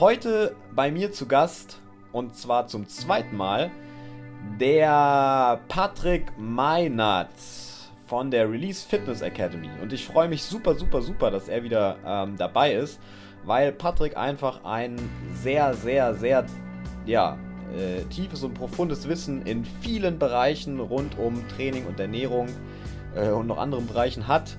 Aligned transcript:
Heute 0.00 0.56
bei 0.74 0.90
mir 0.90 1.12
zu 1.12 1.26
Gast, 1.26 1.78
und 2.10 2.34
zwar 2.34 2.66
zum 2.66 2.88
zweiten 2.88 3.36
Mal, 3.36 3.70
der 4.58 5.60
Patrick 5.68 6.32
Meinert 6.36 7.28
von 8.08 8.28
der 8.28 8.50
Release 8.50 8.84
Fitness 8.84 9.20
Academy. 9.20 9.70
Und 9.80 9.92
ich 9.92 10.04
freue 10.04 10.26
mich 10.26 10.42
super, 10.42 10.74
super, 10.74 11.00
super, 11.00 11.30
dass 11.30 11.46
er 11.46 11.62
wieder 11.62 11.96
ähm, 12.04 12.36
dabei 12.36 12.74
ist, 12.74 12.98
weil 13.44 13.70
Patrick 13.70 14.16
einfach 14.16 14.64
ein 14.64 14.96
sehr, 15.32 15.74
sehr, 15.74 16.12
sehr, 16.14 16.44
ja, 17.06 17.38
äh, 17.78 18.02
tiefes 18.06 18.42
und 18.42 18.54
profundes 18.54 19.08
Wissen 19.08 19.46
in 19.46 19.64
vielen 19.64 20.18
Bereichen 20.18 20.80
rund 20.80 21.16
um 21.20 21.46
Training 21.50 21.86
und 21.86 22.00
Ernährung 22.00 22.48
äh, 23.14 23.28
und 23.28 23.46
noch 23.46 23.58
anderen 23.58 23.86
Bereichen 23.86 24.26
hat. 24.26 24.56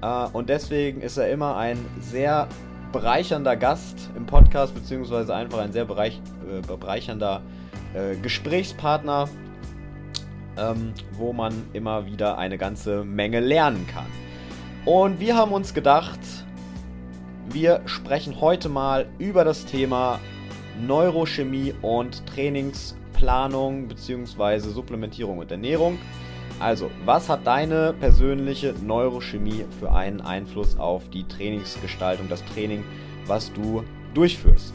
Äh, 0.00 0.28
und 0.32 0.48
deswegen 0.48 1.02
ist 1.02 1.18
er 1.18 1.30
immer 1.30 1.58
ein 1.58 1.76
sehr 2.00 2.48
bereichernder 2.92 3.56
Gast 3.56 4.10
im 4.16 4.26
Podcast, 4.26 4.74
beziehungsweise 4.74 5.34
einfach 5.34 5.58
ein 5.58 5.72
sehr 5.72 5.84
bereich, 5.84 6.20
äh, 6.48 6.60
bereichernder 6.60 7.42
äh, 7.94 8.16
Gesprächspartner, 8.16 9.28
ähm, 10.58 10.92
wo 11.12 11.32
man 11.32 11.54
immer 11.72 12.06
wieder 12.06 12.38
eine 12.38 12.58
ganze 12.58 13.04
Menge 13.04 13.40
lernen 13.40 13.86
kann. 13.86 14.06
Und 14.84 15.20
wir 15.20 15.36
haben 15.36 15.52
uns 15.52 15.74
gedacht, 15.74 16.20
wir 17.48 17.82
sprechen 17.86 18.40
heute 18.40 18.68
mal 18.68 19.06
über 19.18 19.44
das 19.44 19.64
Thema 19.64 20.20
Neurochemie 20.80 21.74
und 21.82 22.26
Trainingsplanung 22.26 23.88
bzw. 23.88 24.58
Supplementierung 24.58 25.38
und 25.38 25.50
Ernährung. 25.50 25.98
Also, 26.62 26.92
was 27.04 27.28
hat 27.28 27.44
deine 27.44 27.92
persönliche 27.92 28.72
Neurochemie 28.84 29.64
für 29.80 29.90
einen 29.90 30.20
Einfluss 30.20 30.78
auf 30.78 31.10
die 31.10 31.26
Trainingsgestaltung, 31.26 32.28
das 32.28 32.44
Training, 32.54 32.84
was 33.26 33.52
du 33.52 33.82
durchführst? 34.14 34.72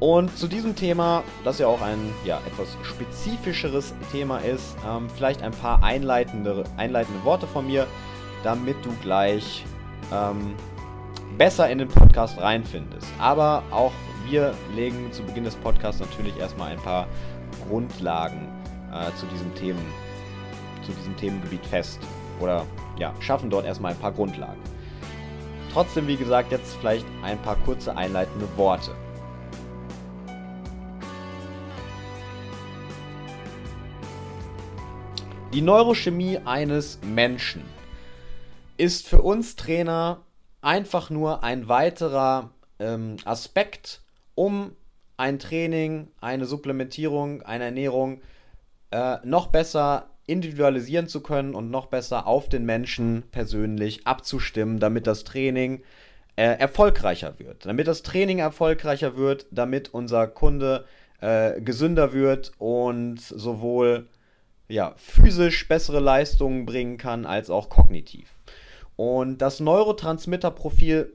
Und 0.00 0.34
zu 0.38 0.48
diesem 0.48 0.74
Thema, 0.74 1.22
das 1.44 1.58
ja 1.58 1.66
auch 1.66 1.82
ein 1.82 1.98
ja, 2.24 2.40
etwas 2.46 2.78
spezifischeres 2.82 3.92
Thema 4.10 4.38
ist, 4.38 4.74
ähm, 4.88 5.10
vielleicht 5.14 5.42
ein 5.42 5.52
paar 5.52 5.84
einleitende, 5.84 6.64
einleitende 6.78 7.22
Worte 7.24 7.46
von 7.46 7.66
mir, 7.66 7.86
damit 8.42 8.76
du 8.86 8.90
gleich 9.02 9.66
ähm, 10.10 10.54
besser 11.36 11.68
in 11.68 11.76
den 11.76 11.88
Podcast 11.88 12.40
reinfindest. 12.40 13.08
Aber 13.18 13.62
auch 13.70 13.92
wir 14.30 14.54
legen 14.74 15.12
zu 15.12 15.22
Beginn 15.24 15.44
des 15.44 15.56
Podcasts 15.56 16.00
natürlich 16.00 16.38
erstmal 16.38 16.72
ein 16.72 16.80
paar 16.80 17.06
Grundlagen 17.68 18.48
äh, 18.90 19.14
zu 19.18 19.26
diesem 19.26 19.54
Themen 19.54 19.84
zu 20.84 20.92
diesem 20.92 21.16
Themengebiet 21.16 21.64
fest. 21.66 21.98
Oder 22.40 22.66
ja, 22.98 23.14
schaffen 23.20 23.50
dort 23.50 23.64
erstmal 23.64 23.92
ein 23.92 23.98
paar 23.98 24.12
Grundlagen. 24.12 24.60
Trotzdem, 25.72 26.06
wie 26.06 26.16
gesagt, 26.16 26.52
jetzt 26.52 26.76
vielleicht 26.76 27.06
ein 27.22 27.40
paar 27.42 27.56
kurze 27.56 27.96
einleitende 27.96 28.46
Worte. 28.56 28.92
Die 35.52 35.62
Neurochemie 35.62 36.38
eines 36.44 36.98
Menschen 37.02 37.62
ist 38.76 39.06
für 39.06 39.22
uns 39.22 39.54
Trainer 39.54 40.22
einfach 40.60 41.10
nur 41.10 41.44
ein 41.44 41.68
weiterer 41.68 42.50
ähm, 42.78 43.16
Aspekt, 43.24 44.02
um 44.34 44.72
ein 45.16 45.38
Training, 45.38 46.08
eine 46.20 46.46
Supplementierung, 46.46 47.42
eine 47.42 47.64
Ernährung 47.66 48.20
äh, 48.90 49.18
noch 49.24 49.48
besser 49.48 50.10
individualisieren 50.26 51.08
zu 51.08 51.20
können 51.20 51.54
und 51.54 51.70
noch 51.70 51.86
besser 51.86 52.26
auf 52.26 52.48
den 52.48 52.64
Menschen 52.64 53.24
persönlich 53.30 54.06
abzustimmen, 54.06 54.78
damit 54.78 55.06
das 55.06 55.24
Training 55.24 55.82
äh, 56.36 56.44
erfolgreicher 56.58 57.38
wird. 57.38 57.66
Damit 57.66 57.86
das 57.86 58.02
Training 58.02 58.38
erfolgreicher 58.38 59.16
wird, 59.16 59.46
damit 59.50 59.92
unser 59.92 60.26
Kunde 60.26 60.86
äh, 61.20 61.60
gesünder 61.60 62.12
wird 62.12 62.52
und 62.58 63.20
sowohl 63.20 64.08
ja, 64.68 64.94
physisch 64.96 65.68
bessere 65.68 66.00
Leistungen 66.00 66.64
bringen 66.64 66.96
kann, 66.96 67.26
als 67.26 67.50
auch 67.50 67.68
kognitiv. 67.68 68.30
Und 68.96 69.38
das 69.38 69.60
Neurotransmitterprofil 69.60 71.12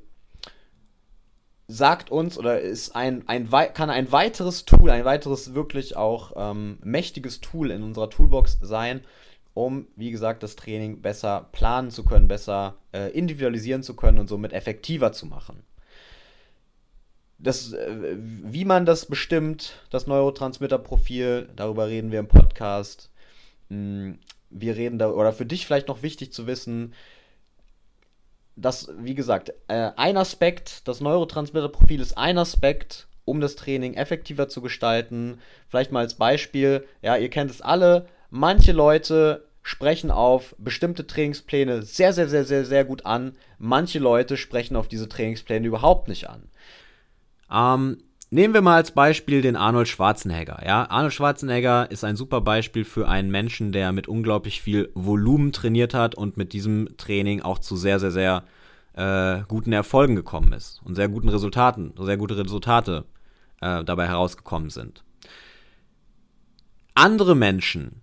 sagt 1.71 2.09
uns 2.09 2.39
oder 2.39 2.59
ist 2.59 2.95
ein, 2.95 3.27
ein 3.27 3.49
kann 3.75 3.91
ein 3.91 4.11
weiteres 4.11 4.65
Tool, 4.65 4.89
ein 4.89 5.05
weiteres 5.05 5.53
wirklich 5.53 5.95
auch 5.95 6.33
ähm, 6.35 6.79
mächtiges 6.83 7.41
Tool 7.41 7.69
in 7.69 7.83
unserer 7.83 8.09
Toolbox 8.09 8.57
sein, 8.59 9.01
um, 9.53 9.87
wie 9.95 10.09
gesagt, 10.09 10.41
das 10.41 10.55
Training 10.55 11.01
besser 11.03 11.47
planen 11.51 11.91
zu 11.91 12.03
können, 12.03 12.27
besser 12.27 12.77
äh, 12.91 13.11
individualisieren 13.11 13.83
zu 13.83 13.95
können 13.95 14.17
und 14.17 14.27
somit 14.27 14.51
effektiver 14.51 15.11
zu 15.11 15.27
machen. 15.27 15.61
Das, 17.37 17.71
äh, 17.73 18.17
wie 18.17 18.65
man 18.65 18.87
das 18.87 19.05
bestimmt, 19.05 19.73
das 19.91 20.07
Neurotransmitterprofil, 20.07 21.49
darüber 21.55 21.87
reden 21.87 22.11
wir 22.11 22.19
im 22.19 22.27
Podcast. 22.27 23.11
Hm, 23.69 24.17
wir 24.49 24.75
reden 24.75 24.97
da, 24.97 25.11
oder 25.11 25.33
für 25.33 25.45
dich 25.45 25.67
vielleicht 25.67 25.87
noch 25.87 26.01
wichtig 26.01 26.33
zu 26.33 26.47
wissen, 26.47 26.95
das, 28.61 28.89
wie 28.97 29.15
gesagt, 29.15 29.53
äh, 29.67 29.91
ein 29.95 30.17
Aspekt, 30.17 30.87
das 30.87 31.01
Neurotransmitterprofil 31.01 32.01
ist 32.01 32.17
ein 32.17 32.37
Aspekt, 32.37 33.07
um 33.25 33.41
das 33.41 33.55
Training 33.55 33.93
effektiver 33.93 34.49
zu 34.49 34.61
gestalten. 34.61 35.39
Vielleicht 35.67 35.91
mal 35.91 36.01
als 36.01 36.15
Beispiel, 36.15 36.85
ja, 37.01 37.15
ihr 37.15 37.29
kennt 37.29 37.51
es 37.51 37.61
alle, 37.61 38.07
manche 38.29 38.71
Leute 38.71 39.45
sprechen 39.61 40.09
auf 40.09 40.55
bestimmte 40.57 41.05
Trainingspläne 41.05 41.83
sehr, 41.83 42.13
sehr, 42.13 42.27
sehr, 42.27 42.43
sehr, 42.43 42.65
sehr 42.65 42.85
gut 42.85 43.05
an. 43.05 43.35
Manche 43.59 43.99
Leute 43.99 44.35
sprechen 44.37 44.75
auf 44.75 44.87
diese 44.87 45.07
Trainingspläne 45.07 45.67
überhaupt 45.67 46.07
nicht 46.07 46.29
an. 46.29 46.49
Ähm, 47.51 48.03
Nehmen 48.31 48.53
wir 48.53 48.61
mal 48.61 48.75
als 48.75 48.91
Beispiel 48.91 49.41
den 49.41 49.55
Arnold 49.55 49.87
Schwarzenegger. 49.87 50.61
Ja, 50.63 50.87
Arnold 50.87 51.13
Schwarzenegger 51.13 51.89
ist 51.89 52.03
ein 52.03 52.15
super 52.15 52.41
Beispiel 52.41 52.85
für 52.85 53.07
einen 53.07 53.31
Menschen, 53.31 53.71
der 53.71 53.91
mit 53.91 54.07
unglaublich 54.07 54.61
viel 54.61 54.91
Volumen 54.93 55.51
trainiert 55.51 55.95
hat 55.95 56.13
und 56.13 56.37
mit 56.37 56.53
diesem 56.53 56.95
Training 56.97 57.41
auch 57.41 57.57
zu 57.57 57.75
sehr, 57.75 57.99
sehr, 57.99 58.11
sehr 58.11 58.43
äh, 58.93 59.41
guten 59.47 59.73
Erfolgen 59.73 60.15
gekommen 60.15 60.53
ist 60.53 60.79
und 60.85 60.93
sehr 60.93 61.07
guten 61.07 61.29
Resultaten, 61.29 61.93
sehr 61.97 62.17
gute 62.17 62.37
Resultate 62.37 63.05
äh, 63.61 63.83
dabei 63.83 64.07
herausgekommen 64.07 64.69
sind. 64.69 65.03
Andere 66.93 67.35
Menschen 67.35 68.01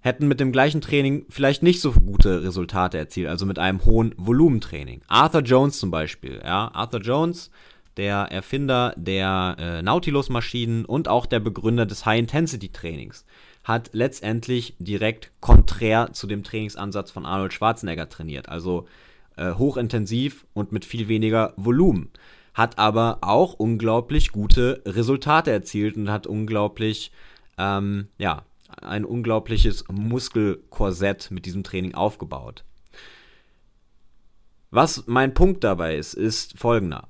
hätten 0.00 0.28
mit 0.28 0.40
dem 0.40 0.50
gleichen 0.50 0.80
Training 0.80 1.26
vielleicht 1.28 1.62
nicht 1.62 1.82
so 1.82 1.92
gute 1.92 2.42
Resultate 2.42 2.96
erzielt, 2.96 3.28
also 3.28 3.44
mit 3.44 3.58
einem 3.58 3.84
hohen 3.84 4.14
Volumentraining. 4.16 5.02
Arthur 5.08 5.42
Jones 5.42 5.78
zum 5.78 5.90
Beispiel, 5.90 6.40
ja, 6.42 6.70
Arthur 6.72 7.00
Jones 7.00 7.50
der 7.96 8.16
Erfinder 8.30 8.94
der 8.96 9.56
äh, 9.58 9.82
Nautilus-Maschinen 9.82 10.84
und 10.84 11.08
auch 11.08 11.26
der 11.26 11.40
Begründer 11.40 11.86
des 11.86 12.06
High-Intensity-Trainings, 12.06 13.24
hat 13.64 13.90
letztendlich 13.92 14.74
direkt 14.78 15.30
konträr 15.40 16.12
zu 16.12 16.26
dem 16.26 16.42
Trainingsansatz 16.42 17.10
von 17.10 17.26
Arnold 17.26 17.52
Schwarzenegger 17.52 18.08
trainiert. 18.08 18.48
Also 18.48 18.86
äh, 19.36 19.52
hochintensiv 19.54 20.46
und 20.52 20.72
mit 20.72 20.84
viel 20.84 21.08
weniger 21.08 21.54
Volumen. 21.56 22.10
Hat 22.54 22.78
aber 22.78 23.18
auch 23.22 23.54
unglaublich 23.54 24.32
gute 24.32 24.82
Resultate 24.84 25.50
erzielt 25.50 25.96
und 25.96 26.10
hat 26.10 26.26
unglaublich, 26.26 27.12
ähm, 27.56 28.08
ja, 28.18 28.44
ein 28.80 29.04
unglaubliches 29.04 29.84
Muskelkorsett 29.90 31.30
mit 31.30 31.46
diesem 31.46 31.62
Training 31.62 31.94
aufgebaut. 31.94 32.64
Was 34.70 35.06
mein 35.06 35.34
Punkt 35.34 35.64
dabei 35.64 35.96
ist, 35.96 36.14
ist 36.14 36.58
folgender. 36.58 37.06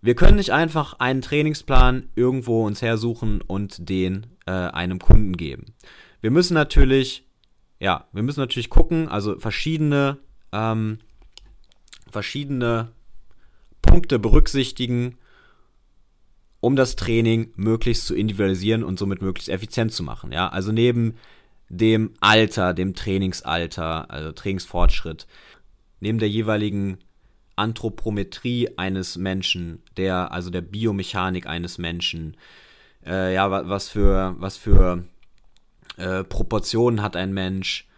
Wir 0.00 0.14
können 0.14 0.36
nicht 0.36 0.52
einfach 0.52 0.94
einen 1.00 1.22
Trainingsplan 1.22 2.10
irgendwo 2.14 2.64
uns 2.64 2.82
hersuchen 2.82 3.40
und 3.42 3.88
den 3.88 4.26
äh, 4.46 4.52
einem 4.52 5.00
Kunden 5.00 5.36
geben. 5.36 5.66
Wir 6.20 6.30
müssen 6.30 6.54
natürlich, 6.54 7.26
ja, 7.80 8.06
wir 8.12 8.22
müssen 8.22 8.40
natürlich 8.40 8.70
gucken, 8.70 9.08
also 9.08 9.38
verschiedene, 9.38 10.18
ähm, 10.52 10.98
verschiedene 12.10 12.92
Punkte 13.82 14.18
berücksichtigen, 14.18 15.18
um 16.60 16.76
das 16.76 16.96
Training 16.96 17.52
möglichst 17.56 18.06
zu 18.06 18.14
individualisieren 18.14 18.84
und 18.84 18.98
somit 18.98 19.22
möglichst 19.22 19.48
effizient 19.48 19.92
zu 19.92 20.02
machen. 20.02 20.32
Ja, 20.32 20.48
also 20.48 20.72
neben 20.72 21.14
dem 21.68 22.14
Alter, 22.20 22.74
dem 22.74 22.94
Trainingsalter, 22.94 24.10
also 24.10 24.32
Trainingsfortschritt, 24.32 25.26
neben 26.00 26.18
der 26.18 26.28
jeweiligen 26.28 26.98
Anthropometrie 27.58 28.70
eines 28.76 29.16
Menschen, 29.16 29.82
der, 29.96 30.32
also 30.32 30.50
der 30.50 30.62
Biomechanik 30.62 31.46
eines 31.46 31.78
Menschen, 31.78 32.36
äh, 33.06 33.34
ja, 33.34 33.50
was 33.50 33.88
für, 33.88 34.34
was 34.38 34.56
für 34.56 35.04
äh, 35.96 36.24
Proportionen 36.24 37.02
hat 37.02 37.16
ein 37.16 37.32
Mensch, 37.32 37.88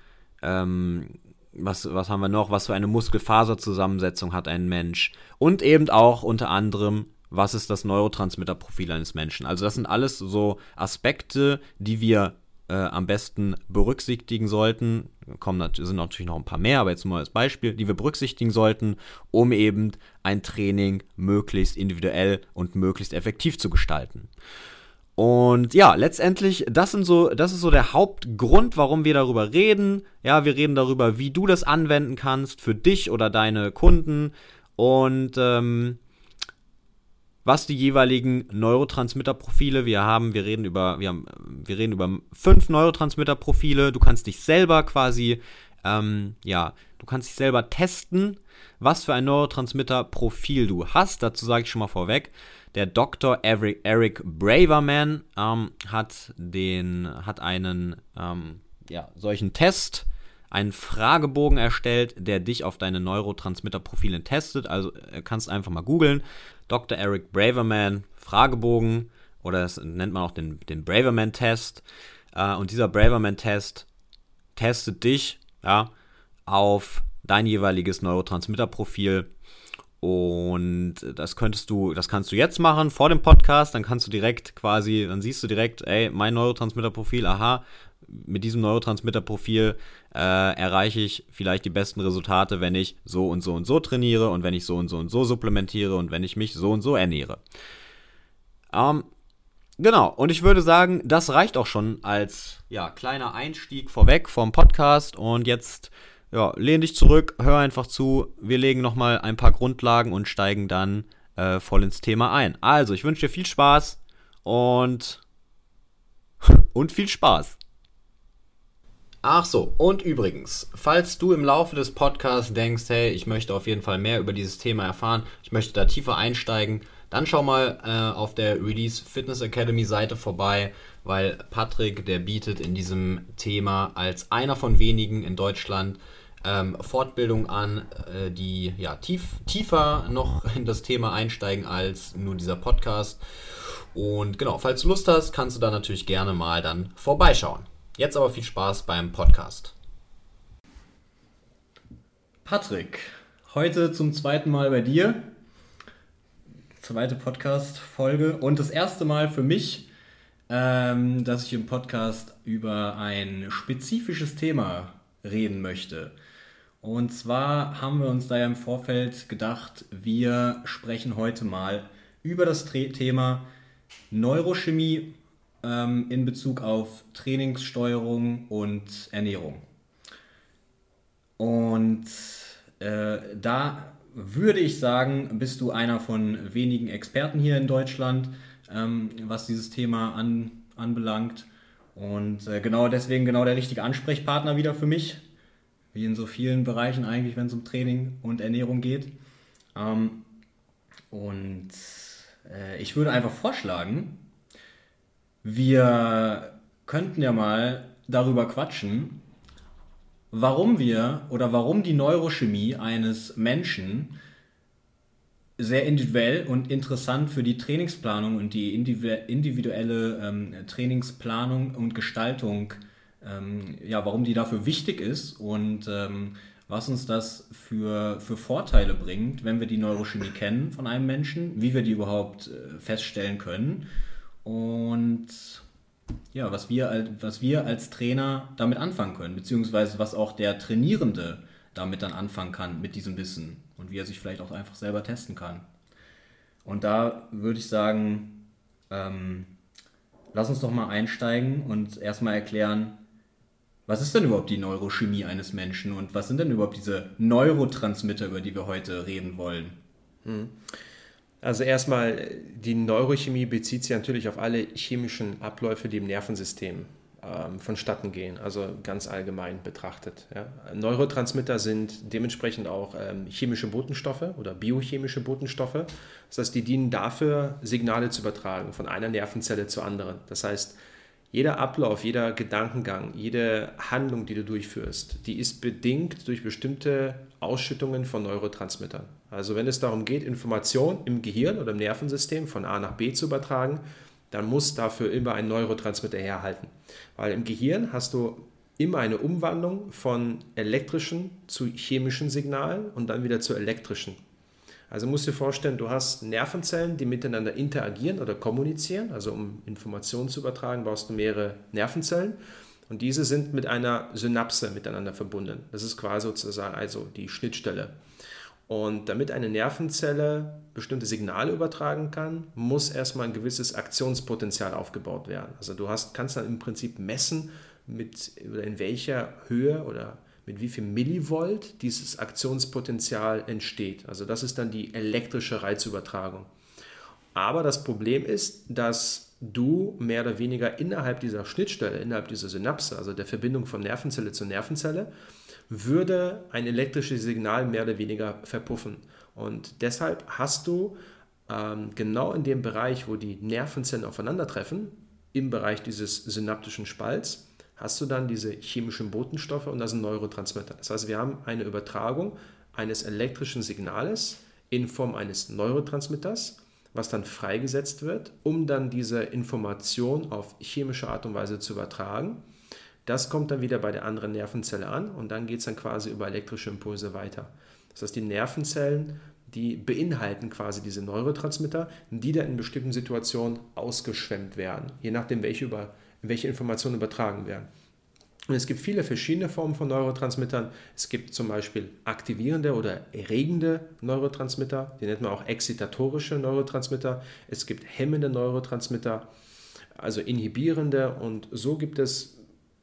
ähm, 0.42 1.18
was, 1.52 1.92
was 1.92 2.08
haben 2.08 2.20
wir 2.20 2.28
noch, 2.28 2.50
was 2.50 2.66
für 2.66 2.74
eine 2.74 2.86
Muskelfaserzusammensetzung 2.86 4.32
hat 4.32 4.48
ein 4.48 4.68
Mensch? 4.68 5.12
Und 5.38 5.62
eben 5.62 5.90
auch 5.90 6.22
unter 6.22 6.48
anderem, 6.48 7.06
was 7.28 7.54
ist 7.54 7.70
das 7.70 7.84
Neurotransmitterprofil 7.84 8.90
eines 8.90 9.14
Menschen. 9.14 9.46
Also 9.46 9.64
das 9.64 9.74
sind 9.74 9.86
alles 9.86 10.18
so 10.18 10.58
Aspekte, 10.76 11.60
die 11.78 12.00
wir 12.00 12.34
äh, 12.70 12.72
am 12.72 13.06
besten 13.06 13.56
berücksichtigen 13.68 14.46
sollten, 14.46 15.10
kommen 15.40 15.68
sind 15.74 15.96
natürlich 15.96 16.28
noch 16.28 16.36
ein 16.36 16.44
paar 16.44 16.58
mehr, 16.58 16.80
aber 16.80 16.90
jetzt 16.90 17.04
nur 17.04 17.18
als 17.18 17.30
Beispiel, 17.30 17.74
die 17.74 17.88
wir 17.88 17.94
berücksichtigen 17.94 18.50
sollten, 18.50 18.96
um 19.30 19.52
eben 19.52 19.92
ein 20.22 20.42
Training 20.42 21.02
möglichst 21.16 21.76
individuell 21.76 22.40
und 22.54 22.76
möglichst 22.76 23.12
effektiv 23.12 23.58
zu 23.58 23.70
gestalten. 23.70 24.28
Und 25.16 25.74
ja, 25.74 25.96
letztendlich, 25.96 26.64
das, 26.70 26.92
sind 26.92 27.04
so, 27.04 27.28
das 27.28 27.52
ist 27.52 27.60
so 27.60 27.70
der 27.70 27.92
Hauptgrund, 27.92 28.76
warum 28.76 29.04
wir 29.04 29.14
darüber 29.14 29.52
reden. 29.52 30.02
Ja, 30.22 30.44
wir 30.44 30.56
reden 30.56 30.74
darüber, 30.74 31.18
wie 31.18 31.30
du 31.30 31.46
das 31.46 31.64
anwenden 31.64 32.14
kannst 32.14 32.60
für 32.60 32.74
dich 32.74 33.10
oder 33.10 33.28
deine 33.28 33.72
Kunden 33.72 34.32
und 34.76 35.32
ähm, 35.36 35.98
was 37.44 37.66
die 37.66 37.76
jeweiligen 37.76 38.46
Neurotransmitterprofile 38.52 39.86
wir 39.86 40.02
haben. 40.02 40.34
Wir 40.34 40.44
reden 40.44 40.64
über, 40.64 41.00
wir 41.00 41.08
haben, 41.08 41.26
wir 41.46 41.78
reden 41.78 41.92
über 41.92 42.18
fünf 42.32 42.68
Neurotransmitterprofile. 42.68 43.92
Du 43.92 44.00
kannst 44.00 44.26
dich 44.26 44.40
selber 44.40 44.82
quasi, 44.82 45.40
ähm, 45.84 46.34
ja, 46.44 46.74
du 46.98 47.06
kannst 47.06 47.28
dich 47.28 47.36
selber 47.36 47.70
testen, 47.70 48.38
was 48.78 49.04
für 49.04 49.14
ein 49.14 49.24
Neurotransmitterprofil 49.24 50.66
du 50.66 50.86
hast. 50.86 51.22
Dazu 51.22 51.46
sage 51.46 51.64
ich 51.64 51.70
schon 51.70 51.80
mal 51.80 51.88
vorweg. 51.88 52.30
Der 52.74 52.86
Dr. 52.86 53.38
Eric 53.42 54.22
Braverman 54.24 55.24
ähm, 55.36 55.72
hat, 55.88 56.32
den, 56.36 57.08
hat 57.26 57.40
einen 57.40 57.96
ähm, 58.16 58.60
ja, 58.88 59.08
solchen 59.16 59.52
Test, 59.52 60.06
einen 60.50 60.72
Fragebogen 60.72 61.58
erstellt, 61.58 62.14
der 62.18 62.40
dich 62.40 62.64
auf 62.64 62.76
deine 62.76 63.00
Neurotransmitterprofile 63.00 64.22
testet. 64.24 64.66
Also 64.66 64.92
äh, 64.94 65.22
kannst 65.22 65.48
einfach 65.48 65.72
mal 65.72 65.82
googeln. 65.82 66.22
Dr. 66.70 66.96
Eric 66.96 67.32
Braverman 67.32 68.04
Fragebogen 68.16 69.10
oder 69.42 69.62
das 69.62 69.78
nennt 69.78 70.12
man 70.12 70.22
auch 70.22 70.30
den, 70.30 70.60
den 70.68 70.84
Braverman-Test. 70.84 71.82
Äh, 72.34 72.54
und 72.54 72.70
dieser 72.70 72.88
Braverman-Test 72.88 73.86
testet 74.54 75.02
dich 75.04 75.38
ja, 75.64 75.90
auf 76.46 77.02
dein 77.22 77.46
jeweiliges 77.46 78.02
Neurotransmitterprofil 78.02 79.26
und 80.00 80.94
das 81.14 81.36
könntest 81.36 81.68
du, 81.68 81.92
das 81.92 82.08
kannst 82.08 82.32
du 82.32 82.36
jetzt 82.36 82.58
machen 82.58 82.90
vor 82.90 83.10
dem 83.10 83.20
Podcast, 83.20 83.74
dann 83.74 83.82
kannst 83.82 84.06
du 84.06 84.10
direkt 84.10 84.56
quasi, 84.56 85.06
dann 85.06 85.20
siehst 85.20 85.42
du 85.42 85.46
direkt, 85.46 85.82
ey, 85.82 86.08
mein 86.10 86.32
Neurotransmitterprofil, 86.34 87.26
aha, 87.26 87.64
mit 88.26 88.44
diesem 88.44 88.60
Neurotransmitterprofil 88.60 89.76
äh, 90.14 90.18
erreiche 90.18 91.00
ich 91.00 91.24
vielleicht 91.30 91.64
die 91.64 91.70
besten 91.70 92.00
Resultate, 92.00 92.60
wenn 92.60 92.74
ich 92.74 92.96
so 93.04 93.28
und 93.28 93.42
so 93.42 93.54
und 93.54 93.66
so 93.66 93.80
trainiere 93.80 94.30
und 94.30 94.42
wenn 94.42 94.54
ich 94.54 94.64
so 94.64 94.76
und 94.76 94.88
so 94.88 94.98
und 94.98 95.10
so 95.10 95.24
supplementiere 95.24 95.96
und 95.96 96.10
wenn 96.10 96.24
ich 96.24 96.36
mich 96.36 96.54
so 96.54 96.72
und 96.72 96.82
so 96.82 96.96
ernähre. 96.96 97.38
Ähm, 98.72 99.04
genau, 99.78 100.08
und 100.08 100.30
ich 100.30 100.42
würde 100.42 100.62
sagen, 100.62 101.00
das 101.04 101.30
reicht 101.30 101.56
auch 101.56 101.66
schon 101.66 101.98
als 102.02 102.58
ja, 102.68 102.90
kleiner 102.90 103.34
Einstieg 103.34 103.90
vorweg 103.90 104.28
vom 104.28 104.52
Podcast 104.52 105.16
und 105.16 105.46
jetzt 105.46 105.90
ja, 106.32 106.52
lehn 106.56 106.80
dich 106.80 106.94
zurück, 106.94 107.34
hör 107.40 107.58
einfach 107.58 107.86
zu. 107.86 108.32
Wir 108.40 108.58
legen 108.58 108.80
nochmal 108.80 109.18
ein 109.18 109.36
paar 109.36 109.52
Grundlagen 109.52 110.12
und 110.12 110.28
steigen 110.28 110.68
dann 110.68 111.04
äh, 111.36 111.58
voll 111.58 111.82
ins 111.82 112.00
Thema 112.00 112.32
ein. 112.32 112.56
Also, 112.62 112.94
ich 112.94 113.04
wünsche 113.04 113.22
dir 113.26 113.32
viel 113.32 113.46
Spaß 113.46 114.00
und, 114.44 115.20
und 116.72 116.92
viel 116.92 117.08
Spaß. 117.08 117.58
Ach 119.22 119.44
so, 119.44 119.74
und 119.76 120.00
übrigens, 120.00 120.70
falls 120.74 121.18
du 121.18 121.32
im 121.34 121.44
Laufe 121.44 121.76
des 121.76 121.94
Podcasts 121.94 122.54
denkst, 122.54 122.84
hey, 122.88 123.10
ich 123.10 123.26
möchte 123.26 123.54
auf 123.54 123.66
jeden 123.66 123.82
Fall 123.82 123.98
mehr 123.98 124.18
über 124.18 124.32
dieses 124.32 124.56
Thema 124.56 124.84
erfahren, 124.84 125.24
ich 125.42 125.52
möchte 125.52 125.74
da 125.74 125.84
tiefer 125.84 126.16
einsteigen, 126.16 126.80
dann 127.10 127.26
schau 127.26 127.42
mal 127.42 127.78
äh, 127.84 128.16
auf 128.16 128.34
der 128.34 128.64
Release 128.64 129.04
Fitness 129.04 129.42
Academy 129.42 129.84
Seite 129.84 130.16
vorbei, 130.16 130.72
weil 131.04 131.36
Patrick, 131.50 132.06
der 132.06 132.18
bietet 132.18 132.60
in 132.60 132.74
diesem 132.74 133.26
Thema 133.36 133.90
als 133.94 134.32
einer 134.32 134.56
von 134.56 134.78
wenigen 134.78 135.22
in 135.22 135.36
Deutschland 135.36 135.98
ähm, 136.42 136.78
Fortbildung 136.80 137.46
an, 137.46 137.86
äh, 138.06 138.30
die 138.30 138.72
ja 138.78 138.96
tief, 138.96 139.24
tiefer 139.44 140.06
noch 140.08 140.46
in 140.56 140.64
das 140.64 140.80
Thema 140.80 141.12
einsteigen 141.12 141.66
als 141.66 142.16
nur 142.16 142.36
dieser 142.36 142.56
Podcast. 142.56 143.20
Und 143.92 144.38
genau, 144.38 144.56
falls 144.56 144.80
du 144.80 144.88
Lust 144.88 145.08
hast, 145.08 145.32
kannst 145.32 145.56
du 145.56 145.60
da 145.60 145.70
natürlich 145.70 146.06
gerne 146.06 146.32
mal 146.32 146.62
dann 146.62 146.90
vorbeischauen. 146.94 147.69
Jetzt 148.00 148.16
aber 148.16 148.30
viel 148.30 148.42
Spaß 148.42 148.86
beim 148.86 149.12
Podcast. 149.12 149.74
Patrick, 152.44 153.00
heute 153.54 153.92
zum 153.92 154.14
zweiten 154.14 154.48
Mal 154.48 154.70
bei 154.70 154.80
dir. 154.80 155.22
Zweite 156.80 157.14
Podcast-Folge 157.14 158.38
und 158.38 158.58
das 158.58 158.70
erste 158.70 159.04
Mal 159.04 159.28
für 159.28 159.42
mich, 159.42 159.90
ähm, 160.48 161.24
dass 161.24 161.44
ich 161.44 161.52
im 161.52 161.66
Podcast 161.66 162.32
über 162.46 162.96
ein 162.96 163.48
spezifisches 163.50 164.34
Thema 164.34 164.94
reden 165.22 165.60
möchte. 165.60 166.12
Und 166.80 167.12
zwar 167.12 167.82
haben 167.82 168.00
wir 168.00 168.08
uns 168.08 168.28
da 168.28 168.38
ja 168.38 168.46
im 168.46 168.56
Vorfeld 168.56 169.28
gedacht, 169.28 169.84
wir 169.90 170.62
sprechen 170.64 171.16
heute 171.16 171.44
mal 171.44 171.84
über 172.22 172.46
das 172.46 172.64
Thema 172.64 173.42
Neurochemie 174.10 175.12
ähm, 175.62 176.06
in 176.10 176.24
Bezug 176.24 176.62
auf 176.62 177.04
Trainingssteuerung 177.14 178.46
und 178.48 179.08
Ernährung. 179.12 179.62
Und 181.36 182.06
äh, 182.78 183.18
da 183.40 183.92
würde 184.14 184.60
ich 184.60 184.78
sagen, 184.78 185.38
bist 185.38 185.60
du 185.60 185.70
einer 185.70 186.00
von 186.00 186.54
wenigen 186.54 186.88
Experten 186.88 187.38
hier 187.38 187.56
in 187.56 187.66
Deutschland, 187.66 188.28
ähm, 188.72 189.10
was 189.24 189.46
dieses 189.46 189.70
Thema 189.70 190.14
an, 190.14 190.50
anbelangt. 190.76 191.46
Und 191.94 192.46
äh, 192.46 192.60
genau 192.60 192.88
deswegen 192.88 193.24
genau 193.24 193.44
der 193.44 193.56
richtige 193.56 193.82
Ansprechpartner 193.82 194.56
wieder 194.56 194.74
für 194.74 194.86
mich 194.86 195.18
wie 195.92 196.04
in 196.04 196.14
so 196.14 196.26
vielen 196.26 196.64
Bereichen 196.64 197.04
eigentlich, 197.04 197.36
wenn 197.36 197.46
es 197.46 197.52
um 197.52 197.64
Training 197.64 198.18
und 198.22 198.40
Ernährung 198.40 198.80
geht. 198.80 199.12
Ähm, 199.76 200.24
und 201.10 201.70
äh, 202.48 202.80
ich 202.80 202.96
würde 202.96 203.10
einfach 203.10 203.30
vorschlagen, 203.30 204.18
wir 205.42 206.60
könnten 206.86 207.22
ja 207.22 207.32
mal 207.32 207.84
darüber 208.08 208.48
quatschen, 208.48 209.20
warum 210.30 210.78
wir 210.78 211.22
oder 211.30 211.52
warum 211.52 211.82
die 211.82 211.92
Neurochemie 211.92 212.76
eines 212.76 213.36
Menschen 213.36 214.20
sehr 215.58 215.84
individuell 215.84 216.46
und 216.46 216.70
interessant 216.70 217.30
für 217.30 217.42
die 217.42 217.58
Trainingsplanung 217.58 218.36
und 218.36 218.54
die 218.54 218.74
individuelle 218.74 220.18
ähm, 220.22 220.54
Trainingsplanung 220.66 221.74
und 221.74 221.94
Gestaltung 221.94 222.72
ähm, 223.24 223.76
ja, 223.86 224.04
warum 224.06 224.24
die 224.24 224.32
dafür 224.32 224.64
wichtig 224.64 225.00
ist 225.00 225.38
und 225.38 225.86
ähm, 225.88 226.36
was 226.68 226.88
uns 226.88 227.04
das 227.04 227.48
für, 227.52 228.20
für 228.20 228.36
Vorteile 228.36 228.94
bringt, 228.94 229.44
wenn 229.44 229.60
wir 229.60 229.66
die 229.66 229.76
Neurochemie 229.76 230.30
kennen 230.30 230.70
von 230.70 230.86
einem 230.86 231.04
Menschen, 231.04 231.60
wie 231.60 231.74
wir 231.74 231.82
die 231.82 231.90
überhaupt 231.90 232.48
äh, 232.48 232.78
feststellen 232.78 233.36
können 233.36 233.86
und 234.50 235.28
ja, 236.32 236.50
was 236.50 236.68
wir, 236.68 237.08
was 237.20 237.40
wir 237.40 237.66
als 237.66 237.88
Trainer 237.88 238.48
damit 238.56 238.78
anfangen 238.78 239.14
können, 239.14 239.36
beziehungsweise 239.36 240.00
was 240.00 240.12
auch 240.12 240.32
der 240.32 240.58
Trainierende 240.58 241.44
damit 241.72 242.02
dann 242.02 242.12
anfangen 242.12 242.50
kann 242.50 242.80
mit 242.80 242.96
diesem 242.96 243.16
Wissen 243.16 243.58
und 243.76 243.92
wie 243.92 243.98
er 243.98 244.06
sich 244.06 244.18
vielleicht 244.18 244.40
auch 244.40 244.50
einfach 244.50 244.74
selber 244.74 245.04
testen 245.04 245.36
kann. 245.36 245.60
Und 246.64 246.82
da 246.82 247.28
würde 247.30 247.60
ich 247.60 247.68
sagen, 247.68 248.48
ähm, 248.90 249.46
lass 250.34 250.50
uns 250.50 250.58
doch 250.58 250.72
mal 250.72 250.88
einsteigen 250.88 251.62
und 251.62 251.98
erstmal 251.98 252.34
erklären, 252.34 252.98
was 253.86 254.02
ist 254.02 254.16
denn 254.16 254.24
überhaupt 254.24 254.50
die 254.50 254.58
Neurochemie 254.58 255.24
eines 255.24 255.52
Menschen 255.52 255.92
und 255.92 256.12
was 256.12 256.26
sind 256.26 256.38
denn 256.38 256.50
überhaupt 256.50 256.76
diese 256.76 257.10
Neurotransmitter, 257.18 258.26
über 258.26 258.40
die 258.40 258.54
wir 258.54 258.66
heute 258.66 259.06
reden 259.06 259.36
wollen? 259.36 259.70
Hm. 260.24 260.48
Also 261.40 261.64
erstmal, 261.64 262.30
die 262.54 262.74
Neurochemie 262.74 263.46
bezieht 263.46 263.84
sich 263.84 263.96
natürlich 263.96 264.28
auf 264.28 264.38
alle 264.38 264.66
chemischen 264.74 265.40
Abläufe, 265.40 265.88
die 265.88 265.96
im 265.96 266.06
Nervensystem 266.06 266.84
ähm, 267.22 267.58
vonstatten 267.58 268.12
gehen, 268.12 268.38
also 268.38 268.76
ganz 268.82 269.08
allgemein 269.08 269.62
betrachtet. 269.62 270.26
Ja. 270.34 270.46
Neurotransmitter 270.74 271.58
sind 271.58 272.12
dementsprechend 272.12 272.66
auch 272.66 272.94
ähm, 272.98 273.26
chemische 273.28 273.66
Botenstoffe 273.66 274.24
oder 274.38 274.54
biochemische 274.54 275.20
Botenstoffe. 275.20 275.84
Das 276.28 276.38
heißt, 276.38 276.54
die 276.54 276.62
dienen 276.62 276.90
dafür, 276.90 277.58
Signale 277.62 278.10
zu 278.10 278.22
übertragen 278.22 278.72
von 278.72 278.86
einer 278.86 279.08
Nervenzelle 279.08 279.66
zur 279.66 279.84
anderen. 279.84 280.16
Das 280.28 280.44
heißt, 280.44 280.76
jeder 281.32 281.58
Ablauf, 281.58 282.04
jeder 282.04 282.32
Gedankengang, 282.32 283.14
jede 283.14 283.72
Handlung, 283.78 284.26
die 284.26 284.34
du 284.34 284.44
durchführst, 284.44 285.26
die 285.26 285.38
ist 285.38 285.60
bedingt 285.60 286.26
durch 286.26 286.42
bestimmte 286.42 287.14
Ausschüttungen 287.38 288.04
von 288.04 288.24
Neurotransmittern. 288.24 289.04
Also 289.30 289.54
wenn 289.54 289.68
es 289.68 289.78
darum 289.78 290.04
geht, 290.04 290.24
Information 290.24 291.02
im 291.04 291.22
Gehirn 291.22 291.58
oder 291.58 291.70
im 291.70 291.78
Nervensystem 291.78 292.48
von 292.48 292.64
A 292.64 292.80
nach 292.80 292.96
B 292.96 293.12
zu 293.12 293.26
übertragen, 293.26 293.80
dann 294.32 294.46
muss 294.46 294.74
dafür 294.74 295.12
immer 295.12 295.34
ein 295.34 295.48
Neurotransmitter 295.48 296.18
herhalten. 296.18 296.66
Weil 297.16 297.32
im 297.32 297.44
Gehirn 297.44 297.92
hast 297.92 298.14
du 298.14 298.36
immer 298.76 298.98
eine 298.98 299.18
Umwandlung 299.18 299.92
von 299.92 300.38
elektrischen 300.54 301.30
zu 301.46 301.66
chemischen 301.66 302.30
Signalen 302.30 302.90
und 302.90 303.08
dann 303.08 303.22
wieder 303.22 303.40
zu 303.40 303.54
elektrischen. 303.54 304.16
Also 304.90 305.06
musst 305.06 305.26
du 305.26 305.30
dir 305.30 305.36
vorstellen, 305.36 305.78
du 305.78 305.88
hast 305.88 306.24
Nervenzellen, 306.24 306.96
die 306.96 307.06
miteinander 307.06 307.54
interagieren 307.54 308.18
oder 308.18 308.34
kommunizieren. 308.34 309.12
Also 309.12 309.32
um 309.32 309.62
Informationen 309.64 310.28
zu 310.28 310.40
übertragen, 310.40 310.82
brauchst 310.82 311.08
du 311.08 311.12
mehrere 311.12 311.54
Nervenzellen. 311.70 312.34
Und 312.88 313.00
diese 313.00 313.24
sind 313.24 313.54
mit 313.54 313.66
einer 313.66 314.08
Synapse 314.14 314.72
miteinander 314.72 315.14
verbunden. 315.14 315.60
Das 315.70 315.84
ist 315.84 315.96
quasi 315.96 316.26
sozusagen 316.26 316.74
also 316.74 317.06
die 317.16 317.28
Schnittstelle. 317.28 317.90
Und 318.66 319.08
damit 319.08 319.30
eine 319.30 319.48
Nervenzelle 319.48 320.60
bestimmte 320.74 321.06
Signale 321.06 321.52
übertragen 321.52 322.10
kann, 322.10 322.48
muss 322.56 322.90
erstmal 322.90 323.28
ein 323.28 323.32
gewisses 323.32 323.74
Aktionspotenzial 323.74 324.74
aufgebaut 324.74 325.28
werden. 325.28 325.54
Also 325.58 325.74
du 325.74 325.88
hast, 325.88 326.14
kannst 326.14 326.36
dann 326.36 326.46
im 326.46 326.58
Prinzip 326.58 326.98
messen, 326.98 327.50
mit, 327.86 328.32
oder 328.48 328.64
in 328.64 328.78
welcher 328.78 329.34
Höhe 329.48 329.84
oder 329.84 330.18
mit 330.50 330.60
wie 330.60 330.68
viel 330.68 330.82
Millivolt 330.82 331.80
dieses 331.82 332.18
Aktionspotenzial 332.18 333.44
entsteht. 333.46 334.08
Also 334.08 334.24
das 334.24 334.42
ist 334.42 334.58
dann 334.58 334.72
die 334.72 334.92
elektrische 334.94 335.62
Reizübertragung. 335.62 336.44
Aber 337.34 337.62
das 337.62 337.84
Problem 337.84 338.24
ist, 338.24 338.64
dass 338.68 339.36
du 339.40 339.94
mehr 340.00 340.22
oder 340.22 340.40
weniger 340.40 340.80
innerhalb 340.80 341.20
dieser 341.20 341.44
Schnittstelle, 341.44 341.98
innerhalb 341.98 342.26
dieser 342.26 342.48
Synapse, 342.48 342.98
also 342.98 343.12
der 343.12 343.26
Verbindung 343.26 343.64
von 343.64 343.80
Nervenzelle 343.80 344.32
zu 344.32 344.44
Nervenzelle, 344.44 345.12
würde 345.68 346.44
ein 346.50 346.66
elektrisches 346.66 347.22
Signal 347.22 347.64
mehr 347.64 347.84
oder 347.84 347.98
weniger 347.98 348.40
verpuffen. 348.42 348.96
Und 349.36 349.80
deshalb 349.82 350.24
hast 350.26 350.66
du 350.66 350.96
ähm, 351.48 351.90
genau 351.94 352.32
in 352.32 352.42
dem 352.42 352.60
Bereich, 352.60 353.06
wo 353.06 353.14
die 353.14 353.36
Nervenzellen 353.36 354.04
aufeinandertreffen, 354.04 354.90
im 355.32 355.48
Bereich 355.48 355.80
dieses 355.80 356.24
synaptischen 356.24 356.86
Spalts, 356.86 357.49
hast 357.80 358.00
du 358.00 358.06
dann 358.06 358.28
diese 358.28 358.52
chemischen 358.52 359.10
Botenstoffe 359.10 359.66
und 359.66 359.78
das 359.78 359.90
sind 359.90 360.02
Neurotransmitter. 360.02 360.74
Das 360.74 360.90
heißt, 360.90 361.08
wir 361.08 361.18
haben 361.18 361.38
eine 361.46 361.64
Übertragung 361.64 362.36
eines 362.74 363.02
elektrischen 363.02 363.62
Signales 363.62 364.36
in 364.68 364.86
Form 364.86 365.14
eines 365.14 365.48
Neurotransmitters, 365.48 366.58
was 366.92 367.08
dann 367.08 367.24
freigesetzt 367.24 368.02
wird, 368.02 368.32
um 368.42 368.66
dann 368.66 368.90
diese 368.90 369.22
Information 369.22 370.30
auf 370.30 370.54
chemische 370.60 371.08
Art 371.08 371.24
und 371.24 371.34
Weise 371.34 371.58
zu 371.58 371.72
übertragen. 371.72 372.42
Das 373.06 373.30
kommt 373.30 373.50
dann 373.50 373.62
wieder 373.62 373.78
bei 373.78 373.92
der 373.92 374.04
anderen 374.04 374.32
Nervenzelle 374.32 374.86
an 374.86 375.10
und 375.10 375.30
dann 375.30 375.46
geht 375.46 375.60
es 375.60 375.64
dann 375.64 375.74
quasi 375.74 376.10
über 376.10 376.28
elektrische 376.28 376.68
Impulse 376.68 377.14
weiter. 377.14 377.48
Das 377.88 378.02
heißt, 378.02 378.14
die 378.14 378.20
Nervenzellen, 378.20 379.20
die 379.54 379.76
beinhalten 379.76 380.50
quasi 380.50 380.82
diese 380.82 381.02
Neurotransmitter, 381.02 381.88
die 382.10 382.32
dann 382.32 382.46
in 382.46 382.56
bestimmten 382.58 382.92
Situationen 382.92 383.58
ausgeschwemmt 383.74 384.58
werden, 384.58 384.92
je 385.00 385.10
nachdem, 385.10 385.42
welche 385.42 385.64
über 385.64 385.94
welche 386.22 386.48
Informationen 386.48 386.96
übertragen 386.96 387.46
werden. 387.46 387.68
Und 388.48 388.56
es 388.56 388.66
gibt 388.66 388.80
viele 388.80 389.04
verschiedene 389.04 389.48
Formen 389.48 389.76
von 389.76 389.86
Neurotransmittern. 389.86 390.70
Es 390.96 391.08
gibt 391.08 391.32
zum 391.34 391.46
Beispiel 391.46 391.88
aktivierende 392.04 392.74
oder 392.74 393.06
erregende 393.12 393.80
Neurotransmitter, 394.00 394.96
die 395.00 395.06
nennt 395.06 395.20
man 395.20 395.30
auch 395.30 395.46
exzitatorische 395.46 396.36
Neurotransmitter. 396.36 397.22
Es 397.46 397.66
gibt 397.66 397.84
hemmende 397.86 398.28
Neurotransmitter, 398.28 399.28
also 399.96 400.20
inhibierende. 400.20 401.14
Und 401.14 401.46
so 401.52 401.78
gibt 401.78 402.00
es 402.00 402.38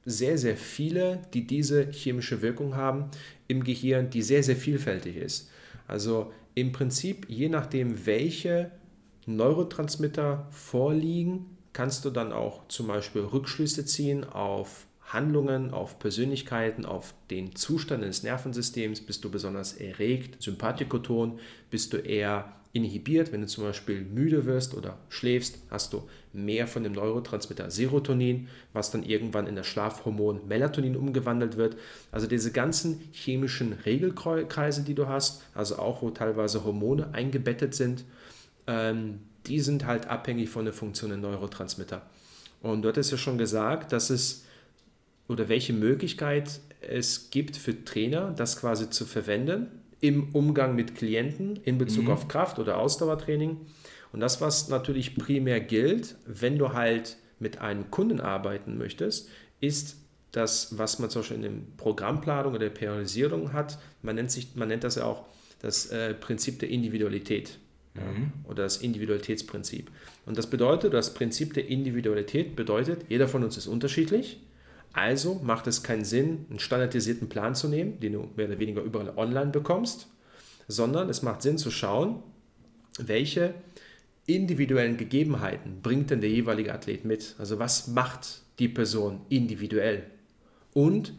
sehr, 0.05 0.37
sehr 0.37 0.55
viele, 0.55 1.21
die 1.33 1.45
diese 1.45 1.91
chemische 1.91 2.41
Wirkung 2.41 2.75
haben 2.75 3.11
im 3.49 3.63
Gehirn, 3.63 4.09
die 4.09 4.21
sehr, 4.21 4.43
sehr 4.43 4.55
vielfältig 4.55 5.17
ist. 5.17 5.49
Also 5.85 6.31
im 6.55 6.71
Prinzip, 6.71 7.25
je 7.29 7.49
nachdem, 7.49 8.05
welche 8.05 8.71
Neurotransmitter 9.25 10.47
vorliegen, 10.49 11.56
kannst 11.73 12.05
du 12.05 12.09
dann 12.09 12.31
auch 12.31 12.67
zum 12.67 12.87
Beispiel 12.87 13.21
Rückschlüsse 13.21 13.85
ziehen 13.85 14.23
auf 14.23 14.87
Handlungen, 15.07 15.71
auf 15.71 15.99
Persönlichkeiten, 15.99 16.85
auf 16.85 17.13
den 17.31 17.55
Zustand 17.55 18.03
des 18.03 18.23
Nervensystems. 18.23 19.01
Bist 19.01 19.23
du 19.23 19.31
besonders 19.31 19.73
erregt, 19.73 20.41
sympathikoton? 20.41 21.39
Bist 21.69 21.93
du 21.93 21.97
eher 21.97 22.53
inhibiert? 22.73 23.31
Wenn 23.31 23.41
du 23.41 23.47
zum 23.47 23.63
Beispiel 23.63 24.01
müde 24.01 24.45
wirst 24.45 24.75
oder 24.75 24.97
schläfst, 25.07 25.59
hast 25.69 25.93
du 25.93 26.03
mehr 26.33 26.67
von 26.67 26.83
dem 26.83 26.91
Neurotransmitter 26.91 27.71
Serotonin, 27.71 28.49
was 28.73 28.91
dann 28.91 29.03
irgendwann 29.03 29.47
in 29.47 29.55
das 29.55 29.67
Schlafhormon 29.67 30.45
Melatonin 30.47 30.97
umgewandelt 30.97 31.55
wird. 31.55 31.77
Also 32.11 32.27
diese 32.27 32.51
ganzen 32.51 32.99
chemischen 33.11 33.73
Regelkreise, 33.73 34.83
die 34.83 34.93
du 34.93 35.07
hast, 35.07 35.41
also 35.55 35.77
auch 35.77 36.01
wo 36.01 36.09
teilweise 36.09 36.65
Hormone 36.65 37.13
eingebettet 37.13 37.73
sind, 37.75 38.03
ähm, 38.67 39.19
die 39.47 39.59
sind 39.59 39.85
halt 39.85 40.07
abhängig 40.07 40.49
von 40.49 40.65
der 40.65 40.73
Funktion 40.73 41.09
der 41.09 41.19
Neurotransmitter. 41.19 42.01
Und 42.61 42.81
dort 42.81 42.97
ist 42.97 43.11
ja 43.11 43.17
schon 43.17 43.37
gesagt, 43.37 43.91
dass 43.91 44.09
es 44.09 44.45
oder 45.27 45.49
welche 45.49 45.73
Möglichkeit 45.73 46.61
es 46.81 47.29
gibt 47.31 47.57
für 47.57 47.83
Trainer, 47.83 48.33
das 48.35 48.59
quasi 48.59 48.89
zu 48.89 49.05
verwenden 49.05 49.67
im 49.99 50.29
Umgang 50.33 50.75
mit 50.75 50.95
Klienten 50.95 51.57
in 51.63 51.77
Bezug 51.77 52.05
mhm. 52.05 52.11
auf 52.11 52.27
Kraft- 52.27 52.59
oder 52.59 52.77
Ausdauertraining. 52.77 53.57
Und 54.13 54.19
das, 54.19 54.41
was 54.41 54.69
natürlich 54.69 55.15
primär 55.15 55.59
gilt, 55.59 56.15
wenn 56.25 56.57
du 56.57 56.73
halt 56.73 57.17
mit 57.39 57.59
einem 57.59 57.91
Kunden 57.91 58.21
arbeiten 58.21 58.77
möchtest, 58.77 59.29
ist 59.59 59.97
das, 60.31 60.77
was 60.77 60.99
man 60.99 61.09
zum 61.09 61.21
Beispiel 61.21 61.37
in 61.37 61.43
der 61.43 61.51
Programmplanung 61.77 62.53
oder 62.53 62.69
der 62.69 62.69
Priorisierung 62.69 63.53
hat. 63.53 63.79
Man 64.01 64.15
nennt, 64.15 64.31
sich, 64.31 64.55
man 64.55 64.67
nennt 64.67 64.83
das 64.83 64.95
ja 64.95 65.05
auch 65.05 65.25
das 65.59 65.87
äh, 65.87 66.13
Prinzip 66.13 66.59
der 66.59 66.69
Individualität 66.69 67.57
mhm. 68.01 68.31
oder 68.45 68.63
das 68.63 68.77
Individualitätsprinzip. 68.77 69.91
Und 70.25 70.37
das 70.37 70.49
bedeutet, 70.49 70.93
das 70.93 71.13
Prinzip 71.13 71.53
der 71.53 71.67
Individualität 71.67 72.55
bedeutet, 72.55 73.05
jeder 73.09 73.27
von 73.27 73.43
uns 73.43 73.57
ist 73.57 73.67
unterschiedlich. 73.67 74.41
Also 74.93 75.35
macht 75.43 75.67
es 75.67 75.83
keinen 75.83 76.05
Sinn, 76.05 76.45
einen 76.49 76.59
standardisierten 76.59 77.29
Plan 77.29 77.55
zu 77.55 77.67
nehmen, 77.67 77.99
den 77.99 78.13
du 78.13 78.29
mehr 78.35 78.47
oder 78.47 78.59
weniger 78.59 78.81
überall 78.81 79.13
online 79.15 79.51
bekommst, 79.51 80.07
sondern 80.67 81.09
es 81.09 81.21
macht 81.21 81.41
Sinn 81.41 81.57
zu 81.57 81.71
schauen, 81.71 82.23
welche 82.99 83.53
individuellen 84.25 84.97
Gegebenheiten 84.97 85.81
bringt 85.81 86.09
denn 86.09 86.21
der 86.21 86.29
jeweilige 86.29 86.73
Athlet 86.73 87.05
mit? 87.05 87.35
Also 87.37 87.59
was 87.59 87.87
macht 87.87 88.41
die 88.59 88.67
Person 88.67 89.21
individuell? 89.29 90.03
Und 90.73 91.13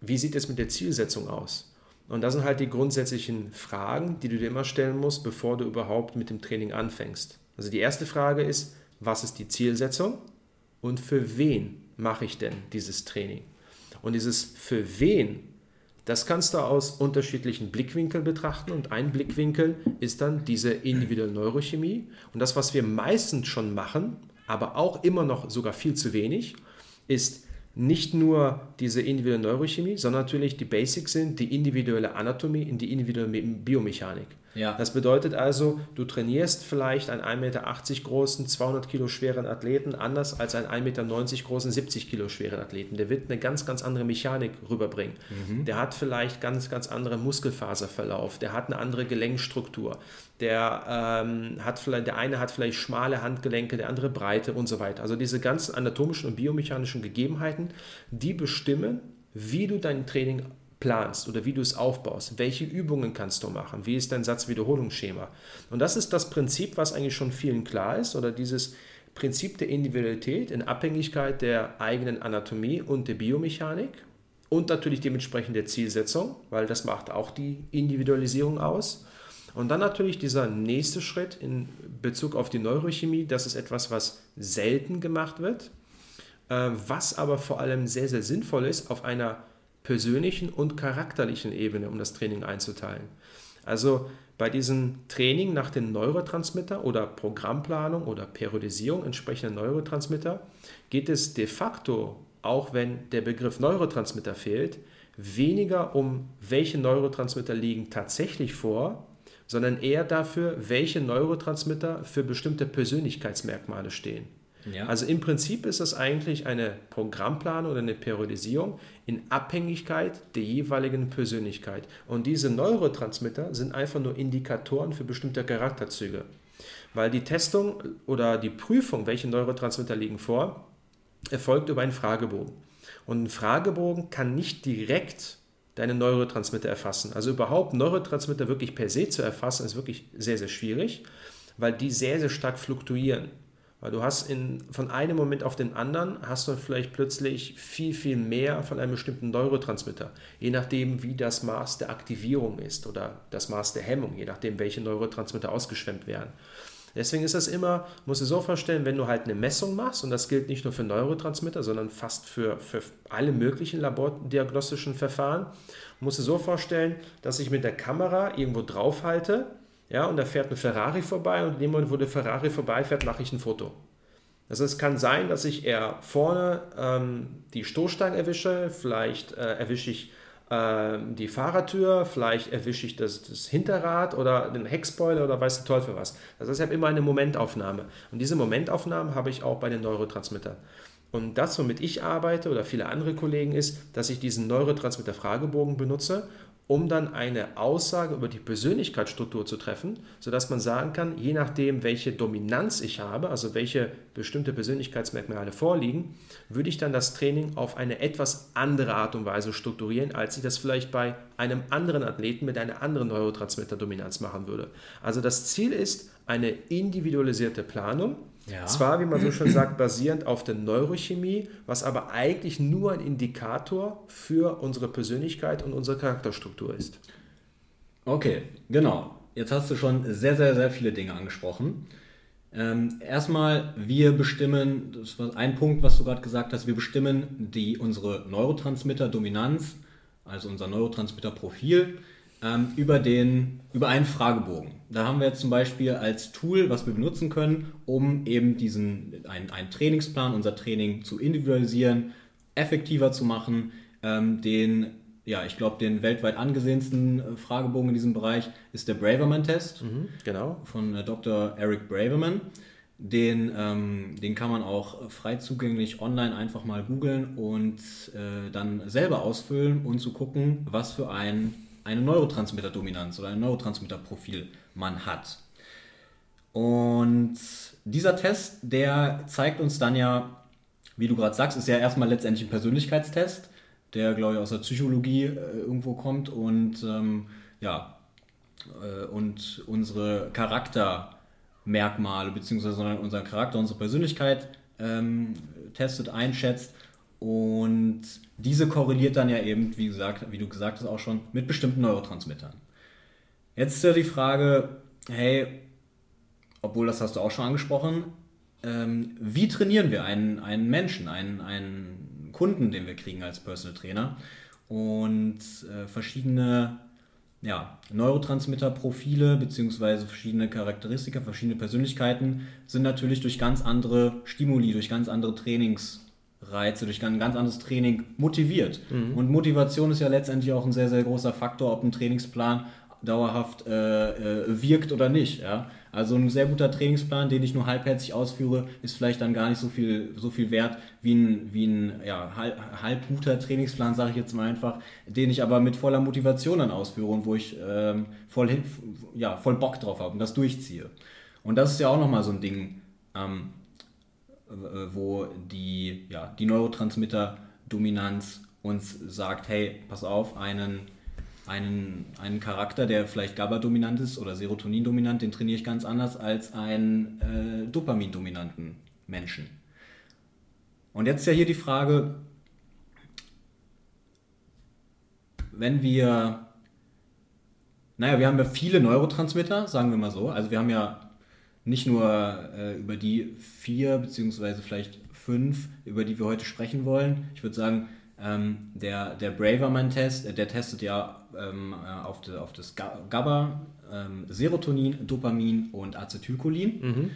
wie 0.00 0.18
sieht 0.18 0.34
es 0.34 0.48
mit 0.48 0.58
der 0.58 0.68
Zielsetzung 0.68 1.28
aus? 1.28 1.67
Und 2.08 2.22
das 2.22 2.34
sind 2.34 2.44
halt 2.44 2.60
die 2.60 2.70
grundsätzlichen 2.70 3.52
Fragen, 3.52 4.18
die 4.20 4.28
du 4.28 4.38
dir 4.38 4.48
immer 4.48 4.64
stellen 4.64 4.96
musst, 4.96 5.22
bevor 5.24 5.56
du 5.56 5.64
überhaupt 5.64 6.16
mit 6.16 6.30
dem 6.30 6.40
Training 6.40 6.72
anfängst. 6.72 7.38
Also 7.56 7.70
die 7.70 7.78
erste 7.78 8.06
Frage 8.06 8.42
ist, 8.42 8.74
was 9.00 9.24
ist 9.24 9.38
die 9.38 9.48
Zielsetzung 9.48 10.18
und 10.80 11.00
für 11.00 11.36
wen 11.36 11.82
mache 11.96 12.24
ich 12.24 12.38
denn 12.38 12.54
dieses 12.72 13.04
Training? 13.04 13.42
Und 14.00 14.14
dieses 14.14 14.44
für 14.44 15.00
wen, 15.00 15.40
das 16.04 16.24
kannst 16.24 16.54
du 16.54 16.58
aus 16.58 16.92
unterschiedlichen 16.92 17.70
Blickwinkeln 17.70 18.24
betrachten 18.24 18.72
und 18.72 18.90
ein 18.90 19.12
Blickwinkel 19.12 19.76
ist 20.00 20.20
dann 20.22 20.44
diese 20.44 20.70
individuelle 20.72 21.32
Neurochemie 21.32 22.06
und 22.32 22.40
das, 22.40 22.56
was 22.56 22.72
wir 22.72 22.82
meistens 22.82 23.48
schon 23.48 23.74
machen, 23.74 24.16
aber 24.46 24.76
auch 24.76 25.04
immer 25.04 25.24
noch 25.24 25.50
sogar 25.50 25.74
viel 25.74 25.94
zu 25.94 26.14
wenig, 26.14 26.56
ist 27.06 27.47
nicht 27.78 28.12
nur 28.12 28.60
diese 28.80 29.00
individuelle 29.00 29.42
Neurochemie, 29.42 29.96
sondern 29.96 30.22
natürlich 30.22 30.56
die 30.56 30.64
Basics 30.64 31.12
sind 31.12 31.38
die 31.38 31.54
individuelle 31.54 32.16
Anatomie 32.16 32.68
und 32.68 32.78
die 32.78 32.92
individuelle 32.92 33.28
Biomechanik. 33.28 34.26
Ja. 34.54 34.76
Das 34.76 34.92
bedeutet 34.92 35.34
also, 35.34 35.78
du 35.94 36.04
trainierst 36.04 36.64
vielleicht 36.64 37.10
einen 37.10 37.22
1,80 37.22 37.36
Meter 37.36 37.62
großen, 38.02 38.48
200 38.48 38.88
Kilo 38.88 39.06
schweren 39.06 39.46
Athleten 39.46 39.94
anders 39.94 40.40
als 40.40 40.56
einen 40.56 40.66
1,90 40.66 40.80
Meter 40.80 41.04
großen, 41.44 41.70
70 41.70 42.10
Kilo 42.10 42.28
schweren 42.28 42.58
Athleten. 42.58 42.96
Der 42.96 43.08
wird 43.08 43.30
eine 43.30 43.38
ganz, 43.38 43.64
ganz 43.64 43.84
andere 43.84 44.04
Mechanik 44.04 44.50
rüberbringen. 44.68 45.14
Mhm. 45.46 45.64
Der 45.64 45.78
hat 45.78 45.94
vielleicht 45.94 46.40
ganz, 46.40 46.70
ganz 46.70 46.88
andere 46.88 47.16
Muskelfaserverlauf. 47.16 48.38
Der 48.38 48.52
hat 48.52 48.66
eine 48.66 48.78
andere 48.78 49.04
Gelenkstruktur. 49.04 49.98
Der, 50.40 51.24
ähm, 51.26 51.64
hat 51.64 51.80
vielleicht, 51.80 52.06
der 52.06 52.16
eine 52.16 52.38
hat 52.38 52.52
vielleicht 52.52 52.78
schmale 52.78 53.22
Handgelenke, 53.22 53.76
der 53.76 53.88
andere 53.88 54.08
breite 54.08 54.52
und 54.52 54.68
so 54.68 54.78
weiter. 54.78 55.02
Also 55.02 55.16
diese 55.16 55.40
ganzen 55.40 55.74
anatomischen 55.74 56.30
und 56.30 56.36
biomechanischen 56.36 57.02
Gegebenheiten, 57.02 57.70
die 58.12 58.34
bestimmen, 58.34 59.00
wie 59.34 59.66
du 59.66 59.78
dein 59.78 60.06
Training 60.06 60.42
planst 60.80 61.28
oder 61.28 61.44
wie 61.44 61.52
du 61.52 61.60
es 61.60 61.76
aufbaust. 61.76 62.38
Welche 62.38 62.64
Übungen 62.64 63.12
kannst 63.14 63.42
du 63.42 63.50
machen? 63.50 63.84
Wie 63.84 63.96
ist 63.96 64.12
dein 64.12 64.24
Satzwiederholungsschema? 64.24 65.28
Und 65.70 65.80
das 65.80 65.96
ist 65.96 66.12
das 66.12 66.30
Prinzip, 66.30 66.76
was 66.76 66.92
eigentlich 66.92 67.16
schon 67.16 67.32
vielen 67.32 67.64
klar 67.64 67.98
ist 67.98 68.14
oder 68.14 68.30
dieses 68.30 68.76
Prinzip 69.14 69.58
der 69.58 69.68
Individualität 69.68 70.50
in 70.52 70.62
Abhängigkeit 70.62 71.42
der 71.42 71.80
eigenen 71.80 72.22
Anatomie 72.22 72.80
und 72.80 73.08
der 73.08 73.14
Biomechanik 73.14 73.90
und 74.48 74.68
natürlich 74.68 75.00
dementsprechend 75.00 75.56
der 75.56 75.66
Zielsetzung, 75.66 76.36
weil 76.50 76.66
das 76.66 76.84
macht 76.84 77.10
auch 77.10 77.32
die 77.32 77.64
Individualisierung 77.72 78.58
aus. 78.58 79.04
Und 79.58 79.70
dann 79.70 79.80
natürlich 79.80 80.20
dieser 80.20 80.46
nächste 80.46 81.00
Schritt 81.00 81.36
in 81.40 81.68
Bezug 82.00 82.36
auf 82.36 82.48
die 82.48 82.60
Neurochemie, 82.60 83.26
das 83.26 83.44
ist 83.44 83.56
etwas, 83.56 83.90
was 83.90 84.22
selten 84.36 85.00
gemacht 85.00 85.40
wird, 85.40 85.72
äh, 86.48 86.70
was 86.86 87.18
aber 87.18 87.38
vor 87.38 87.58
allem 87.58 87.88
sehr, 87.88 88.06
sehr 88.06 88.22
sinnvoll 88.22 88.66
ist 88.66 88.88
auf 88.88 89.04
einer 89.04 89.42
persönlichen 89.82 90.50
und 90.50 90.76
charakterlichen 90.76 91.50
Ebene, 91.50 91.88
um 91.88 91.98
das 91.98 92.12
Training 92.12 92.44
einzuteilen. 92.44 93.02
Also 93.64 94.08
bei 94.38 94.48
diesem 94.48 95.00
Training 95.08 95.54
nach 95.54 95.70
den 95.70 95.90
Neurotransmitter 95.90 96.84
oder 96.84 97.08
Programmplanung 97.08 98.04
oder 98.04 98.26
Periodisierung 98.26 99.04
entsprechender 99.04 99.60
Neurotransmitter 99.60 100.38
geht 100.88 101.08
es 101.08 101.34
de 101.34 101.48
facto, 101.48 102.14
auch 102.42 102.74
wenn 102.74 103.10
der 103.10 103.22
Begriff 103.22 103.58
Neurotransmitter 103.58 104.36
fehlt, 104.36 104.78
weniger 105.16 105.96
um 105.96 106.28
welche 106.40 106.78
Neurotransmitter 106.78 107.54
liegen 107.54 107.90
tatsächlich 107.90 108.54
vor, 108.54 109.07
sondern 109.48 109.80
eher 109.80 110.04
dafür, 110.04 110.56
welche 110.60 111.00
Neurotransmitter 111.00 112.04
für 112.04 112.22
bestimmte 112.22 112.66
Persönlichkeitsmerkmale 112.66 113.90
stehen. 113.90 114.26
Ja. 114.72 114.86
Also 114.86 115.06
im 115.06 115.20
Prinzip 115.20 115.66
ist 115.66 115.80
es 115.80 115.94
eigentlich 115.94 116.46
eine 116.46 116.74
Programmplanung 116.90 117.72
oder 117.72 117.80
eine 117.80 117.94
Periodisierung 117.94 118.78
in 119.06 119.22
Abhängigkeit 119.30 120.20
der 120.34 120.42
jeweiligen 120.42 121.08
Persönlichkeit. 121.10 121.88
Und 122.06 122.26
diese 122.26 122.50
Neurotransmitter 122.50 123.54
sind 123.54 123.74
einfach 123.74 124.00
nur 124.00 124.16
Indikatoren 124.16 124.92
für 124.92 125.04
bestimmte 125.04 125.42
Charakterzüge. 125.44 126.24
Weil 126.92 127.10
die 127.10 127.24
Testung 127.24 127.82
oder 128.06 128.36
die 128.36 128.50
Prüfung, 128.50 129.06
welche 129.06 129.28
Neurotransmitter 129.28 129.96
liegen 129.96 130.18
vor, 130.18 130.68
erfolgt 131.30 131.70
über 131.70 131.82
einen 131.82 131.92
Fragebogen. 131.92 132.52
Und 133.06 133.24
ein 133.24 133.28
Fragebogen 133.28 134.10
kann 134.10 134.34
nicht 134.34 134.64
direkt 134.66 135.37
deine 135.78 135.94
Neurotransmitter 135.94 136.68
erfassen. 136.68 137.12
Also 137.14 137.30
überhaupt 137.30 137.72
Neurotransmitter 137.72 138.48
wirklich 138.48 138.74
per 138.74 138.88
se 138.88 139.08
zu 139.08 139.22
erfassen, 139.22 139.64
ist 139.64 139.76
wirklich 139.76 140.06
sehr, 140.16 140.36
sehr 140.36 140.48
schwierig, 140.48 141.04
weil 141.56 141.72
die 141.72 141.90
sehr, 141.90 142.18
sehr 142.18 142.28
stark 142.28 142.58
fluktuieren. 142.58 143.30
Weil 143.80 143.92
du 143.92 144.02
hast 144.02 144.28
in, 144.28 144.64
von 144.72 144.90
einem 144.90 145.16
Moment 145.16 145.44
auf 145.44 145.54
den 145.54 145.74
anderen, 145.74 146.18
hast 146.22 146.48
du 146.48 146.56
vielleicht 146.56 146.92
plötzlich 146.92 147.54
viel, 147.60 147.94
viel 147.94 148.16
mehr 148.16 148.64
von 148.64 148.80
einem 148.80 148.90
bestimmten 148.90 149.30
Neurotransmitter. 149.30 150.10
Je 150.40 150.50
nachdem, 150.50 151.04
wie 151.04 151.14
das 151.14 151.44
Maß 151.44 151.78
der 151.78 151.90
Aktivierung 151.90 152.58
ist 152.58 152.88
oder 152.88 153.20
das 153.30 153.48
Maß 153.48 153.74
der 153.74 153.84
Hemmung, 153.84 154.16
je 154.16 154.24
nachdem, 154.24 154.58
welche 154.58 154.80
Neurotransmitter 154.80 155.52
ausgeschwemmt 155.52 156.08
werden. 156.08 156.32
Deswegen 156.94 157.24
ist 157.24 157.34
das 157.34 157.48
immer, 157.48 157.86
musst 158.06 158.20
du 158.20 158.24
so 158.24 158.40
vorstellen, 158.40 158.84
wenn 158.84 158.96
du 158.96 159.06
halt 159.06 159.24
eine 159.24 159.34
Messung 159.34 159.76
machst, 159.76 160.04
und 160.04 160.10
das 160.10 160.28
gilt 160.28 160.48
nicht 160.48 160.64
nur 160.64 160.72
für 160.72 160.84
Neurotransmitter, 160.84 161.62
sondern 161.62 161.90
fast 161.90 162.26
für, 162.26 162.58
für 162.58 162.82
alle 163.08 163.32
möglichen 163.32 163.80
labordiagnostischen 163.80 164.94
Verfahren, 164.94 165.46
musst 166.00 166.18
du 166.18 166.22
so 166.22 166.38
vorstellen, 166.38 166.96
dass 167.22 167.40
ich 167.40 167.50
mit 167.50 167.64
der 167.64 167.76
Kamera 167.76 168.36
irgendwo 168.36 168.62
drauf 168.62 169.02
halte 169.02 169.46
ja, 169.88 170.04
und 170.06 170.16
da 170.16 170.24
fährt 170.24 170.50
ein 170.50 170.56
Ferrari 170.56 171.02
vorbei 171.02 171.44
und 171.44 171.54
in 171.54 171.58
dem 171.60 171.70
Moment, 171.70 171.90
wo 171.90 171.96
der 171.96 172.08
Ferrari 172.08 172.50
vorbeifährt, 172.50 173.04
mache 173.04 173.22
ich 173.22 173.32
ein 173.32 173.38
Foto. 173.38 173.72
Also 174.48 174.64
es 174.64 174.78
kann 174.78 174.98
sein, 174.98 175.28
dass 175.28 175.44
ich 175.44 175.64
eher 175.64 175.98
vorne 176.00 176.62
ähm, 176.76 177.44
die 177.54 177.64
Stoßstange 177.64 178.16
erwische, 178.16 178.70
vielleicht 178.70 179.32
äh, 179.32 179.56
erwische 179.58 179.90
ich 179.90 180.12
äh, 180.50 180.98
die 181.14 181.28
Fahrertür, 181.28 182.06
vielleicht 182.06 182.52
erwische 182.52 182.86
ich 182.86 182.96
das, 182.96 183.22
das, 183.22 183.46
Hinterrad 183.46 184.16
oder 184.16 184.50
den 184.50 184.66
Heckspoiler 184.66 185.24
oder 185.24 185.40
weiß 185.40 185.58
der 185.58 185.66
Teufel 185.66 185.96
was. 185.96 186.16
Das 186.38 186.48
ich 186.48 186.60
habe 186.62 186.74
immer 186.74 186.86
eine 186.86 187.00
Momentaufnahme. 187.00 187.84
Und 188.10 188.18
diese 188.18 188.36
Momentaufnahmen 188.36 189.14
habe 189.14 189.30
ich 189.30 189.42
auch 189.42 189.60
bei 189.60 189.68
den 189.68 189.82
Neurotransmittern. 189.82 190.56
Und 191.10 191.38
das, 191.38 191.58
womit 191.58 191.80
ich 191.80 192.02
arbeite 192.02 192.50
oder 192.50 192.64
viele 192.64 192.86
andere 192.86 193.14
Kollegen, 193.14 193.52
ist, 193.52 193.78
dass 193.94 194.10
ich 194.10 194.20
diesen 194.20 194.46
Neurotransmitter-Fragebogen 194.46 195.76
benutze 195.76 196.28
um 196.68 196.86
dann 196.86 197.14
eine 197.14 197.56
Aussage 197.56 198.14
über 198.14 198.28
die 198.28 198.38
Persönlichkeitsstruktur 198.38 199.46
zu 199.46 199.56
treffen, 199.56 199.98
sodass 200.20 200.50
man 200.50 200.60
sagen 200.60 200.92
kann, 200.92 201.16
je 201.16 201.32
nachdem, 201.32 201.82
welche 201.82 202.12
Dominanz 202.12 202.82
ich 202.82 203.00
habe, 203.00 203.30
also 203.30 203.54
welche 203.54 203.90
bestimmte 204.12 204.52
Persönlichkeitsmerkmale 204.52 205.50
vorliegen, 205.50 206.14
würde 206.50 206.68
ich 206.68 206.76
dann 206.76 206.92
das 206.92 207.14
Training 207.14 207.56
auf 207.56 207.78
eine 207.78 208.00
etwas 208.00 208.50
andere 208.52 208.94
Art 208.94 209.14
und 209.14 209.24
Weise 209.24 209.54
strukturieren, 209.54 210.14
als 210.14 210.36
ich 210.36 210.42
das 210.42 210.58
vielleicht 210.58 210.92
bei 210.92 211.16
einem 211.38 211.62
anderen 211.70 212.02
Athleten 212.02 212.44
mit 212.44 212.58
einer 212.58 212.82
anderen 212.82 213.08
Neurotransmitter-Dominanz 213.08 214.20
machen 214.20 214.46
würde. 214.46 214.68
Also 215.02 215.22
das 215.22 215.46
Ziel 215.46 215.72
ist 215.72 216.10
eine 216.26 216.50
individualisierte 216.50 217.62
Planung, 217.62 218.16
ja. 218.50 218.66
Zwar, 218.66 219.00
wie 219.00 219.04
man 219.04 219.20
so 219.20 219.30
schön 219.30 219.50
sagt, 219.50 219.76
basierend 219.76 220.26
auf 220.26 220.44
der 220.44 220.54
Neurochemie, 220.54 221.48
was 221.66 221.82
aber 221.82 222.10
eigentlich 222.10 222.60
nur 222.60 222.92
ein 222.92 223.00
Indikator 223.00 224.04
für 224.08 224.60
unsere 224.60 224.88
Persönlichkeit 224.88 225.62
und 225.62 225.72
unsere 225.72 225.98
Charakterstruktur 225.98 226.74
ist. 226.74 226.98
Okay, 228.04 228.42
genau. 228.68 229.14
Jetzt 229.34 229.52
hast 229.52 229.70
du 229.70 229.76
schon 229.76 230.02
sehr, 230.12 230.36
sehr, 230.36 230.54
sehr 230.54 230.70
viele 230.70 230.92
Dinge 230.92 231.12
angesprochen. 231.14 231.86
Ähm, 232.52 233.00
erstmal, 233.06 233.74
wir 233.76 234.12
bestimmen, 234.12 234.96
das 234.98 235.18
war 235.18 235.36
ein 235.36 235.54
Punkt, 235.54 235.82
was 235.82 235.98
du 235.98 236.04
gerade 236.04 236.22
gesagt 236.22 236.52
hast, 236.52 236.66
wir 236.66 236.74
bestimmen 236.74 237.50
die, 237.52 237.76
unsere 237.76 238.26
Neurotransmitter-Dominanz, 238.28 239.76
also 240.24 240.48
unser 240.48 240.66
Neurotransmitter-Profil 240.66 241.98
ähm, 242.42 242.72
über, 242.76 242.98
den, 242.98 243.60
über 243.72 243.88
einen 243.88 244.04
Fragebogen. 244.04 244.72
Da 244.90 245.06
haben 245.06 245.20
wir 245.20 245.26
jetzt 245.26 245.40
zum 245.40 245.50
Beispiel 245.50 245.90
als 245.90 246.32
Tool, 246.32 246.70
was 246.70 246.86
wir 246.86 246.94
benutzen 246.94 247.28
können, 247.28 247.72
um 247.84 248.26
eben 248.26 248.56
diesen, 248.56 249.26
einen, 249.28 249.50
einen 249.50 249.70
Trainingsplan, 249.70 250.34
unser 250.34 250.56
Training 250.56 251.04
zu 251.04 251.18
individualisieren, 251.18 252.12
effektiver 252.54 253.12
zu 253.12 253.24
machen, 253.24 253.72
ähm, 254.02 254.40
den 254.40 254.98
ja, 255.28 255.44
ich 255.44 255.58
glaube, 255.58 255.76
den 255.78 256.00
weltweit 256.00 256.38
angesehensten 256.38 257.20
äh, 257.20 257.36
Fragebogen 257.36 257.90
in 257.90 257.94
diesem 257.94 258.14
Bereich 258.14 258.48
ist 258.72 258.88
der 258.88 258.94
Braverman-Test. 258.94 259.82
Mhm, 259.82 260.08
genau. 260.24 260.62
Von 260.64 260.94
äh, 260.94 261.04
Dr. 261.04 261.54
Eric 261.58 261.86
Braverman. 261.86 262.40
Den, 262.96 263.52
ähm, 263.54 264.16
den 264.20 264.34
kann 264.34 264.50
man 264.50 264.62
auch 264.62 265.10
frei 265.10 265.36
zugänglich 265.36 266.00
online 266.00 266.34
einfach 266.34 266.64
mal 266.64 266.82
googeln 266.82 267.36
und 267.36 267.78
äh, 268.14 268.50
dann 268.50 268.88
selber 268.88 269.22
ausfüllen 269.22 269.84
und 269.84 270.00
zu 270.00 270.12
gucken, 270.12 270.66
was 270.68 270.92
für 270.94 271.10
ein 271.10 271.54
eine 271.88 272.02
Neurotransmitter-Dominanz 272.02 273.18
oder 273.18 273.28
ein 273.28 273.40
Neurotransmitter-Profil 273.40 274.48
man 274.74 275.06
hat. 275.06 275.38
Und 276.52 277.38
dieser 277.84 278.16
Test, 278.16 278.58
der 278.62 279.24
zeigt 279.26 279.60
uns 279.60 279.78
dann 279.78 279.96
ja, 279.96 280.36
wie 280.96 281.08
du 281.08 281.16
gerade 281.16 281.34
sagst, 281.34 281.56
ist 281.56 281.66
ja 281.66 281.78
erstmal 281.78 282.08
letztendlich 282.08 282.46
ein 282.46 282.50
Persönlichkeitstest, 282.50 283.48
der, 283.94 284.14
glaube 284.14 284.34
ich, 284.34 284.40
aus 284.40 284.50
der 284.50 284.58
Psychologie 284.58 285.24
äh, 285.24 285.60
irgendwo 285.60 285.94
kommt 285.94 286.28
und 286.28 286.82
ähm, 286.82 287.26
ja, 287.60 287.96
äh, 288.82 289.06
und 289.06 289.62
unsere 289.66 290.30
Charaktermerkmale 290.32 292.32
beziehungsweise 292.32 292.98
unseren 292.98 293.24
Charakter, 293.24 293.58
unsere 293.58 293.78
Persönlichkeit 293.78 294.48
ähm, 294.78 295.32
testet, 295.72 296.10
einschätzt 296.10 296.74
und 297.20 298.02
diese 298.36 298.68
korreliert 298.68 299.16
dann 299.16 299.28
ja 299.28 299.38
eben, 299.38 299.76
wie, 299.76 299.88
gesagt, 299.88 300.30
wie 300.30 300.38
du 300.38 300.48
gesagt 300.48 300.78
hast, 300.78 300.86
auch 300.86 300.98
schon 300.98 301.20
mit 301.32 301.46
bestimmten 301.46 301.80
Neurotransmittern. 301.80 302.54
Jetzt 303.56 303.76
ist 303.76 303.84
ja 303.84 303.92
die 303.92 304.04
Frage, 304.04 304.68
hey, 305.08 305.60
obwohl 306.62 306.86
das 306.86 307.00
hast 307.00 307.16
du 307.16 307.20
auch 307.20 307.30
schon 307.30 307.46
angesprochen, 307.46 308.04
ähm, 308.62 309.16
wie 309.20 309.48
trainieren 309.48 309.90
wir 309.90 310.04
einen, 310.04 310.38
einen 310.38 310.68
Menschen, 310.70 311.08
einen, 311.08 311.40
einen 311.40 312.30
Kunden, 312.32 312.70
den 312.70 312.86
wir 312.86 312.94
kriegen 312.94 313.22
als 313.22 313.40
Personal 313.40 313.76
Trainer? 313.76 314.16
Und 314.68 315.38
äh, 315.38 315.86
verschiedene 315.88 316.78
ja, 317.40 317.78
Neurotransmitter-Profile 317.92 319.36
bzw. 319.36 320.06
verschiedene 320.06 320.50
Charakteristika, 320.50 321.20
verschiedene 321.20 321.56
Persönlichkeiten 321.56 322.46
sind 322.66 322.82
natürlich 322.82 323.20
durch 323.20 323.38
ganz 323.38 323.62
andere 323.62 324.20
Stimuli, 324.24 324.72
durch 324.72 324.88
ganz 324.88 325.08
andere 325.08 325.34
Trainings- 325.34 326.07
Reize, 326.42 326.84
durch 326.84 327.04
ein 327.04 327.18
ganz 327.18 327.36
anderes 327.36 327.58
Training 327.58 328.04
motiviert. 328.16 328.80
Mhm. 328.90 329.16
Und 329.16 329.30
Motivation 329.30 329.90
ist 329.90 330.00
ja 330.00 330.08
letztendlich 330.08 330.52
auch 330.52 330.64
ein 330.64 330.72
sehr, 330.72 330.88
sehr 330.88 331.02
großer 331.02 331.32
Faktor, 331.32 331.72
ob 331.72 331.82
ein 331.82 331.92
Trainingsplan 331.92 332.66
dauerhaft 333.02 333.66
äh, 333.66 334.42
äh, 334.42 334.62
wirkt 334.62 334.92
oder 334.92 335.08
nicht. 335.08 335.40
Ja? 335.40 335.70
Also 335.92 336.16
ein 336.16 336.28
sehr 336.30 336.46
guter 336.46 336.70
Trainingsplan, 336.70 337.28
den 337.28 337.42
ich 337.42 337.54
nur 337.54 337.66
halbherzig 337.66 338.12
ausführe, 338.12 338.68
ist 338.82 338.96
vielleicht 338.96 339.20
dann 339.20 339.34
gar 339.34 339.48
nicht 339.48 339.58
so 339.58 339.68
viel, 339.68 340.12
so 340.16 340.30
viel 340.30 340.50
wert 340.50 340.78
wie 341.02 341.14
ein, 341.14 341.52
wie 341.52 341.66
ein 341.66 342.00
ja, 342.04 342.32
halb, 342.36 342.58
halb 342.82 343.08
guter 343.08 343.38
Trainingsplan, 343.38 343.94
sage 343.94 344.10
ich 344.10 344.16
jetzt 344.16 344.34
mal 344.34 344.48
einfach, 344.48 344.80
den 345.06 345.30
ich 345.30 345.42
aber 345.42 345.60
mit 345.60 345.76
voller 345.76 346.00
Motivation 346.00 346.58
dann 346.58 346.70
ausführe 346.70 347.08
und 347.08 347.24
wo 347.24 347.34
ich 347.34 347.56
ähm, 347.66 348.06
voll, 348.28 348.62
ja, 349.14 349.36
voll 349.36 349.56
Bock 349.56 349.80
drauf 349.80 350.00
habe 350.00 350.12
und 350.12 350.18
das 350.18 350.34
durchziehe. 350.34 350.90
Und 351.42 351.56
das 351.56 351.72
ist 351.72 351.80
ja 351.80 351.88
auch 351.88 351.98
nochmal 351.98 352.22
so 352.22 352.32
ein 352.32 352.40
Ding. 352.40 352.82
Ähm, 353.14 353.50
äh, 353.50 353.57
wo 354.92 355.26
die, 355.50 356.06
ja, 356.08 356.34
die 356.38 356.46
Neurotransmitter-Dominanz 356.46 358.42
uns 358.62 358.98
sagt, 359.06 359.48
hey, 359.48 359.80
pass 359.88 360.04
auf, 360.04 360.36
einen, 360.36 360.80
einen, 361.46 362.06
einen 362.20 362.40
Charakter, 362.40 362.86
der 362.86 363.06
vielleicht 363.06 363.36
GABA-dominant 363.36 364.00
ist 364.00 364.18
oder 364.18 364.34
Serotonin-dominant, 364.36 365.22
den 365.22 365.32
trainiere 365.32 365.58
ich 365.58 365.64
ganz 365.64 365.84
anders 365.84 366.16
als 366.16 366.52
einen 366.52 367.20
äh, 367.20 367.66
Dopamin-dominanten 367.70 368.76
Menschen. 369.06 369.48
Und 370.92 371.06
jetzt 371.06 371.20
ist 371.20 371.26
ja 371.26 371.32
hier 371.32 371.46
die 371.46 371.54
Frage, 371.54 372.16
wenn 375.52 375.82
wir, 375.82 376.46
naja, 377.96 378.18
wir 378.18 378.26
haben 378.26 378.38
ja 378.38 378.44
viele 378.44 378.80
Neurotransmitter, 378.80 379.68
sagen 379.68 379.90
wir 379.90 379.98
mal 379.98 380.10
so, 380.10 380.30
also 380.30 380.50
wir 380.50 380.58
haben 380.58 380.70
ja 380.70 381.07
nicht 381.68 381.86
nur 381.86 382.48
äh, 382.56 382.76
über 382.76 382.96
die 382.96 383.34
vier 383.38 383.98
beziehungsweise 383.98 384.62
vielleicht 384.62 384.98
fünf, 385.12 385.68
über 385.84 386.04
die 386.04 386.18
wir 386.18 386.24
heute 386.24 386.44
sprechen 386.44 386.84
wollen. 386.84 387.28
Ich 387.34 387.42
würde 387.42 387.54
sagen, 387.54 387.88
ähm, 388.20 388.70
der, 388.74 389.14
der 389.14 389.30
Braverman-Test, 389.30 390.26
äh, 390.26 390.32
der 390.32 390.48
testet 390.48 390.80
ja 390.82 391.26
ähm, 391.38 391.74
äh, 391.74 392.06
auf, 392.06 392.22
de, 392.22 392.36
auf 392.36 392.52
das 392.52 392.74
GABA, 392.74 393.60
ähm, 393.92 394.24
Serotonin, 394.28 395.06
Dopamin 395.06 395.68
und 395.72 395.94
Acetylcholin. 395.94 396.80
Mhm. 396.80 397.10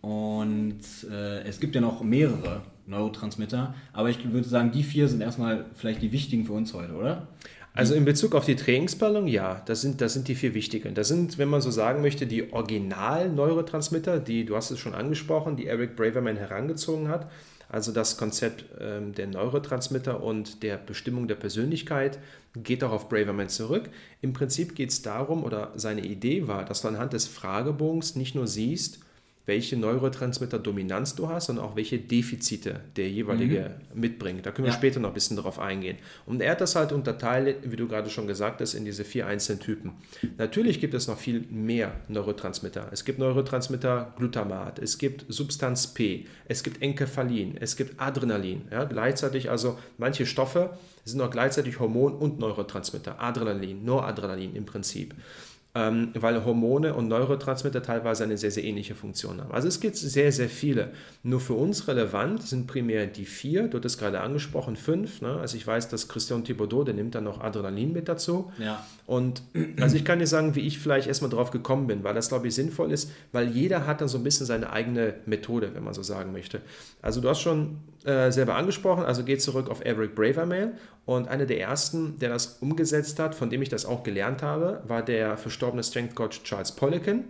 Und 0.00 0.80
äh, 1.10 1.42
es 1.44 1.60
gibt 1.60 1.74
ja 1.76 1.80
noch 1.80 2.02
mehrere 2.02 2.62
Neurotransmitter. 2.86 3.74
Aber 3.92 4.10
ich 4.10 4.30
würde 4.30 4.48
sagen, 4.48 4.72
die 4.72 4.82
vier 4.82 5.08
sind 5.08 5.20
erstmal 5.20 5.66
vielleicht 5.74 6.02
die 6.02 6.12
wichtigen 6.12 6.44
für 6.44 6.52
uns 6.52 6.74
heute, 6.74 6.94
oder? 6.94 7.28
Also 7.76 7.96
in 7.96 8.04
Bezug 8.04 8.36
auf 8.36 8.44
die 8.44 8.54
Trainingsplanung, 8.54 9.26
ja, 9.26 9.60
das 9.66 9.80
sind, 9.80 10.00
das 10.00 10.12
sind 10.12 10.28
die 10.28 10.36
vier 10.36 10.54
wichtigen. 10.54 10.94
Das 10.94 11.08
sind, 11.08 11.38
wenn 11.38 11.48
man 11.48 11.60
so 11.60 11.72
sagen 11.72 12.02
möchte, 12.02 12.24
die 12.24 12.52
Original-Neurotransmitter, 12.52 14.20
die, 14.20 14.44
du 14.44 14.54
hast 14.54 14.70
es 14.70 14.78
schon 14.78 14.94
angesprochen, 14.94 15.56
die 15.56 15.66
Eric 15.66 15.96
Braverman 15.96 16.36
herangezogen 16.36 17.08
hat. 17.08 17.28
Also 17.68 17.90
das 17.90 18.16
Konzept 18.16 18.64
ähm, 18.80 19.12
der 19.12 19.26
Neurotransmitter 19.26 20.22
und 20.22 20.62
der 20.62 20.76
Bestimmung 20.76 21.26
der 21.26 21.34
Persönlichkeit 21.34 22.20
geht 22.54 22.84
auch 22.84 22.92
auf 22.92 23.08
Braverman 23.08 23.48
zurück. 23.48 23.90
Im 24.20 24.32
Prinzip 24.32 24.76
geht 24.76 24.90
es 24.90 25.02
darum, 25.02 25.42
oder 25.42 25.72
seine 25.74 26.02
Idee 26.02 26.46
war, 26.46 26.64
dass 26.64 26.82
du 26.82 26.88
anhand 26.88 27.12
des 27.12 27.26
Fragebogens 27.26 28.14
nicht 28.14 28.36
nur 28.36 28.46
siehst, 28.46 29.00
welche 29.46 29.76
Neurotransmitter-Dominanz 29.76 31.16
du 31.16 31.28
hast 31.28 31.50
und 31.50 31.58
auch 31.58 31.76
welche 31.76 31.98
Defizite 31.98 32.80
der 32.96 33.10
jeweilige 33.10 33.76
mhm. 33.92 34.00
mitbringt. 34.00 34.46
Da 34.46 34.52
können 34.52 34.66
wir 34.66 34.72
ja. 34.72 34.78
später 34.78 35.00
noch 35.00 35.10
ein 35.10 35.14
bisschen 35.14 35.36
darauf 35.36 35.58
eingehen. 35.58 35.98
Und 36.24 36.40
er 36.40 36.52
hat 36.52 36.60
das 36.60 36.76
halt 36.76 36.92
unterteilt, 36.92 37.58
wie 37.64 37.76
du 37.76 37.86
gerade 37.86 38.08
schon 38.08 38.26
gesagt 38.26 38.60
hast, 38.60 38.74
in 38.74 38.84
diese 38.84 39.04
vier 39.04 39.26
einzelnen 39.26 39.60
Typen. 39.60 39.92
Natürlich 40.38 40.80
gibt 40.80 40.94
es 40.94 41.08
noch 41.08 41.18
viel 41.18 41.40
mehr 41.50 41.92
Neurotransmitter. 42.08 42.88
Es 42.90 43.04
gibt 43.04 43.18
Neurotransmitter 43.18 44.14
Glutamat, 44.16 44.78
es 44.78 44.96
gibt 44.96 45.26
Substanz 45.28 45.88
P, 45.88 46.26
es 46.46 46.62
gibt 46.62 46.80
Enkephalin, 46.80 47.56
es 47.60 47.76
gibt 47.76 48.00
Adrenalin. 48.00 48.62
Ja, 48.70 48.84
gleichzeitig 48.84 49.50
also 49.50 49.78
manche 49.98 50.24
Stoffe 50.24 50.78
sind 51.04 51.20
auch 51.20 51.30
gleichzeitig 51.30 51.78
Hormon- 51.78 52.14
und 52.14 52.38
Neurotransmitter. 52.38 53.20
Adrenalin, 53.20 53.84
Noradrenalin 53.84 54.56
im 54.56 54.64
Prinzip 54.64 55.14
ähm, 55.74 56.10
weil 56.14 56.44
Hormone 56.44 56.94
und 56.94 57.08
Neurotransmitter 57.08 57.82
teilweise 57.82 58.22
eine 58.22 58.36
sehr, 58.38 58.52
sehr 58.52 58.62
ähnliche 58.62 58.94
Funktion 58.94 59.40
haben. 59.40 59.50
Also 59.50 59.66
es 59.66 59.80
gibt 59.80 59.96
sehr, 59.96 60.30
sehr 60.30 60.48
viele. 60.48 60.92
Nur 61.24 61.40
für 61.40 61.54
uns 61.54 61.88
relevant 61.88 62.42
sind 62.42 62.68
primär 62.68 63.06
die 63.06 63.24
vier, 63.24 63.66
du 63.66 63.78
hattest 63.78 63.98
gerade 63.98 64.20
angesprochen, 64.20 64.76
fünf. 64.76 65.20
Ne? 65.20 65.36
Also 65.40 65.56
ich 65.56 65.66
weiß, 65.66 65.88
dass 65.88 66.08
Christian 66.08 66.44
Thibaudot, 66.44 66.86
der 66.86 66.94
nimmt 66.94 67.16
dann 67.16 67.24
noch 67.24 67.40
Adrenalin 67.40 67.92
mit 67.92 68.08
dazu. 68.08 68.52
Ja. 68.58 68.86
Und 69.06 69.42
also 69.80 69.96
ich 69.96 70.04
kann 70.04 70.18
dir 70.18 70.26
sagen, 70.26 70.54
wie 70.54 70.60
ich 70.60 70.78
vielleicht 70.78 71.08
erstmal 71.08 71.30
drauf 71.30 71.50
gekommen 71.50 71.86
bin, 71.86 72.04
weil 72.04 72.14
das, 72.14 72.28
glaube 72.28 72.48
ich, 72.48 72.54
sinnvoll 72.54 72.90
ist, 72.90 73.10
weil 73.32 73.48
jeder 73.48 73.86
hat 73.86 74.00
dann 74.00 74.08
so 74.08 74.16
ein 74.16 74.24
bisschen 74.24 74.46
seine 74.46 74.72
eigene 74.72 75.14
Methode, 75.26 75.70
wenn 75.74 75.84
man 75.84 75.92
so 75.92 76.02
sagen 76.02 76.32
möchte. 76.32 76.62
Also 77.02 77.20
du 77.20 77.28
hast 77.28 77.42
schon 77.42 77.78
äh, 78.04 78.30
selber 78.30 78.54
angesprochen, 78.54 79.04
also 79.04 79.22
geht 79.22 79.42
zurück 79.42 79.68
auf 79.68 79.84
Eric 79.84 80.14
Braverman 80.14 80.72
und 81.04 81.28
einer 81.28 81.44
der 81.44 81.60
ersten, 81.60 82.18
der 82.18 82.30
das 82.30 82.58
umgesetzt 82.60 83.18
hat, 83.18 83.34
von 83.34 83.50
dem 83.50 83.60
ich 83.60 83.68
das 83.68 83.84
auch 83.84 84.04
gelernt 84.04 84.42
habe, 84.42 84.82
war 84.86 85.04
der 85.04 85.36
verstorbene 85.36 85.82
Strength 85.82 86.14
Coach 86.14 86.42
Charles 86.42 86.72
Poliquin. 86.72 87.24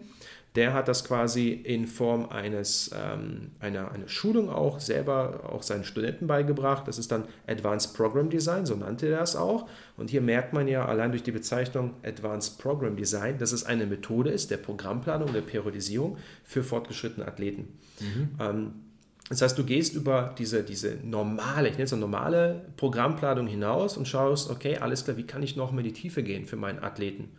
Der 0.55 0.73
hat 0.73 0.87
das 0.87 1.05
quasi 1.05 1.51
in 1.51 1.89
Form 1.89 2.29
eines, 2.29 2.91
ähm, 2.95 3.51
einer, 3.59 3.91
einer 3.91 4.07
Schulung 4.07 4.49
auch 4.49 4.79
selber 4.79 5.51
auch 5.53 5.65
seinen 5.65 5.83
Studenten 5.83 6.29
beigebracht. 6.29 6.87
Das 6.87 6.97
ist 6.97 7.11
dann 7.11 7.25
Advanced 7.49 7.95
Program 7.95 8.31
Design, 8.31 8.65
so 8.65 8.77
nannte 8.77 9.09
er 9.09 9.19
das 9.19 9.35
auch. 9.35 9.69
Und 9.97 10.11
hier 10.11 10.21
merkt 10.21 10.53
man 10.53 10.69
ja 10.69 10.85
allein 10.85 11.11
durch 11.11 11.25
die 11.25 11.33
Bezeichnung 11.33 11.95
Advanced 12.05 12.59
Program 12.59 12.97
Design, 12.97 13.39
dass 13.39 13.51
es 13.51 13.65
eine 13.65 13.87
Methode 13.87 14.31
ist 14.31 14.53
der 14.53 14.59
Programmplanung, 14.59 15.33
der 15.33 15.41
Periodisierung 15.41 16.19
für 16.45 16.63
fortgeschrittene 16.63 17.27
Athleten. 17.27 17.77
Mhm. 18.01 18.29
Ähm, 18.39 18.73
das 19.31 19.41
heißt, 19.41 19.59
du 19.59 19.65
gehst 19.65 19.95
über 19.95 20.35
diese, 20.39 20.63
diese 20.63 20.99
normale, 21.03 21.69
ich 21.69 21.75
nenne 21.75 21.85
es 21.85 21.93
eine 21.93 22.01
normale 22.01 22.67
Programmplanung 22.77 23.47
hinaus 23.47 23.97
und 23.97 24.07
schaust, 24.07 24.51
okay, 24.51 24.77
alles 24.77 25.05
klar, 25.05 25.17
wie 25.17 25.27
kann 25.27 25.43
ich 25.43 25.57
noch 25.57 25.73
mehr 25.73 25.83
in 25.83 25.93
die 25.93 25.99
Tiefe 25.99 26.23
gehen 26.23 26.45
für 26.45 26.57
meinen 26.57 26.83
Athleten? 26.83 27.31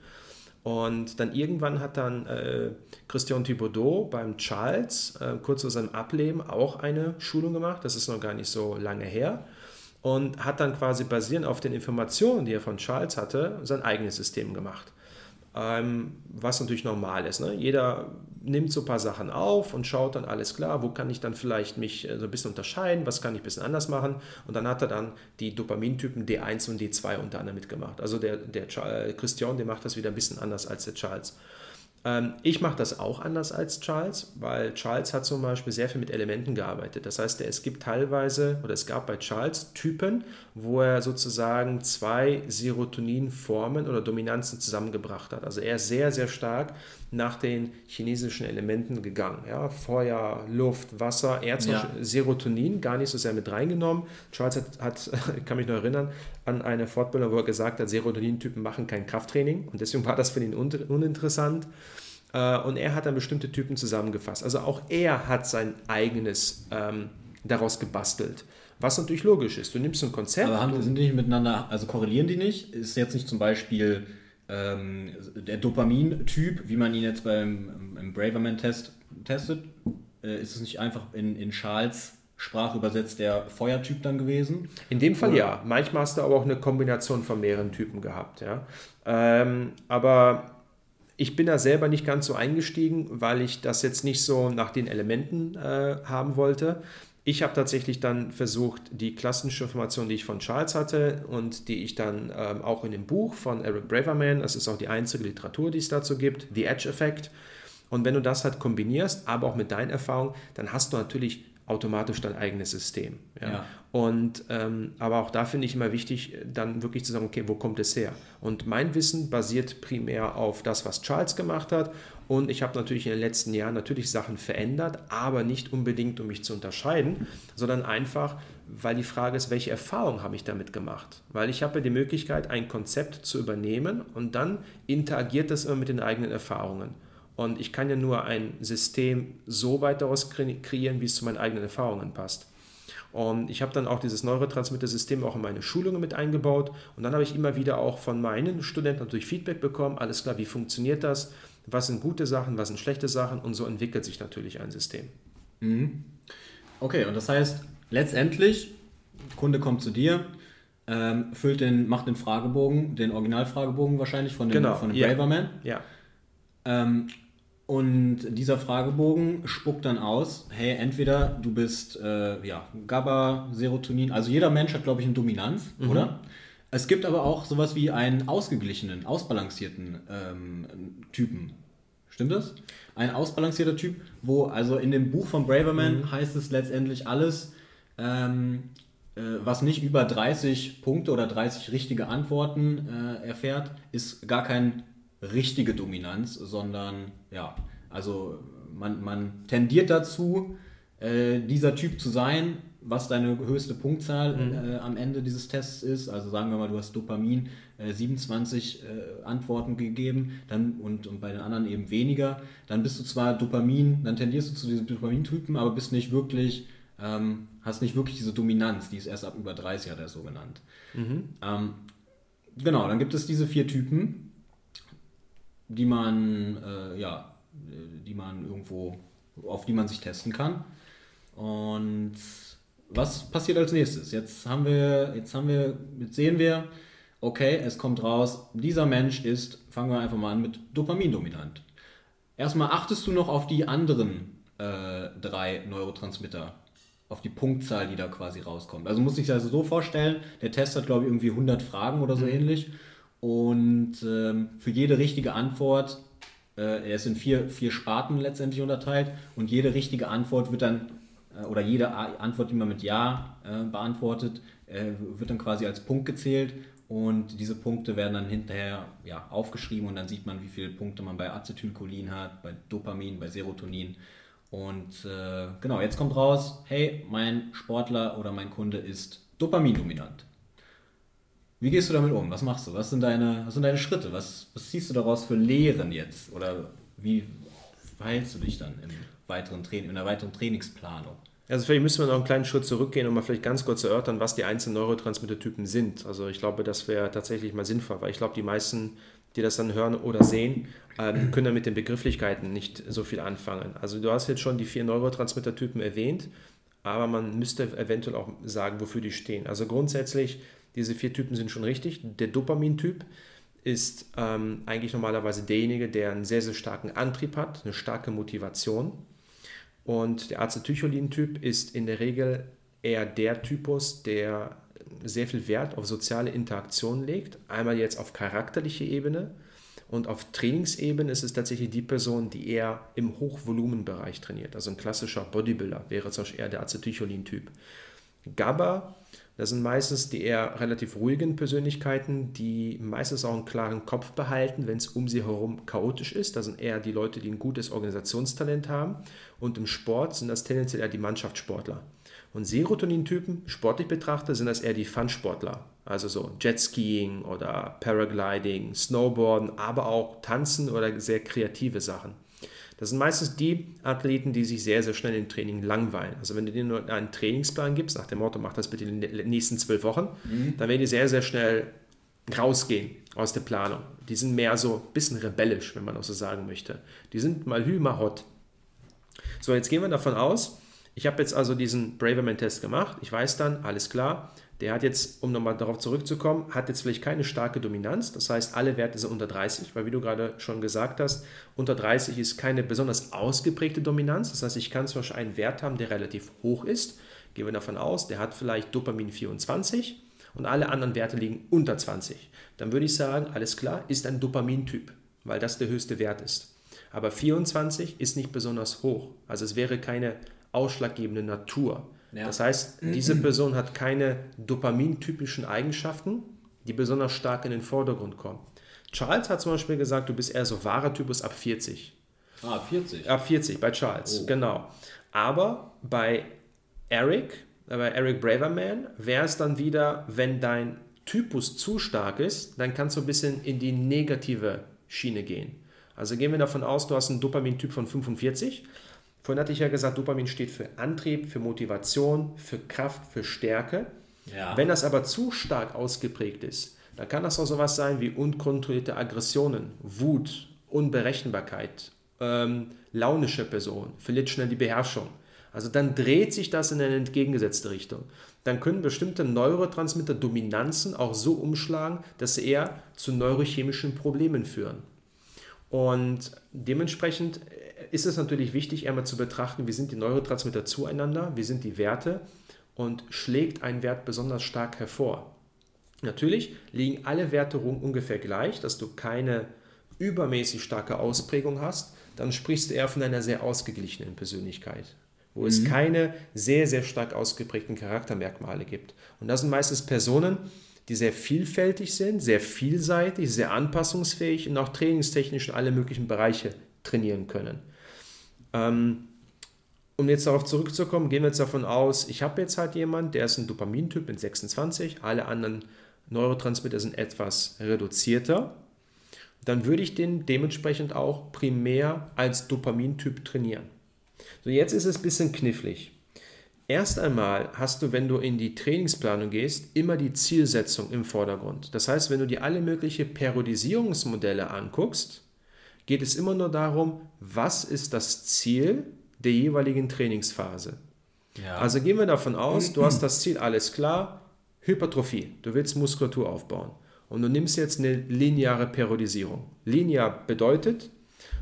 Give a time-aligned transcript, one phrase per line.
[0.66, 2.72] Und dann irgendwann hat dann äh,
[3.08, 8.08] Christian Thibaudot beim Charles äh, kurz vor seinem Ableben auch eine Schulung gemacht, das ist
[8.08, 9.46] noch gar nicht so lange her,
[10.02, 14.16] und hat dann quasi basierend auf den Informationen, die er von Charles hatte, sein eigenes
[14.16, 14.92] System gemacht
[15.56, 17.40] ähm, was natürlich normal ist.
[17.40, 17.54] Ne?
[17.54, 18.12] Jeder
[18.44, 21.34] nimmt so ein paar Sachen auf und schaut dann alles klar, wo kann ich dann
[21.34, 24.16] vielleicht mich äh, so ein bisschen unterscheiden, was kann ich ein bisschen anders machen.
[24.48, 28.02] Und dann hat er dann die Dopamintypen D1 und D2 unter anderem mitgemacht.
[28.02, 31.38] Also der, der äh, Christian, der macht das wieder ein bisschen anders als der Charles.
[32.06, 36.00] Ähm, ich mache das auch anders als Charles, weil Charles hat zum Beispiel sehr viel
[36.00, 37.08] mit Elementen gearbeitet.
[37.08, 42.44] Das heißt, es gibt teilweise, oder es gab bei Charles Typen, wo er sozusagen zwei
[42.48, 45.44] Serotoninformen oder Dominanzen zusammengebracht hat.
[45.44, 46.74] Also er ist sehr, sehr stark
[47.10, 49.44] nach den chinesischen Elementen gegangen.
[49.48, 51.42] Ja, Feuer, Luft, Wasser.
[51.42, 51.90] Er hat ja.
[52.02, 54.04] Serotonin gar nicht so sehr mit reingenommen.
[54.32, 56.10] Charles hat, hat, ich kann mich noch erinnern,
[56.46, 60.30] an eine Fortbildung, wo er gesagt hat, Serotonin-Typen machen kein Krafttraining und deswegen war das
[60.30, 61.68] für ihn uninteressant.
[62.36, 64.44] Äh, und er hat dann bestimmte Typen zusammengefasst.
[64.44, 67.10] Also auch er hat sein eigenes ähm,
[67.46, 68.44] daraus gebastelt.
[68.82, 69.74] Was natürlich logisch ist.
[69.74, 70.50] Du nimmst ein Konzept.
[70.50, 72.74] Aber haben, sind die nicht miteinander, also korrelieren die nicht?
[72.74, 74.06] Ist jetzt nicht zum Beispiel
[74.50, 78.92] ähm, der Dopamin-Typ, wie man ihn jetzt beim im Braverman-Test
[79.24, 79.64] testet,
[80.22, 84.68] äh, ist es nicht einfach in, in Charles Sprache übersetzt der Feuertyp dann gewesen?
[84.90, 85.38] In dem Fall Oder?
[85.38, 85.62] ja.
[85.64, 88.42] Manchmal hast du aber auch eine Kombination von mehreren Typen gehabt.
[88.42, 88.68] Ja.
[89.06, 90.55] Ähm, aber
[91.18, 94.72] ich bin da selber nicht ganz so eingestiegen, weil ich das jetzt nicht so nach
[94.72, 96.82] den Elementen äh, haben wollte.
[97.24, 101.84] Ich habe tatsächlich dann versucht, die klassische Information, die ich von Charles hatte und die
[101.84, 105.24] ich dann ähm, auch in dem Buch von Eric Braverman, das ist auch die einzige
[105.24, 107.32] Literatur, die es dazu gibt, The Edge Effect.
[107.90, 111.46] Und wenn du das halt kombinierst, aber auch mit deinen Erfahrungen, dann hast du natürlich
[111.68, 113.20] automatisch dein eigenes System.
[113.42, 113.50] Ja?
[113.50, 113.66] ja.
[113.92, 117.56] Und ähm, aber auch da finde ich immer wichtig, dann wirklich zu sagen, okay, wo
[117.56, 118.12] kommt es her?
[118.42, 121.94] Und mein Wissen basiert primär auf das, was Charles gemacht hat.
[122.28, 126.28] Und ich habe natürlich in den letzten Jahren natürlich Sachen verändert, aber nicht unbedingt, um
[126.28, 131.22] mich zu unterscheiden, sondern einfach, weil die Frage ist, welche Erfahrung habe ich damit gemacht?
[131.30, 135.90] Weil ich habe die Möglichkeit, ein Konzept zu übernehmen und dann interagiert das immer mit
[135.90, 136.96] den eigenen Erfahrungen.
[137.36, 141.38] Und ich kann ja nur ein System so weit daraus kreieren, wie es zu meinen
[141.38, 142.48] eigenen Erfahrungen passt.
[143.12, 146.72] Und ich habe dann auch dieses Neurotransmitter-System auch in meine Schulungen mit eingebaut.
[146.98, 149.98] Und dann habe ich immer wieder auch von meinen Studenten natürlich Feedback bekommen.
[149.98, 151.34] Alles klar, wie funktioniert das?
[151.66, 153.40] Was sind gute Sachen, was sind schlechte Sachen?
[153.40, 155.08] Und so entwickelt sich natürlich ein System.
[155.62, 156.04] Mhm.
[156.80, 158.72] Okay, und das heißt, letztendlich,
[159.38, 160.26] Kunde kommt zu dir,
[160.88, 164.76] ähm, füllt den, macht den Fragebogen, den Originalfragebogen wahrscheinlich von dem, genau.
[164.76, 165.08] von dem ja.
[165.08, 165.50] Braverman.
[165.64, 165.82] Ja.
[166.66, 167.08] Ähm,
[167.68, 174.30] und dieser Fragebogen spuckt dann aus, hey, entweder du bist äh, ja, GABA, Serotonin, also
[174.30, 175.90] jeder Mensch hat, glaube ich, eine Dominanz, mhm.
[175.90, 176.20] oder?
[176.70, 180.66] Es gibt aber auch sowas wie einen ausgeglichenen, ausbalancierten ähm,
[181.12, 181.54] Typen.
[182.10, 182.54] Stimmt das?
[182.96, 186.12] Ein ausbalancierter Typ, wo, also in dem Buch von Braverman mhm.
[186.12, 187.54] heißt es letztendlich alles,
[187.98, 188.64] ähm,
[189.16, 194.84] äh, was nicht über 30 Punkte oder 30 richtige Antworten äh, erfährt, ist gar keine
[195.34, 197.56] richtige Dominanz, sondern ja,
[197.90, 198.40] also
[198.74, 200.58] man, man tendiert dazu,
[201.00, 204.54] äh, dieser Typ zu sein, was deine höchste Punktzahl mhm.
[204.54, 206.08] äh, am Ende dieses Tests ist.
[206.08, 211.20] Also sagen wir mal, du hast Dopamin äh, 27 äh, Antworten gegeben dann, und, und
[211.20, 212.42] bei den anderen eben weniger.
[212.68, 216.68] Dann bist du zwar Dopamin, dann tendierst du zu diesem Dopamintypen, aber bist nicht wirklich,
[217.02, 220.22] ähm, hast nicht wirklich diese Dominanz, die ist erst ab über 30, hat er so
[220.22, 220.62] genannt.
[220.94, 221.30] Mhm.
[221.42, 221.74] Ähm,
[222.64, 224.25] genau, dann gibt es diese vier Typen,
[225.68, 227.32] die man, äh, ja,
[228.06, 228.98] die man irgendwo,
[229.48, 230.64] auf die man sich testen kann.
[231.36, 232.16] Und
[232.90, 234.12] was passiert als nächstes?
[234.12, 236.68] Jetzt haben wir, jetzt haben wir, jetzt sehen wir,
[237.22, 241.62] okay, es kommt raus, dieser Mensch ist, fangen wir einfach mal an mit Dopamindominant.
[242.38, 246.54] Erstmal achtest du noch auf die anderen äh, drei Neurotransmitter,
[247.10, 248.88] auf die Punktzahl, die da quasi rauskommt.
[248.88, 252.16] Also muss ich also so vorstellen, der Test hat glaube ich irgendwie 100 Fragen oder
[252.16, 252.32] so mhm.
[252.32, 252.72] ähnlich
[253.20, 256.00] und ähm, für jede richtige Antwort,
[256.58, 260.92] äh, er ist in vier, vier Sparten letztendlich unterteilt und jede richtige Antwort wird dann
[261.38, 265.80] äh, oder jede Antwort, die man mit Ja äh, beantwortet, äh, wird dann quasi als
[265.80, 266.54] Punkt gezählt
[266.88, 271.02] und diese Punkte werden dann hinterher ja, aufgeschrieben und dann sieht man, wie viele Punkte
[271.02, 273.96] man bei Acetylcholin hat, bei Dopamin, bei Serotonin.
[274.52, 280.26] Und äh, genau, jetzt kommt raus, hey, mein Sportler oder mein Kunde ist dopamindominant.
[281.66, 282.30] Wie gehst du damit um?
[282.30, 282.76] Was machst du?
[282.76, 284.14] Was sind deine, was sind deine Schritte?
[284.14, 286.32] Was, was ziehst du daraus für Lehren jetzt?
[286.32, 287.24] Oder wie
[287.98, 288.92] verhältst du dich dann im
[289.26, 291.16] weiteren Training, in der weiteren Trainingsplanung?
[291.50, 294.20] Also vielleicht müssen wir noch einen kleinen Schritt zurückgehen und mal vielleicht ganz kurz erörtern,
[294.20, 296.06] was die einzelnen Neurotransmittertypen sind.
[296.06, 298.98] Also ich glaube, das wäre tatsächlich mal sinnvoll, weil ich glaube, die meisten,
[299.36, 300.68] die das dann hören oder sehen,
[301.00, 303.74] ähm, können dann mit den Begrifflichkeiten nicht so viel anfangen.
[303.82, 306.30] Also du hast jetzt schon die vier Neurotransmittertypen erwähnt,
[306.84, 309.48] aber man müsste eventuell auch sagen, wofür die stehen.
[309.48, 310.42] Also grundsätzlich,
[310.76, 312.02] diese vier Typen sind schon richtig.
[312.04, 313.06] Der Dopamintyp
[313.64, 318.94] ist ähm, eigentlich normalerweise derjenige, der einen sehr, sehr starken Antrieb hat, eine starke Motivation
[319.86, 322.46] und der Acetylcholin-Typ ist in der Regel
[322.82, 324.58] eher der Typus, der
[325.04, 327.38] sehr viel Wert auf soziale Interaktion legt.
[327.48, 329.32] Einmal jetzt auf charakterliche Ebene
[329.88, 334.56] und auf Trainingsebene ist es tatsächlich die Person, die eher im Hochvolumenbereich trainiert.
[334.56, 337.52] Also ein klassischer Bodybuilder wäre zum Beispiel eher der Acetylcholin-Typ.
[338.36, 338.96] GABA
[339.38, 344.66] das sind meistens die eher relativ ruhigen Persönlichkeiten, die meistens auch einen klaren Kopf behalten,
[344.66, 346.38] wenn es um sie herum chaotisch ist.
[346.38, 349.04] Das sind eher die Leute, die ein gutes Organisationstalent haben.
[349.40, 351.84] Und im Sport sind das tendenziell eher die Mannschaftssportler.
[352.34, 355.66] Und Serotonin-Typen, sportlich betrachtet, sind das eher die Fun-Sportler.
[355.84, 362.14] Also so Jetskiing oder Paragliding, Snowboarden, aber auch Tanzen oder sehr kreative Sachen.
[362.78, 366.16] Das sind meistens die Athleten, die sich sehr, sehr schnell im Training langweilen.
[366.20, 369.00] Also wenn du denen nur einen Trainingsplan gibst, nach dem Motto, mach das bitte in
[369.00, 370.56] den nächsten zwölf Wochen, mhm.
[370.58, 371.68] dann werden die sehr, sehr schnell
[372.38, 373.80] rausgehen aus der Planung.
[374.10, 376.80] Die sind mehr so ein bisschen rebellisch, wenn man auch so sagen möchte.
[377.14, 378.26] Die sind mal hü, mal hot.
[379.40, 380.60] So, jetzt gehen wir davon aus,
[380.96, 382.98] ich habe jetzt also diesen Braverman-Test gemacht.
[383.02, 387.02] Ich weiß dann, alles klar, der hat jetzt, um nochmal darauf zurückzukommen, hat jetzt vielleicht
[387.02, 388.14] keine starke Dominanz.
[388.14, 391.76] Das heißt, alle Werte sind unter 30, weil wie du gerade schon gesagt hast, unter
[391.76, 394.32] 30 ist keine besonders ausgeprägte Dominanz.
[394.32, 397.00] Das heißt, ich kann zum Beispiel einen Wert haben, der relativ hoch ist.
[397.34, 400.02] Gehen wir davon aus, der hat vielleicht Dopamin 24
[400.36, 402.30] und alle anderen Werte liegen unter 20.
[402.56, 404.94] Dann würde ich sagen, alles klar, ist ein Dopamintyp,
[405.26, 406.56] weil das der höchste Wert ist.
[406.92, 409.10] Aber 24 ist nicht besonders hoch.
[409.28, 410.16] Also es wäre keine
[410.54, 411.90] ausschlaggebende Natur.
[412.16, 412.26] Ja.
[412.26, 416.24] Das heißt, diese Person hat keine dopamintypischen Eigenschaften,
[416.66, 418.40] die besonders stark in den Vordergrund kommen.
[418.92, 421.94] Charles hat zum Beispiel gesagt, du bist eher so wahrer Typus ab 40.
[422.42, 423.10] Ah, ab 40?
[423.10, 424.26] Ab 40, bei Charles, oh.
[424.26, 424.72] genau.
[425.12, 426.26] Aber bei
[426.88, 432.58] Eric, äh, bei Eric Braverman, wäre es dann wieder, wenn dein Typus zu stark ist,
[432.60, 435.56] dann kannst du ein bisschen in die negative Schiene gehen.
[435.96, 438.66] Also gehen wir davon aus, du hast einen Dopamin-Typ von 45
[439.26, 443.88] Vorhin hatte ich ja gesagt, Dopamin steht für Antrieb, für Motivation, für Kraft, für Stärke.
[444.32, 444.56] Ja.
[444.56, 448.96] Wenn das aber zu stark ausgeprägt ist, dann kann das auch sowas sein wie unkontrollierte
[448.96, 455.08] Aggressionen, Wut, Unberechenbarkeit, ähm, launische Person, verliert schnell die Beherrschung.
[455.52, 458.04] Also dann dreht sich das in eine entgegengesetzte Richtung.
[458.44, 464.84] Dann können bestimmte Neurotransmitter Dominanzen auch so umschlagen, dass sie eher zu neurochemischen Problemen führen.
[465.72, 467.40] Und dementsprechend
[467.96, 471.78] ist es natürlich wichtig, einmal zu betrachten, wie sind die Neurotransmitter zueinander, wie sind die
[471.78, 472.22] Werte
[472.76, 475.36] und schlägt ein Wert besonders stark hervor.
[476.02, 479.46] Natürlich liegen alle Werte ungefähr gleich, dass du keine
[479.98, 484.86] übermäßig starke Ausprägung hast, dann sprichst du eher von einer sehr ausgeglichenen Persönlichkeit.
[485.34, 485.48] wo mhm.
[485.48, 488.94] es keine sehr, sehr stark ausgeprägten Charaktermerkmale gibt.
[489.20, 490.38] Und das sind meistens Personen,
[490.88, 496.52] die sehr vielfältig sind, sehr vielseitig, sehr anpassungsfähig und auch trainingstechnisch in alle möglichen Bereiche
[496.84, 497.60] trainieren können.
[498.56, 499.10] Ähm,
[499.98, 503.26] um jetzt darauf zurückzukommen, gehen wir jetzt davon aus, ich habe jetzt halt jemanden, der
[503.26, 505.66] ist ein Dopamintyp mit 26, alle anderen
[506.10, 508.56] Neurotransmitter sind etwas reduzierter.
[509.44, 513.64] Dann würde ich den dementsprechend auch primär als Dopamintyp trainieren.
[514.44, 515.92] So, jetzt ist es ein bisschen knifflig.
[516.68, 521.76] Erst einmal hast du, wenn du in die Trainingsplanung gehst, immer die Zielsetzung im Vordergrund.
[521.76, 525.25] Das heißt, wenn du dir alle möglichen Periodisierungsmodelle anguckst,
[525.86, 528.86] geht es immer nur darum, was ist das Ziel
[529.20, 530.78] der jeweiligen Trainingsphase.
[531.44, 531.58] Ja.
[531.58, 534.22] Also gehen wir davon aus, du hast das Ziel, alles klar,
[534.62, 536.72] Hypertrophie, du willst Muskulatur aufbauen.
[537.08, 539.44] Und du nimmst jetzt eine lineare Periodisierung.
[539.64, 540.90] Linear bedeutet,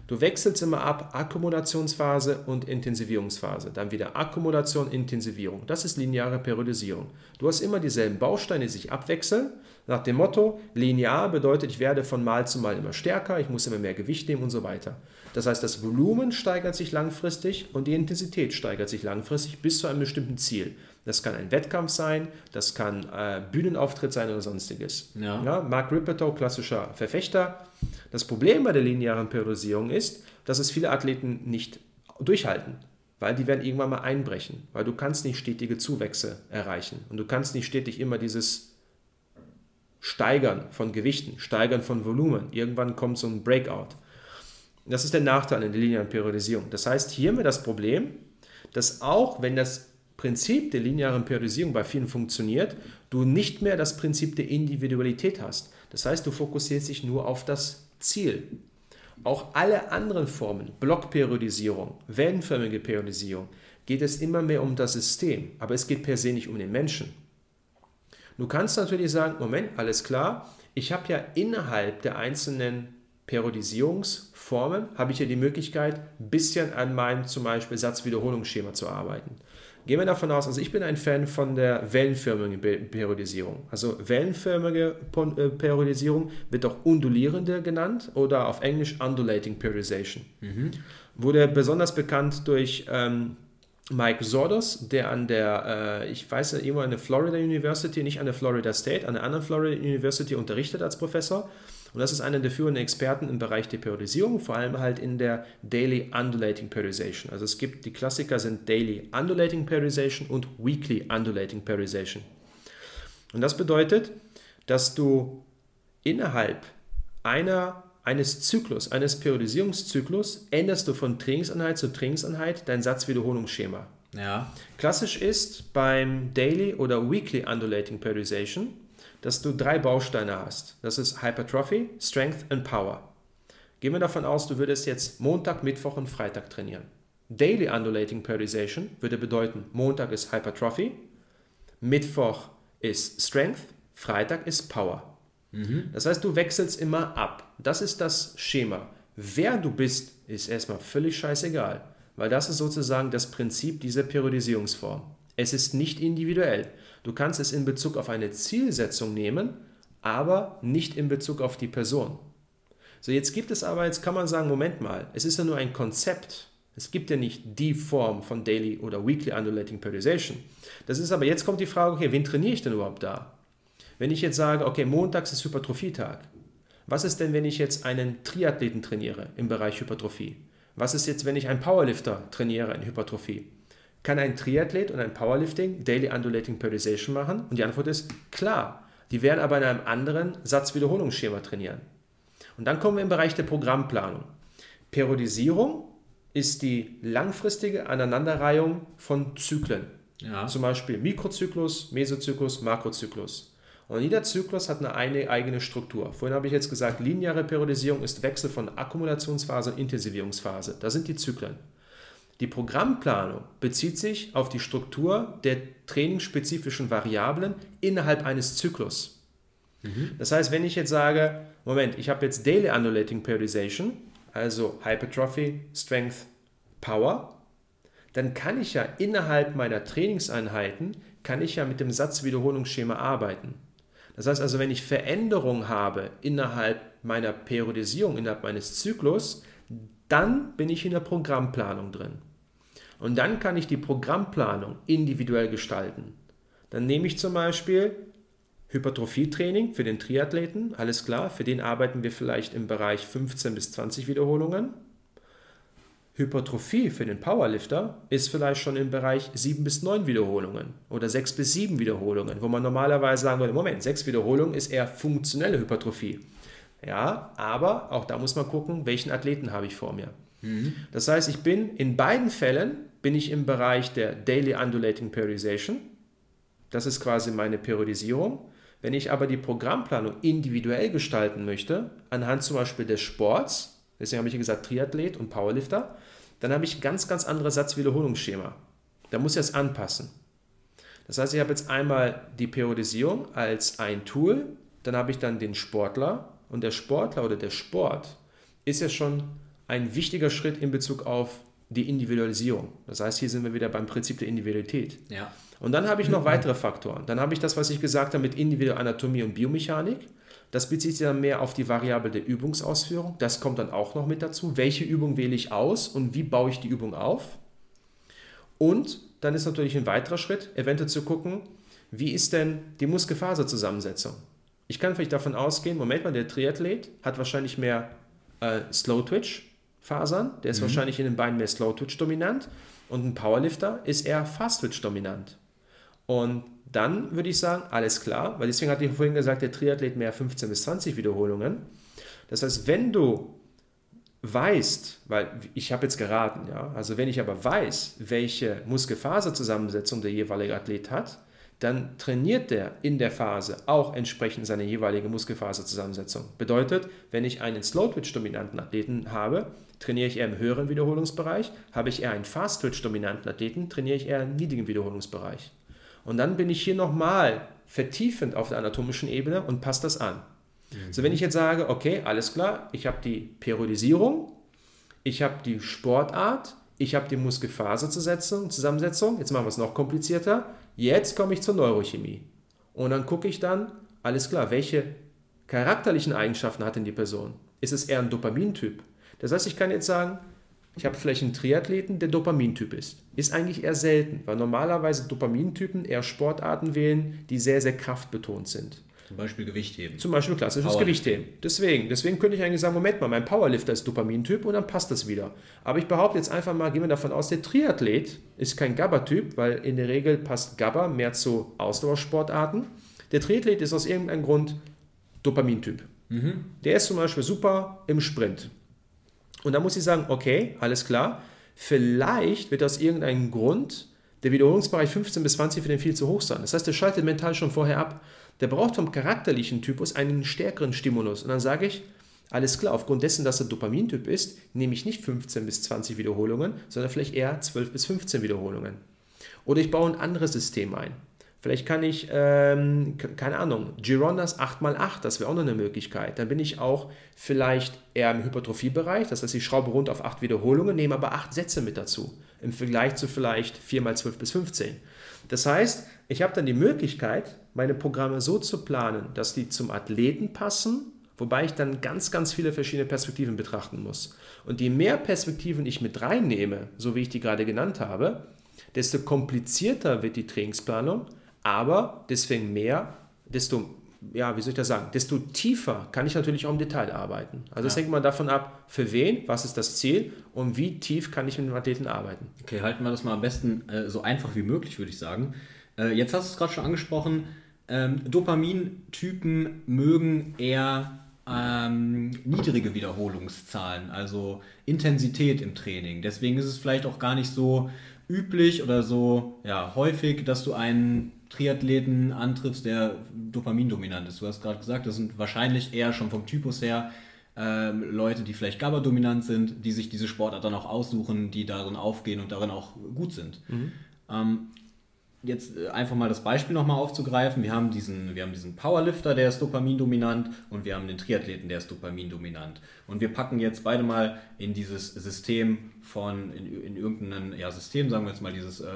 [0.08, 3.72] du wechselst immer ab Akkumulationsphase und Intensivierungsphase.
[3.74, 5.63] Dann wieder Akkumulation, Intensivierung.
[5.68, 7.08] Das ist lineare Periodisierung.
[7.39, 9.52] Du hast immer dieselben Bausteine, die sich abwechseln
[9.86, 13.68] nach dem Motto, linear bedeutet, ich werde von Mal zu Mal immer stärker, ich muss
[13.68, 14.96] immer mehr Gewicht nehmen und so weiter.
[15.34, 19.88] Das heißt, das Volumen steigert sich langfristig und die Intensität steigert sich langfristig bis zu
[19.88, 20.76] einem bestimmten Ziel.
[21.06, 25.12] Das kann ein Wettkampf sein, das kann äh, Bühnenauftritt sein oder sonstiges.
[25.16, 25.44] Ja.
[25.44, 27.68] Ja, Mark Rippertoe, klassischer Verfechter.
[28.12, 31.80] Das Problem bei der linearen Periodisierung ist, dass es viele Athleten nicht
[32.20, 32.76] durchhalten,
[33.20, 37.26] weil die werden irgendwann mal einbrechen, weil du kannst nicht stetige Zuwächse erreichen und du
[37.26, 38.74] kannst nicht stetig immer dieses
[40.00, 42.48] Steigern von Gewichten, Steigern von Volumen.
[42.52, 43.88] Irgendwann kommt so ein Breakout.
[44.86, 46.70] Das ist der Nachteil in der linearen Periodisierung.
[46.70, 48.12] Das heißt, hier haben wir das Problem,
[48.74, 49.93] dass auch wenn das
[50.24, 52.78] Prinzip der linearen Periodisierung bei vielen funktioniert,
[53.10, 55.74] du nicht mehr das Prinzip der Individualität hast.
[55.90, 58.48] Das heißt, du fokussierst dich nur auf das Ziel.
[59.26, 63.50] Auch alle anderen Formen, Blockperiodisierung, wellenförmige Periodisierung,
[63.86, 66.72] geht es immer mehr um das System, aber es geht per se nicht um den
[66.72, 67.14] Menschen.
[68.38, 72.96] Du kannst natürlich sagen, Moment, alles klar, ich habe ja innerhalb der einzelnen
[73.28, 79.36] Periodisierungsformen, habe ich ja die Möglichkeit, ein bisschen an meinem zum Beispiel Satzwiederholungsschema zu arbeiten.
[79.86, 83.67] Gehen wir davon aus, also ich bin ein Fan von der wellenförmigen Periodisierung.
[83.69, 84.96] Also wellenförmige
[85.38, 90.24] äh, Periodisierung wird auch undulierende genannt oder auf Englisch Undulating Periodization.
[90.39, 90.72] Mhm.
[91.15, 93.36] Wurde besonders bekannt durch ähm,
[93.91, 98.19] Mike Sordos, der an der, äh, ich weiß nicht, irgendwo an der Florida University, nicht
[98.19, 101.50] an der Florida State, an der anderen Florida University unterrichtet als Professor.
[101.94, 105.18] Und das ist einer der führenden Experten im Bereich der Periodisierung, vor allem halt in
[105.18, 107.32] der Daily Undulating Periodization.
[107.32, 112.24] Also es gibt, die Klassiker sind Daily Undulating Periodization und Weekly Undulating Periodization.
[113.34, 114.12] Und das bedeutet,
[114.66, 115.44] dass du
[116.04, 116.66] innerhalb
[117.22, 123.88] einer eines Zyklus, eines Periodisierungszyklus, änderst du von Trainingseinheit zu Trainingseinheit dein Satzwiederholungsschema.
[124.14, 124.52] Ja.
[124.78, 128.74] Klassisch ist beim Daily oder Weekly Undulating Periodization,
[129.24, 130.76] dass du drei Bausteine hast.
[130.82, 133.14] Das ist Hypertrophy, Strength und Power.
[133.80, 136.84] Gehen wir davon aus, du würdest jetzt Montag, Mittwoch und Freitag trainieren.
[137.30, 140.92] Daily Undulating Periodization würde bedeuten, Montag ist Hypertrophy,
[141.80, 142.50] Mittwoch
[142.82, 143.60] ist Strength,
[143.96, 145.18] Freitag ist Power.
[145.52, 145.90] Mhm.
[145.94, 147.54] Das heißt, du wechselst immer ab.
[147.60, 148.90] Das ist das Schema.
[149.16, 151.82] Wer du bist, ist erstmal völlig scheißegal,
[152.18, 155.02] weil das ist sozusagen das Prinzip dieser Periodisierungsform.
[155.38, 156.68] Es ist nicht individuell.
[157.04, 159.50] Du kannst es in Bezug auf eine Zielsetzung nehmen,
[160.02, 162.18] aber nicht in Bezug auf die Person.
[163.02, 165.58] So, jetzt gibt es aber, jetzt kann man sagen, Moment mal, es ist ja nur
[165.58, 166.50] ein Konzept.
[166.76, 170.38] Es gibt ja nicht die Form von Daily oder Weekly Undulating Periodization.
[170.88, 173.38] Das ist aber, jetzt kommt die Frage, okay, wen trainiere ich denn überhaupt da?
[174.00, 176.20] Wenn ich jetzt sage, okay, montags ist Hypertrophietag,
[176.88, 180.38] was ist denn, wenn ich jetzt einen Triathleten trainiere im Bereich Hypertrophie?
[180.76, 183.48] Was ist jetzt, wenn ich einen Powerlifter trainiere in Hypertrophie?
[184.04, 187.46] Kann ein Triathlet und ein Powerlifting Daily Undulating Periodization machen?
[187.50, 188.88] Und die Antwort ist klar.
[189.12, 191.82] Die werden aber in einem anderen Satzwiederholungsschema trainieren.
[192.58, 194.24] Und dann kommen wir im Bereich der Programmplanung.
[194.92, 195.88] Periodisierung
[196.34, 199.86] ist die langfristige Aneinanderreihung von Zyklen.
[200.20, 200.48] Ja.
[200.48, 203.56] Zum Beispiel Mikrozyklus, Mesozyklus, Makrozyklus.
[203.88, 206.13] Und jeder Zyklus hat eine, eine eigene Struktur.
[206.13, 210.78] Vorhin habe ich jetzt gesagt, lineare Periodisierung ist Wechsel von Akkumulationsphase und Intensivierungsphase.
[210.80, 211.56] Das sind die Zyklen.
[212.44, 219.24] Die Programmplanung bezieht sich auf die Struktur der trainingsspezifischen Variablen innerhalb eines Zyklus.
[219.82, 220.16] Mhm.
[220.18, 223.94] Das heißt, wenn ich jetzt sage, Moment, ich habe jetzt Daily Undulating Periodization,
[224.34, 226.26] also Hypertrophy, Strength,
[226.82, 227.41] Power,
[228.12, 233.54] dann kann ich ja innerhalb meiner Trainingseinheiten, kann ich ja mit dem Satzwiederholungsschema arbeiten.
[234.18, 239.44] Das heißt also, wenn ich Veränderungen habe innerhalb meiner Periodisierung, innerhalb meines Zyklus,
[240.10, 242.20] dann bin ich in der Programmplanung drin.
[243.00, 246.14] Und dann kann ich die Programmplanung individuell gestalten.
[246.70, 247.96] Dann nehme ich zum Beispiel
[248.70, 253.72] Hypertrophietraining für den Triathleten, alles klar, für den arbeiten wir vielleicht im Bereich 15 bis
[253.72, 254.74] 20 Wiederholungen.
[256.16, 261.34] Hypertrophie für den Powerlifter ist vielleicht schon im Bereich 7 bis 9 Wiederholungen oder 6
[261.34, 266.20] bis 7 Wiederholungen, wo man normalerweise sagen würde, Moment, 6 Wiederholungen ist eher funktionelle Hypertrophie.
[266.86, 270.10] Ja, aber auch da muss man gucken, welchen Athleten habe ich vor mir.
[270.44, 270.74] Mhm.
[270.91, 275.78] Das heißt, ich bin in beiden Fällen bin ich im Bereich der Daily Undulating Periodization.
[276.70, 278.50] Das ist quasi meine Periodisierung.
[278.82, 284.30] Wenn ich aber die Programmplanung individuell gestalten möchte, anhand zum Beispiel des Sports, deswegen habe
[284.30, 285.96] ich gesagt Triathlet und Powerlifter,
[286.39, 288.56] dann habe ich ganz, ganz anderes Satzwiederholungsschema.
[289.10, 290.10] Da muss ich es anpassen.
[291.08, 294.46] Das heißt, ich habe jetzt einmal die Periodisierung als ein Tool,
[294.84, 298.18] dann habe ich dann den Sportler und der Sportler oder der Sport
[298.66, 299.24] ist ja schon
[299.74, 302.69] ein wichtiger Schritt in Bezug auf die Individualisierung.
[302.86, 304.99] Das heißt, hier sind wir wieder beim Prinzip der Individualität.
[305.09, 305.34] Ja.
[305.59, 307.07] Und dann habe ich noch weitere Faktoren.
[307.07, 309.97] Dann habe ich das, was ich gesagt habe mit individueller Anatomie und Biomechanik.
[310.51, 313.15] Das bezieht sich dann mehr auf die Variable der Übungsausführung.
[313.17, 314.55] Das kommt dann auch noch mit dazu.
[314.57, 317.39] Welche Übung wähle ich aus und wie baue ich die Übung auf?
[318.59, 321.41] Und dann ist natürlich ein weiterer Schritt, eventuell zu gucken,
[321.89, 324.13] wie ist denn die Muskelfaserzusammensetzung?
[324.67, 327.89] Ich kann vielleicht davon ausgehen, Moment mal, der Triathlet hat wahrscheinlich mehr
[328.39, 328.61] äh,
[329.84, 330.64] Slow-Twitch-Fasern, der ist mhm.
[330.64, 332.50] wahrscheinlich in den Beinen mehr Slow-Twitch dominant
[332.90, 335.38] und ein Powerlifter ist eher Fast-Twitch dominant.
[336.06, 339.96] Und dann würde ich sagen, alles klar, weil deswegen hatte ich vorhin gesagt, der Triathlet
[339.96, 341.58] mehr 15 bis 20 Wiederholungen.
[342.30, 343.40] Das heißt, wenn du
[344.24, 350.12] weißt, weil ich habe jetzt geraten, ja, also wenn ich aber weiß, welche Muskelfaserzusammensetzung der
[350.12, 351.20] jeweilige Athlet hat,
[351.64, 356.26] dann trainiert der in der Phase auch entsprechend seine jeweilige Muskelfaserzusammensetzung.
[356.38, 359.47] Bedeutet, wenn ich einen Slow-Twitch-dominanten Athleten habe,
[359.80, 364.24] trainiere ich eher im höheren Wiederholungsbereich, habe ich eher einen Fast-Twitch-dominanten Athleten, trainiere ich eher
[364.24, 365.51] im niedrigen Wiederholungsbereich.
[366.05, 370.22] Und dann bin ich hier nochmal vertiefend auf der anatomischen Ebene und passe das an.
[370.72, 370.93] Mhm.
[370.93, 374.32] So, wenn ich jetzt sage, okay, alles klar, ich habe die Periodisierung,
[375.03, 380.45] ich habe die Sportart, ich habe die Muskelfaserzusammensetzung, jetzt machen wir es noch komplizierter,
[380.76, 382.21] jetzt komme ich zur Neurochemie.
[382.74, 383.71] Und dann gucke ich dann,
[384.01, 384.84] alles klar, welche
[385.47, 387.34] charakterlichen Eigenschaften hat denn die Person?
[387.61, 388.82] Ist es eher ein Dopamintyp?
[389.19, 390.19] Das heißt, ich kann jetzt sagen,
[390.76, 392.97] ich habe vielleicht einen Triathleten, der Dopamintyp ist.
[393.15, 398.82] Ist eigentlich eher selten, weil normalerweise Dopamintypen eher Sportarten wählen, die sehr, sehr kraftbetont sind.
[399.08, 399.99] Zum Beispiel Gewichtheben.
[399.99, 401.26] Zum Beispiel klassisches Gewichtheben.
[401.43, 404.91] Deswegen, deswegen könnte ich eigentlich sagen, Moment mal, mein Powerlifter ist Dopamintyp und dann passt
[404.91, 405.32] das wieder.
[405.64, 409.36] Aber ich behaupte jetzt einfach mal, gehen wir davon aus, der Triathlet ist kein GABA-Typ,
[409.38, 412.68] weil in der Regel passt GABA mehr zu Ausdauersportarten.
[413.12, 414.56] Der Triathlet ist aus irgendeinem Grund
[415.22, 415.84] Dopamintyp.
[416.10, 416.45] Mhm.
[416.64, 418.49] Der ist zum Beispiel super im Sprint.
[419.43, 421.22] Und da muss ich sagen, okay, alles klar,
[421.56, 423.88] vielleicht wird aus irgendeinem Grund
[424.24, 426.39] der Wiederholungsbereich 15 bis 20 für den viel zu hoch sein.
[426.41, 428.01] Das heißt, der schaltet mental schon vorher ab.
[428.40, 431.24] Der braucht vom charakterlichen Typus einen stärkeren Stimulus.
[431.24, 431.84] Und dann sage ich,
[432.30, 436.54] alles klar, aufgrund dessen, dass er Dopamintyp ist, nehme ich nicht 15 bis 20 Wiederholungen,
[436.68, 438.76] sondern vielleicht eher 12 bis 15 Wiederholungen.
[439.46, 440.92] Oder ich baue ein anderes System ein.
[441.44, 446.18] Vielleicht kann ich, ähm, keine Ahnung, Girondas 8x8, das wäre auch noch eine Möglichkeit.
[446.18, 450.22] Dann bin ich auch vielleicht eher im Hypertrophiebereich, das heißt, ich schraube rund auf 8
[450.22, 454.78] Wiederholungen, nehme aber 8 Sätze mit dazu, im Vergleich zu vielleicht 4x12 bis 15.
[455.28, 459.72] Das heißt, ich habe dann die Möglichkeit, meine Programme so zu planen, dass die zum
[459.72, 464.18] Athleten passen, wobei ich dann ganz, ganz viele verschiedene Perspektiven betrachten muss.
[464.45, 468.28] Und je mehr Perspektiven ich mit reinnehme, so wie ich die gerade genannt habe,
[468.76, 471.06] desto komplizierter wird die Trainingsplanung,
[471.43, 473.70] aber deswegen mehr, desto,
[474.14, 477.43] ja, wie soll ich das sagen, desto tiefer kann ich natürlich auch im Detail arbeiten.
[477.51, 477.82] Also es ja.
[477.82, 481.38] hängt mal davon ab, für wen, was ist das Ziel und wie tief kann ich
[481.38, 482.28] mit dem Athleten arbeiten.
[482.41, 485.34] Okay, halten wir das mal am besten äh, so einfach wie möglich, würde ich sagen.
[485.78, 487.26] Äh, jetzt hast du es gerade schon angesprochen,
[487.67, 496.01] ähm, Dopamintypen mögen eher ähm, niedrige Wiederholungszahlen, also Intensität im Training.
[496.01, 497.69] Deswegen ist es vielleicht auch gar nicht so
[498.09, 502.97] üblich oder so ja, häufig, dass du einen Triathleten antriffst, der
[503.32, 504.21] dopamindominant ist.
[504.21, 506.91] Du hast gerade gesagt, das sind wahrscheinlich eher schon vom Typus her
[507.36, 511.76] ähm, Leute, die vielleicht GABA-dominant sind, die sich diese Sportart dann auch aussuchen, die darin
[511.76, 513.39] aufgehen und darin auch gut sind.
[513.47, 513.71] Mhm.
[514.09, 514.39] Ähm,
[515.24, 517.41] jetzt äh, einfach mal das Beispiel nochmal aufzugreifen.
[517.41, 521.49] Wir haben, diesen, wir haben diesen Powerlifter, der ist dopamindominant und wir haben den Triathleten,
[521.49, 522.61] der ist dopamindominant.
[522.86, 527.89] Und wir packen jetzt beide mal in dieses System von, in, in irgendein ja, System,
[527.89, 528.67] sagen wir jetzt mal dieses äh,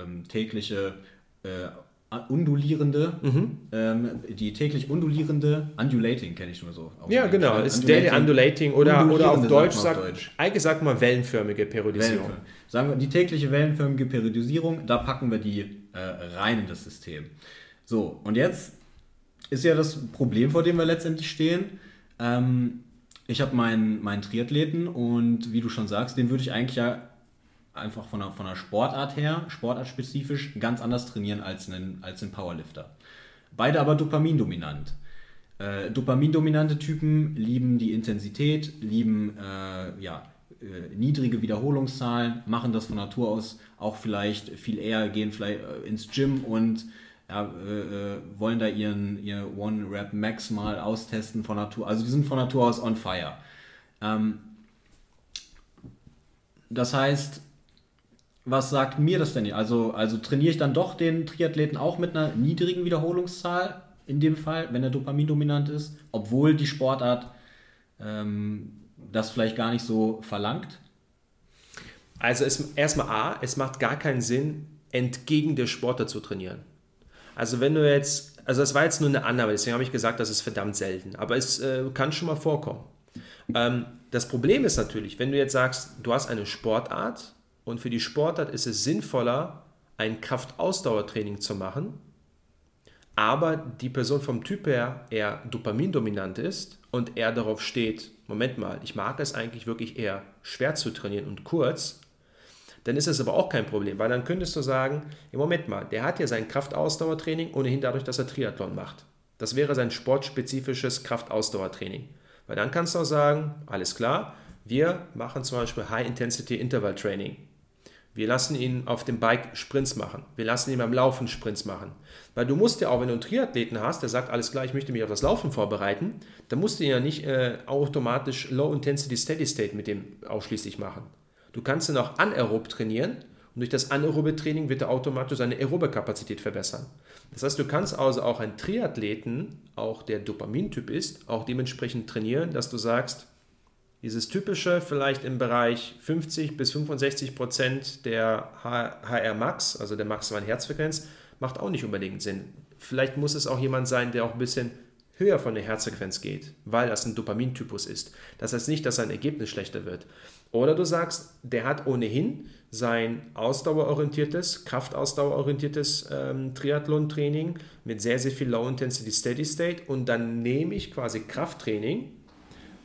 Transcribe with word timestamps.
ähm, 0.00 0.26
tägliche 0.26 0.94
äh, 1.42 1.68
undulierende, 2.16 3.14
mhm. 3.22 3.58
ähm, 3.72 4.10
die 4.28 4.52
täglich 4.52 4.90
undulierende, 4.90 5.70
undulating 5.76 6.34
kenne 6.34 6.52
ich 6.52 6.62
nur 6.62 6.72
so. 6.72 6.92
Ja, 7.08 7.26
genau, 7.26 7.60
ist 7.60 7.88
daily 7.88 8.10
undulating 8.14 8.72
oder, 8.72 9.10
oder 9.10 9.32
auf 9.32 9.46
Deutsch 9.46 9.74
sagt, 9.74 10.02
Deutsch. 10.02 10.30
eigentlich 10.36 10.62
sagt 10.62 10.82
man 10.82 11.00
wellenförmige 11.00 11.66
Periodisierung. 11.66 12.28
Wellenförmig. 12.28 12.52
Sagen 12.68 12.88
wir 12.88 12.96
die 12.96 13.08
tägliche 13.08 13.50
wellenförmige 13.50 14.06
Periodisierung, 14.06 14.86
da 14.86 14.98
packen 14.98 15.30
wir 15.30 15.38
die 15.38 15.60
äh, 15.92 15.98
rein 16.36 16.60
in 16.60 16.66
das 16.66 16.84
System. 16.84 17.26
So, 17.84 18.20
und 18.24 18.36
jetzt 18.36 18.74
ist 19.50 19.64
ja 19.64 19.74
das 19.74 19.96
Problem, 20.12 20.50
vor 20.50 20.62
dem 20.62 20.76
wir 20.76 20.84
letztendlich 20.84 21.30
stehen. 21.30 21.78
Ähm, 22.18 22.80
ich 23.28 23.40
habe 23.40 23.54
meinen, 23.56 24.02
meinen 24.02 24.22
Triathleten 24.22 24.88
und 24.88 25.52
wie 25.52 25.60
du 25.60 25.68
schon 25.68 25.88
sagst, 25.88 26.16
den 26.16 26.30
würde 26.30 26.42
ich 26.42 26.52
eigentlich 26.52 26.76
ja 26.76 27.02
einfach 27.76 28.06
von 28.06 28.20
der, 28.20 28.32
von 28.32 28.46
der 28.46 28.56
Sportart 28.56 29.16
her, 29.16 29.44
sportartspezifisch, 29.48 30.58
ganz 30.58 30.80
anders 30.80 31.06
trainieren 31.06 31.40
als 31.40 31.70
einen, 31.70 31.98
als 32.02 32.24
Powerlifter. 32.26 32.90
Beide 33.56 33.80
aber 33.80 33.94
dopamindominant. 33.94 34.94
Äh, 35.58 35.90
dopamindominante 35.90 36.78
Typen 36.78 37.34
lieben 37.36 37.78
die 37.78 37.92
Intensität, 37.92 38.74
lieben 38.82 39.36
äh, 39.38 39.98
ja, 40.00 40.22
äh, 40.60 40.94
niedrige 40.94 41.40
Wiederholungszahlen, 41.40 42.42
machen 42.46 42.72
das 42.72 42.86
von 42.86 42.96
Natur 42.96 43.28
aus 43.28 43.58
auch 43.78 43.96
vielleicht 43.96 44.50
viel 44.50 44.78
eher, 44.78 45.08
gehen 45.08 45.32
vielleicht 45.32 45.60
äh, 45.60 45.86
ins 45.86 46.10
Gym 46.10 46.44
und 46.44 46.84
ja, 47.28 47.44
äh, 47.44 48.14
äh, 48.14 48.18
wollen 48.38 48.58
da 48.58 48.68
ihren 48.68 49.22
ihr 49.22 49.50
One 49.56 49.90
Rap 49.90 50.12
Max 50.12 50.50
mal 50.50 50.78
austesten 50.78 51.44
von 51.44 51.56
Natur. 51.56 51.88
Also 51.88 52.04
die 52.04 52.10
sind 52.10 52.26
von 52.26 52.38
Natur 52.38 52.66
aus 52.66 52.80
on 52.80 52.96
fire. 52.96 53.34
Ähm, 54.00 54.38
das 56.70 56.94
heißt, 56.94 57.40
was 58.46 58.70
sagt 58.70 58.98
mir 58.98 59.18
das 59.18 59.34
denn? 59.34 59.52
Also, 59.52 59.92
also 59.92 60.16
trainiere 60.18 60.52
ich 60.52 60.56
dann 60.56 60.72
doch 60.72 60.94
den 60.94 61.26
Triathleten 61.26 61.76
auch 61.76 61.98
mit 61.98 62.16
einer 62.16 62.28
niedrigen 62.28 62.84
Wiederholungszahl 62.84 63.82
in 64.06 64.20
dem 64.20 64.36
Fall, 64.36 64.68
wenn 64.70 64.84
er 64.84 64.90
dopamindominant 64.90 65.68
ist, 65.68 65.98
obwohl 66.12 66.54
die 66.54 66.68
Sportart 66.68 67.26
ähm, 68.00 68.84
das 69.12 69.30
vielleicht 69.30 69.56
gar 69.56 69.72
nicht 69.72 69.84
so 69.84 70.22
verlangt? 70.22 70.78
Also 72.20 72.44
erstmal 72.76 73.08
A, 73.08 73.38
es 73.42 73.56
macht 73.56 73.80
gar 73.80 73.98
keinen 73.98 74.20
Sinn, 74.20 74.68
entgegen 74.92 75.56
der 75.56 75.66
Sportler 75.66 76.06
zu 76.06 76.20
trainieren. 76.20 76.60
Also 77.34 77.58
wenn 77.60 77.74
du 77.74 77.86
jetzt, 77.86 78.40
also 78.46 78.62
das 78.62 78.74
war 78.74 78.84
jetzt 78.84 79.00
nur 79.00 79.10
eine 79.10 79.24
Annahme, 79.24 79.52
deswegen 79.52 79.74
habe 79.74 79.82
ich 79.82 79.92
gesagt, 79.92 80.20
das 80.20 80.30
ist 80.30 80.40
verdammt 80.40 80.76
selten, 80.76 81.16
aber 81.16 81.36
es 81.36 81.58
äh, 81.58 81.82
kann 81.92 82.12
schon 82.12 82.28
mal 82.28 82.36
vorkommen. 82.36 82.84
Ähm, 83.54 83.86
das 84.12 84.28
Problem 84.28 84.64
ist 84.64 84.76
natürlich, 84.76 85.18
wenn 85.18 85.32
du 85.32 85.36
jetzt 85.36 85.52
sagst, 85.52 85.96
du 86.02 86.14
hast 86.14 86.30
eine 86.30 86.46
Sportart 86.46 87.35
und 87.66 87.80
für 87.80 87.90
die 87.90 88.00
Sportart 88.00 88.50
ist 88.50 88.66
es 88.66 88.84
sinnvoller, 88.84 89.64
ein 89.98 90.22
Kraftausdauertraining 90.22 91.40
zu 91.40 91.54
machen, 91.54 91.98
aber 93.16 93.56
die 93.56 93.90
Person 93.90 94.22
vom 94.22 94.44
Typ 94.44 94.66
her 94.66 95.04
eher 95.10 95.42
dopamindominant 95.50 96.38
ist 96.38 96.78
und 96.90 97.16
er 97.16 97.32
darauf 97.32 97.60
steht, 97.60 98.12
Moment 98.28 98.56
mal, 98.56 98.80
ich 98.82 98.94
mag 98.94 99.20
es 99.20 99.34
eigentlich 99.34 99.66
wirklich 99.66 99.98
eher 99.98 100.22
schwer 100.42 100.74
zu 100.74 100.90
trainieren 100.90 101.26
und 101.26 101.44
kurz, 101.44 102.00
dann 102.84 102.96
ist 102.96 103.08
es 103.08 103.20
aber 103.20 103.34
auch 103.34 103.48
kein 103.48 103.66
Problem, 103.66 103.98
weil 103.98 104.08
dann 104.08 104.24
könntest 104.24 104.54
du 104.54 104.62
sagen, 104.62 105.02
im 105.32 105.40
Moment 105.40 105.66
mal, 105.66 105.84
der 105.84 106.04
hat 106.04 106.20
ja 106.20 106.26
sein 106.26 106.46
Kraftausdauertraining 106.46 107.52
ohnehin 107.54 107.80
dadurch, 107.80 108.04
dass 108.04 108.18
er 108.18 108.28
Triathlon 108.28 108.74
macht. 108.74 109.04
Das 109.38 109.56
wäre 109.56 109.74
sein 109.74 109.90
sportspezifisches 109.90 111.02
Kraftausdauertraining. 111.02 112.08
Weil 112.46 112.56
dann 112.56 112.70
kannst 112.70 112.94
du 112.94 113.00
auch 113.00 113.04
sagen, 113.04 113.56
alles 113.66 113.96
klar, 113.96 114.36
wir 114.64 115.06
machen 115.14 115.42
zum 115.42 115.58
Beispiel 115.58 115.88
High-Intensity-Interval-Training. 115.88 117.36
Wir 118.16 118.26
lassen 118.26 118.56
ihn 118.56 118.84
auf 118.86 119.04
dem 119.04 119.20
Bike 119.20 119.54
Sprints 119.54 119.94
machen. 119.94 120.24
Wir 120.36 120.46
lassen 120.46 120.72
ihn 120.72 120.78
beim 120.78 120.94
Laufen 120.94 121.28
Sprints 121.28 121.66
machen. 121.66 121.92
Weil 122.34 122.46
du 122.46 122.56
musst 122.56 122.80
ja 122.80 122.88
auch, 122.88 123.00
wenn 123.00 123.08
du 123.08 123.12
einen 123.12 123.20
Triathleten 123.20 123.78
hast, 123.78 124.00
der 124.00 124.08
sagt, 124.08 124.30
alles 124.30 124.50
klar, 124.50 124.64
ich 124.64 124.72
möchte 124.72 124.90
mich 124.90 125.02
auf 125.02 125.10
das 125.10 125.20
Laufen 125.20 125.52
vorbereiten, 125.52 126.14
dann 126.48 126.58
musst 126.58 126.80
du 126.80 126.84
ja 126.84 126.98
nicht 126.98 127.24
äh, 127.24 127.58
automatisch 127.66 128.50
Low 128.50 128.72
Intensity 128.72 129.18
Steady 129.18 129.46
State 129.46 129.76
mit 129.76 129.86
dem 129.86 130.04
ausschließlich 130.26 130.78
machen. 130.78 131.02
Du 131.52 131.60
kannst 131.60 131.90
ihn 131.90 131.98
auch 131.98 132.18
anaerob 132.18 132.70
trainieren 132.70 133.18
und 133.54 133.60
durch 133.60 133.68
das 133.68 133.90
anaerobe 133.90 134.34
Training 134.34 134.70
wird 134.70 134.80
er 134.80 134.88
automatisch 134.88 135.36
seine 135.36 135.56
aerobe 135.56 135.90
Kapazität 135.90 136.40
verbessern. 136.40 136.86
Das 137.32 137.42
heißt, 137.42 137.58
du 137.58 137.66
kannst 137.66 137.98
also 137.98 138.22
auch 138.22 138.40
einen 138.40 138.56
Triathleten, 138.56 139.60
auch 139.74 140.02
der 140.02 140.20
Dopamintyp 140.20 140.88
ist, 140.88 141.28
auch 141.28 141.44
dementsprechend 141.44 142.08
trainieren, 142.08 142.50
dass 142.50 142.70
du 142.70 142.78
sagst, 142.78 143.26
dieses 144.02 144.28
typische, 144.28 144.80
vielleicht 144.80 145.24
im 145.24 145.38
Bereich 145.38 145.96
50 146.00 146.56
bis 146.56 146.72
65 146.72 147.34
Prozent 147.34 148.04
der 148.04 148.50
HR 148.62 149.34
Max, 149.34 149.76
also 149.76 149.96
der 149.96 150.06
maximalen 150.06 150.46
Herzfrequenz, 150.46 151.08
macht 151.40 151.58
auch 151.58 151.70
nicht 151.70 151.84
unbedingt 151.84 152.22
Sinn. 152.22 152.52
Vielleicht 152.78 153.16
muss 153.16 153.34
es 153.34 153.46
auch 153.46 153.58
jemand 153.58 153.88
sein, 153.88 154.12
der 154.12 154.24
auch 154.24 154.32
ein 154.32 154.38
bisschen 154.38 154.70
höher 155.18 155.38
von 155.38 155.54
der 155.54 155.64
Herzfrequenz 155.64 156.20
geht, 156.20 156.52
weil 156.64 156.88
das 156.88 157.06
ein 157.06 157.14
Dopamintypus 157.14 157.86
ist. 157.86 158.14
Das 158.38 158.52
heißt 158.52 158.68
nicht, 158.68 158.84
dass 158.84 158.96
sein 158.96 159.10
Ergebnis 159.10 159.48
schlechter 159.48 159.84
wird. 159.86 160.06
Oder 160.52 160.74
du 160.74 160.84
sagst, 160.84 161.34
der 161.42 161.64
hat 161.64 161.86
ohnehin 161.86 162.48
sein 162.70 163.22
ausdauerorientiertes, 163.34 164.64
kraftausdauerorientiertes 164.66 166.10
ähm, 166.12 166.54
Triathlon-Training 166.54 167.58
mit 167.84 168.02
sehr, 168.02 168.18
sehr 168.18 168.32
viel 168.32 168.48
Low-Intensity 168.48 169.10
Steady 169.10 169.44
State 169.44 169.82
und 169.86 170.06
dann 170.06 170.42
nehme 170.42 170.74
ich 170.74 170.92
quasi 170.92 171.20
Krafttraining 171.20 172.12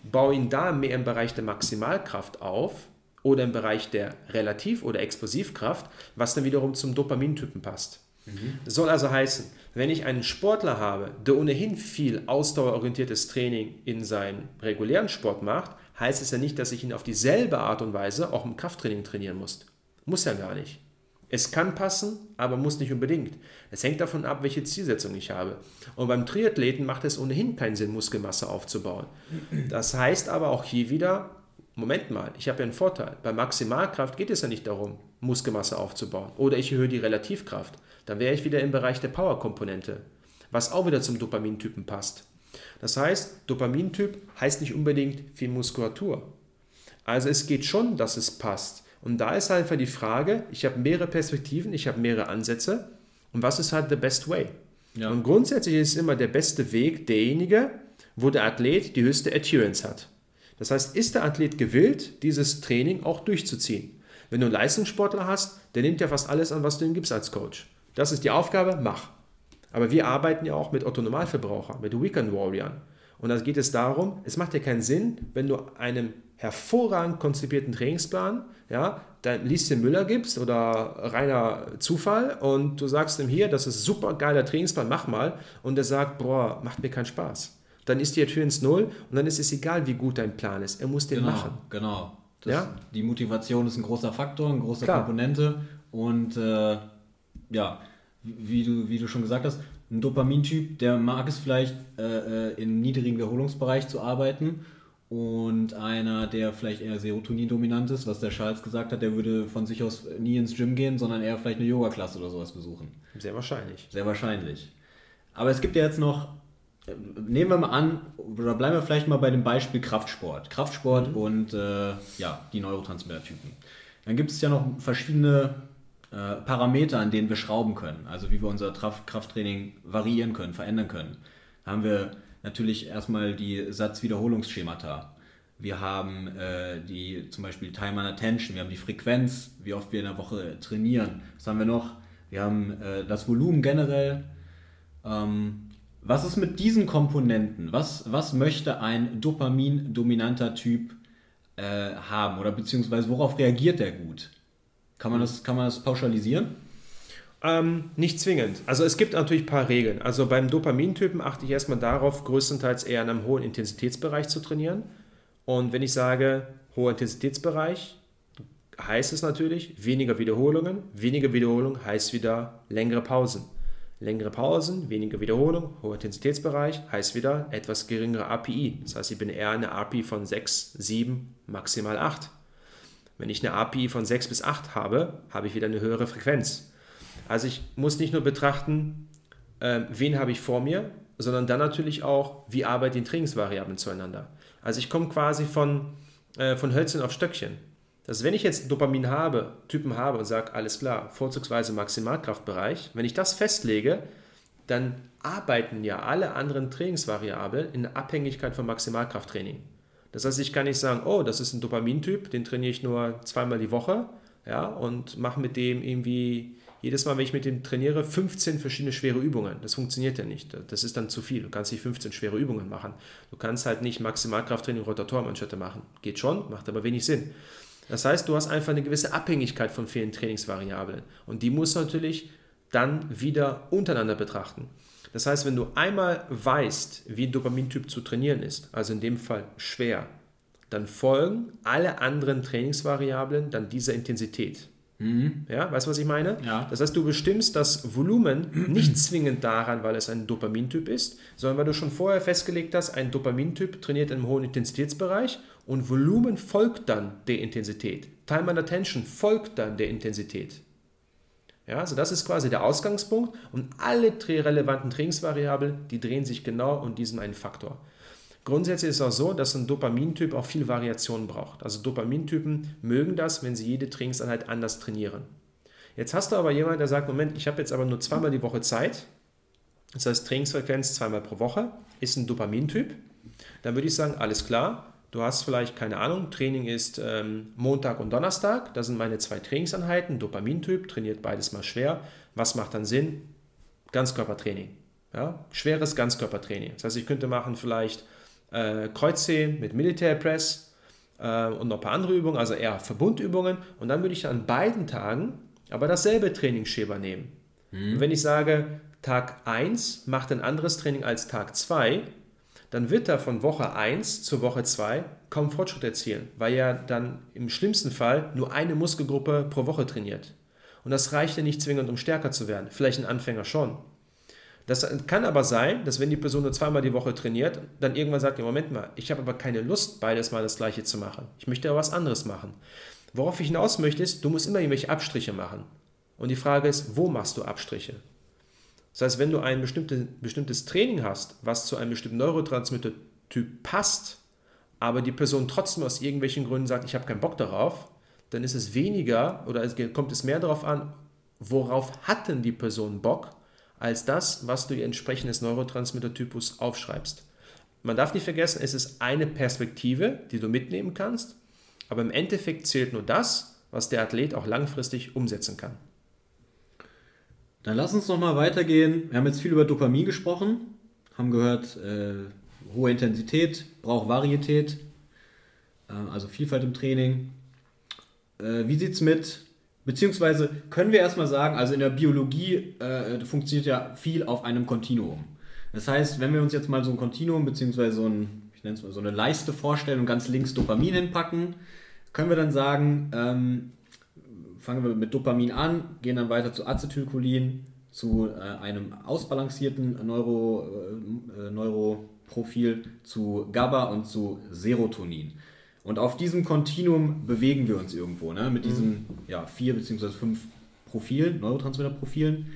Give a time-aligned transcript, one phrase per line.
[0.03, 2.87] baue ihn da mehr im Bereich der Maximalkraft auf
[3.23, 7.99] oder im Bereich der Relativ- oder Explosivkraft, was dann wiederum zum Dopamintypen passt.
[8.25, 8.59] Mhm.
[8.65, 14.49] Soll also heißen, wenn ich einen Sportler habe, der ohnehin viel ausdauerorientiertes Training in seinem
[14.61, 18.33] regulären Sport macht, heißt es ja nicht, dass ich ihn auf dieselbe Art und Weise
[18.33, 19.65] auch im Krafttraining trainieren muss.
[20.05, 20.79] Muss ja gar nicht.
[21.33, 23.37] Es kann passen, aber muss nicht unbedingt.
[23.71, 25.55] Es hängt davon ab, welche Zielsetzung ich habe.
[25.95, 29.05] Und beim Triathleten macht es ohnehin keinen Sinn, Muskelmasse aufzubauen.
[29.69, 31.29] Das heißt aber auch hier wieder,
[31.75, 33.15] Moment mal, ich habe ja einen Vorteil.
[33.23, 36.33] Bei Maximalkraft geht es ja nicht darum, Muskelmasse aufzubauen.
[36.35, 37.75] Oder ich erhöhe die Relativkraft.
[38.05, 40.01] Dann wäre ich wieder im Bereich der Power-Komponente,
[40.51, 42.25] was auch wieder zum Dopamintypen passt.
[42.81, 46.23] Das heißt, Dopamintyp heißt nicht unbedingt viel Muskulatur.
[47.05, 48.83] Also es geht schon, dass es passt.
[49.01, 52.89] Und da ist einfach die Frage, ich habe mehrere Perspektiven, ich habe mehrere Ansätze
[53.33, 54.47] und was ist halt the best way?
[54.95, 55.09] Ja.
[55.09, 57.71] Und grundsätzlich ist immer der beste Weg derjenige,
[58.15, 60.09] wo der Athlet die höchste Adherence hat.
[60.59, 64.01] Das heißt, ist der Athlet gewillt, dieses Training auch durchzuziehen?
[64.29, 67.11] Wenn du einen Leistungssportler hast, der nimmt ja fast alles an, was du ihm gibst
[67.11, 67.67] als Coach.
[67.95, 69.09] Das ist die Aufgabe, mach.
[69.73, 72.73] Aber wir arbeiten ja auch mit Otto-Normalverbrauchern, mit Weekend Warriors.
[73.21, 77.71] Und da geht es darum, es macht ja keinen Sinn, wenn du einem hervorragend konzipierten
[77.71, 83.67] Trainingsplan, ja, dann Lieschen Müller gibst oder reiner Zufall und du sagst ihm hier, das
[83.67, 85.37] ist super geiler Trainingsplan, mach mal.
[85.61, 87.59] Und er sagt, boah, macht mir keinen Spaß.
[87.85, 90.63] Dann ist die Tür ins Null und dann ist es egal, wie gut dein Plan
[90.63, 90.81] ist.
[90.81, 91.51] Er muss den genau, machen.
[91.69, 92.17] Genau.
[92.41, 92.75] Das, ja?
[92.93, 95.05] Die Motivation ist ein großer Faktor, eine große Klar.
[95.05, 95.61] Komponente.
[95.91, 96.77] Und äh,
[97.51, 97.79] ja,
[98.23, 99.59] wie du, wie du schon gesagt hast,
[99.91, 104.65] ein Dopamintyp, der mag es vielleicht äh, äh im niedrigen Wiederholungsbereich zu arbeiten
[105.11, 109.65] und einer, der vielleicht eher Serotonin-dominant ist, was der Charles gesagt hat, der würde von
[109.65, 112.93] sich aus nie ins Gym gehen, sondern eher vielleicht eine Yoga-Klasse oder sowas besuchen.
[113.19, 113.87] Sehr wahrscheinlich.
[113.89, 114.71] Sehr wahrscheinlich.
[115.33, 116.29] Aber es gibt ja jetzt noch,
[117.27, 120.49] nehmen wir mal an, oder bleiben wir vielleicht mal bei dem Beispiel Kraftsport.
[120.49, 121.17] Kraftsport mhm.
[121.17, 123.51] und äh, ja, die Neurotransmittertypen.
[124.05, 125.55] Dann gibt es ja noch verschiedene
[126.11, 130.87] äh, Parameter, an denen wir schrauben können, also wie wir unser Krafttraining variieren können, verändern
[130.87, 131.17] können.
[131.63, 132.11] Da haben wir
[132.43, 135.15] natürlich erstmal die Satzwiederholungsschemata.
[135.57, 139.91] Wir haben äh, die zum Beispiel Time and Attention, wir haben die Frequenz, wie oft
[139.91, 141.21] wir in der Woche trainieren.
[141.35, 141.95] Was haben wir noch?
[142.29, 144.23] Wir haben äh, das Volumen generell.
[145.05, 145.69] Ähm,
[146.01, 147.71] was ist mit diesen Komponenten?
[147.71, 150.95] Was, was möchte ein Dopamin-dominanter Typ
[151.57, 152.39] äh, haben?
[152.39, 154.31] Oder beziehungsweise worauf reagiert der gut?
[155.01, 156.57] Kann man das, kann man das pauschalisieren?
[157.43, 158.61] Ähm, nicht zwingend.
[158.67, 159.99] Also es gibt natürlich ein paar Regeln.
[159.99, 164.83] Also beim Dopamintypen achte ich erstmal darauf, größtenteils eher in einem hohen Intensitätsbereich zu trainieren.
[165.45, 166.45] Und wenn ich sage
[166.75, 167.97] hoher Intensitätsbereich,
[168.79, 170.83] heißt es natürlich weniger Wiederholungen.
[170.93, 173.45] Weniger Wiederholung heißt wieder längere Pausen.
[173.99, 178.77] Längere Pausen, weniger Wiederholung, hoher Intensitätsbereich heißt wieder etwas geringere API.
[178.83, 182.29] Das heißt, ich bin eher eine API von 6, 7, maximal 8.
[183.21, 186.71] Wenn ich eine API von 6 bis 8 habe, habe ich wieder eine höhere Frequenz.
[187.27, 189.09] Also ich muss nicht nur betrachten,
[189.59, 194.29] äh, wen habe ich vor mir, sondern dann natürlich auch, wie arbeiten die Trainingsvariablen zueinander.
[194.63, 195.93] Also ich komme quasi von,
[196.35, 197.59] äh, von Hölzchen auf Stöckchen.
[198.07, 203.05] Dass wenn ich jetzt Dopamin habe, Typen habe und sage, alles klar, vorzugsweise Maximalkraftbereich, wenn
[203.05, 204.01] ich das festlege,
[204.65, 209.61] dann arbeiten ja alle anderen Trainingsvariablen in Abhängigkeit vom Maximalkrafttraining.
[210.11, 213.19] Das heißt, ich kann nicht sagen, oh, das ist ein Dopamintyp, den trainiere ich nur
[213.23, 214.09] zweimal die Woche
[214.45, 218.91] ja, und mache mit dem irgendwie jedes Mal, wenn ich mit dem trainiere, 15 verschiedene
[218.91, 219.57] schwere Übungen.
[219.61, 220.57] Das funktioniert ja nicht.
[220.67, 221.43] Das ist dann zu viel.
[221.43, 222.93] Du kannst nicht 15 schwere Übungen machen.
[223.29, 225.83] Du kannst halt nicht Maximalkrafttraining Rotatormanschette machen.
[226.01, 227.31] Geht schon, macht aber wenig Sinn.
[227.87, 231.03] Das heißt, du hast einfach eine gewisse Abhängigkeit von vielen Trainingsvariablen.
[231.27, 232.31] Und die musst du natürlich
[232.71, 234.67] dann wieder untereinander betrachten.
[235.13, 239.17] Das heißt, wenn du einmal weißt, wie ein Dopamintyp zu trainieren ist, also in dem
[239.17, 240.07] Fall schwer,
[240.69, 244.69] dann folgen alle anderen Trainingsvariablen dann dieser Intensität.
[244.99, 245.45] Mhm.
[245.49, 246.37] Ja, weißt du, was ich meine?
[246.45, 246.67] Ja.
[246.69, 251.57] Das heißt, du bestimmst das Volumen nicht zwingend daran, weil es ein Dopamintyp ist, sondern
[251.57, 256.87] weil du schon vorher festgelegt hast, ein Dopamintyp trainiert im hohen Intensitätsbereich und Volumen folgt
[256.87, 258.07] dann der Intensität.
[258.27, 260.61] Time and Attention folgt dann der Intensität.
[261.67, 266.81] Ja, also das ist quasi der Ausgangspunkt und alle relevanten Trainingsvariablen, die drehen sich genau
[266.81, 267.77] um diesen einen Faktor.
[268.43, 271.61] Grundsätzlich ist es auch so, dass ein Dopamintyp auch viel Variation braucht.
[271.63, 275.23] Also Dopamintypen mögen das, wenn sie jede Trainingseinheit anders trainieren.
[275.95, 278.41] Jetzt hast du aber jemanden, der sagt, Moment, ich habe jetzt aber nur zweimal die
[278.41, 279.05] Woche Zeit.
[279.93, 282.95] Das heißt, Trainingsfrequenz zweimal pro Woche ist ein Dopamintyp.
[283.61, 287.99] Dann würde ich sagen, alles klar, Du hast vielleicht, keine Ahnung, Training ist ähm, Montag
[287.99, 288.73] und Donnerstag.
[288.73, 290.19] Das sind meine zwei Trainingseinheiten.
[290.19, 291.99] Dopamintyp, trainiert beides mal schwer.
[292.33, 293.29] Was macht dann Sinn?
[293.91, 294.69] Ganzkörpertraining.
[295.13, 295.45] Ja?
[295.51, 296.71] Schweres Ganzkörpertraining.
[296.75, 298.05] Das heißt, ich könnte machen vielleicht
[298.51, 300.73] äh, Kreuzheben mit Military Press
[301.19, 303.57] äh, und noch ein paar andere Übungen, also eher Verbundübungen.
[303.81, 305.33] Und dann würde ich an beiden Tagen
[305.69, 307.31] aber dasselbe Trainingsschema nehmen.
[307.71, 307.93] Mhm.
[307.93, 312.03] Und wenn ich sage, Tag 1 macht ein anderes Training als Tag 2,
[312.71, 317.19] dann wird er von Woche 1 zur Woche 2 kaum Fortschritt erzielen, weil er dann
[317.33, 320.33] im schlimmsten Fall nur eine Muskelgruppe pro Woche trainiert.
[320.83, 322.67] Und das reicht ja nicht zwingend, um stärker zu werden.
[322.71, 323.77] Vielleicht ein Anfänger schon.
[324.67, 328.19] Das kann aber sein, dass wenn die Person nur zweimal die Woche trainiert, dann irgendwann
[328.19, 331.27] sagt, ja, Moment mal, ich habe aber keine Lust, beides mal das gleiche zu machen.
[331.39, 332.53] Ich möchte aber was anderes machen.
[333.13, 335.65] Worauf ich hinaus möchte, ist, du musst immer irgendwelche Abstriche machen.
[336.17, 337.95] Und die Frage ist, wo machst du Abstriche?
[338.91, 344.19] Das heißt, wenn du ein bestimmte, bestimmtes Training hast, was zu einem bestimmten Neurotransmitter-Typ passt,
[344.79, 347.89] aber die Person trotzdem aus irgendwelchen Gründen sagt, ich habe keinen Bock darauf,
[348.31, 350.93] dann ist es weniger oder es kommt es mehr darauf an,
[351.39, 353.29] worauf hat denn die Person Bock,
[353.79, 357.23] als das, was du ihr entsprechendes Neurotransmitter-Typus aufschreibst.
[357.83, 361.35] Man darf nicht vergessen, es ist eine Perspektive, die du mitnehmen kannst,
[361.89, 365.77] aber im Endeffekt zählt nur das, was der Athlet auch langfristig umsetzen kann.
[367.63, 369.03] Dann lass uns noch mal weitergehen.
[369.11, 370.61] Wir haben jetzt viel über Dopamin gesprochen,
[371.17, 372.13] haben gehört, äh,
[372.73, 374.77] hohe Intensität braucht Varietät,
[375.87, 377.31] äh, also Vielfalt im Training.
[378.39, 379.45] Äh, wie sieht es mit,
[379.85, 384.65] beziehungsweise können wir erstmal sagen, also in der Biologie äh, funktioniert ja viel auf einem
[384.65, 385.23] Kontinuum.
[385.71, 388.75] Das heißt, wenn wir uns jetzt mal so ein Kontinuum, beziehungsweise so, ein, ich nenne
[388.75, 391.55] es mal so eine Leiste vorstellen und ganz links Dopamin hinpacken,
[392.11, 393.71] können wir dann sagen, ähm,
[394.61, 400.67] fangen wir mit Dopamin an, gehen dann weiter zu Acetylcholin, zu äh, einem ausbalancierten Neuro,
[401.37, 405.33] äh, Neuroprofil, zu GABA und zu Serotonin.
[405.83, 408.49] Und auf diesem Kontinuum bewegen wir uns irgendwo, ne?
[408.49, 409.05] mit diesen mhm.
[409.27, 410.09] ja, vier bzw.
[410.09, 410.41] fünf
[410.85, 412.47] Profilen, Neurotransmitterprofilen.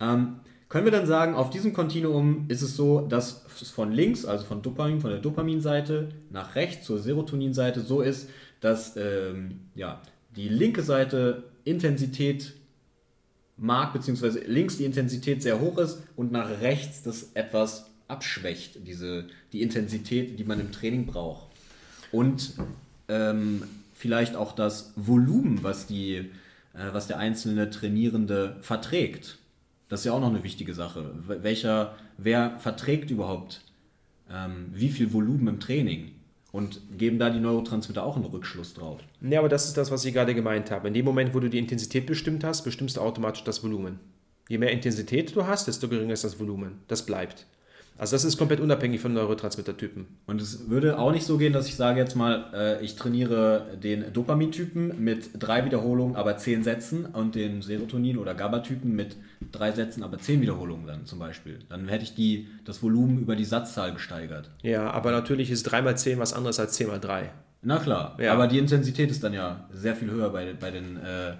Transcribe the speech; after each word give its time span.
Ähm, 0.00 0.36
können 0.68 0.84
wir 0.84 0.92
dann 0.92 1.06
sagen, 1.06 1.34
auf 1.34 1.50
diesem 1.50 1.72
Kontinuum 1.72 2.46
ist 2.48 2.62
es 2.62 2.76
so, 2.76 3.00
dass 3.00 3.44
es 3.60 3.70
von 3.70 3.92
links, 3.92 4.24
also 4.24 4.44
von 4.44 4.60
Dopamin, 4.60 5.00
von 5.00 5.10
der 5.10 5.20
Dopaminseite 5.20 6.08
nach 6.30 6.56
rechts 6.56 6.84
zur 6.84 6.98
Serotoninseite 6.98 7.80
so 7.80 8.00
ist, 8.00 8.28
dass 8.60 8.96
ähm, 8.96 9.60
ja, 9.74 10.02
die 10.36 10.48
linke 10.48 10.82
Seite 10.82 11.44
Intensität 11.64 12.54
mag, 13.56 13.92
beziehungsweise 13.92 14.40
links 14.40 14.78
die 14.78 14.84
Intensität 14.84 15.42
sehr 15.42 15.60
hoch 15.60 15.78
ist 15.78 16.02
und 16.16 16.32
nach 16.32 16.60
rechts 16.60 17.02
das 17.02 17.30
etwas 17.34 17.86
abschwächt, 18.08 18.86
diese, 18.86 19.26
die 19.52 19.62
Intensität, 19.62 20.38
die 20.38 20.44
man 20.44 20.60
im 20.60 20.72
Training 20.72 21.06
braucht. 21.06 21.48
Und 22.12 22.54
ähm, 23.08 23.62
vielleicht 23.94 24.36
auch 24.36 24.52
das 24.52 24.92
Volumen, 24.96 25.62
was, 25.62 25.86
die, 25.86 26.16
äh, 26.16 26.92
was 26.92 27.06
der 27.06 27.18
einzelne 27.18 27.70
Trainierende 27.70 28.56
verträgt. 28.60 29.38
Das 29.88 30.00
ist 30.00 30.06
ja 30.06 30.12
auch 30.12 30.20
noch 30.20 30.30
eine 30.30 30.44
wichtige 30.44 30.74
Sache. 30.74 31.10
Welcher, 31.26 31.96
wer 32.18 32.58
verträgt 32.58 33.10
überhaupt 33.10 33.62
ähm, 34.30 34.66
wie 34.72 34.88
viel 34.88 35.12
Volumen 35.12 35.48
im 35.48 35.60
Training? 35.60 36.12
Und 36.54 36.82
geben 36.96 37.18
da 37.18 37.30
die 37.30 37.40
Neurotransmitter 37.40 38.04
auch 38.04 38.14
einen 38.14 38.26
Rückschluss 38.26 38.74
drauf? 38.74 39.00
Ja, 39.20 39.40
aber 39.40 39.48
das 39.48 39.66
ist 39.66 39.76
das, 39.76 39.90
was 39.90 40.04
ich 40.04 40.14
gerade 40.14 40.36
gemeint 40.36 40.70
habe. 40.70 40.86
In 40.86 40.94
dem 40.94 41.04
Moment, 41.04 41.34
wo 41.34 41.40
du 41.40 41.50
die 41.50 41.58
Intensität 41.58 42.06
bestimmt 42.06 42.44
hast, 42.44 42.62
bestimmst 42.62 42.96
du 42.96 43.00
automatisch 43.00 43.42
das 43.42 43.64
Volumen. 43.64 43.98
Je 44.48 44.58
mehr 44.58 44.70
Intensität 44.70 45.34
du 45.34 45.48
hast, 45.48 45.66
desto 45.66 45.88
geringer 45.88 46.12
ist 46.12 46.22
das 46.22 46.38
Volumen. 46.38 46.78
Das 46.86 47.06
bleibt. 47.06 47.46
Also 47.96 48.16
das 48.16 48.24
ist 48.24 48.36
komplett 48.36 48.58
unabhängig 48.58 49.00
von 49.00 49.14
Neurotransmittertypen. 49.14 50.06
Und 50.26 50.42
es 50.42 50.68
würde 50.68 50.98
auch 50.98 51.12
nicht 51.12 51.24
so 51.24 51.38
gehen, 51.38 51.52
dass 51.52 51.68
ich 51.68 51.76
sage 51.76 52.00
jetzt 52.00 52.16
mal, 52.16 52.46
äh, 52.52 52.84
ich 52.84 52.96
trainiere 52.96 53.76
den 53.80 54.12
Dopamintypen 54.12 55.02
mit 55.02 55.30
drei 55.38 55.64
Wiederholungen, 55.64 56.16
aber 56.16 56.36
zehn 56.36 56.64
Sätzen 56.64 57.06
und 57.06 57.36
den 57.36 57.62
Serotonin- 57.62 58.18
oder 58.18 58.34
GABA-Typen 58.34 58.94
mit 58.94 59.16
drei 59.52 59.70
Sätzen, 59.70 60.02
aber 60.02 60.18
zehn 60.18 60.40
Wiederholungen 60.40 60.86
dann 60.86 61.06
zum 61.06 61.20
Beispiel. 61.20 61.60
Dann 61.68 61.86
hätte 61.86 62.02
ich 62.02 62.14
die, 62.14 62.48
das 62.64 62.82
Volumen 62.82 63.20
über 63.20 63.36
die 63.36 63.44
Satzzahl 63.44 63.92
gesteigert. 63.92 64.50
Ja, 64.62 64.90
aber 64.90 65.12
natürlich 65.12 65.50
ist 65.50 65.62
3 65.64 65.82
mal 65.82 65.96
10 65.96 66.18
was 66.18 66.32
anderes 66.32 66.58
als 66.58 66.72
10 66.72 66.88
mal 66.88 66.98
3. 66.98 67.30
Na 67.62 67.78
klar, 67.78 68.16
ja. 68.20 68.32
aber 68.32 68.48
die 68.48 68.58
Intensität 68.58 69.10
ist 69.10 69.22
dann 69.22 69.32
ja 69.32 69.68
sehr 69.72 69.94
viel 69.94 70.10
höher 70.10 70.30
bei, 70.30 70.52
bei 70.52 70.70
den 70.70 70.96
äh, 70.96 71.34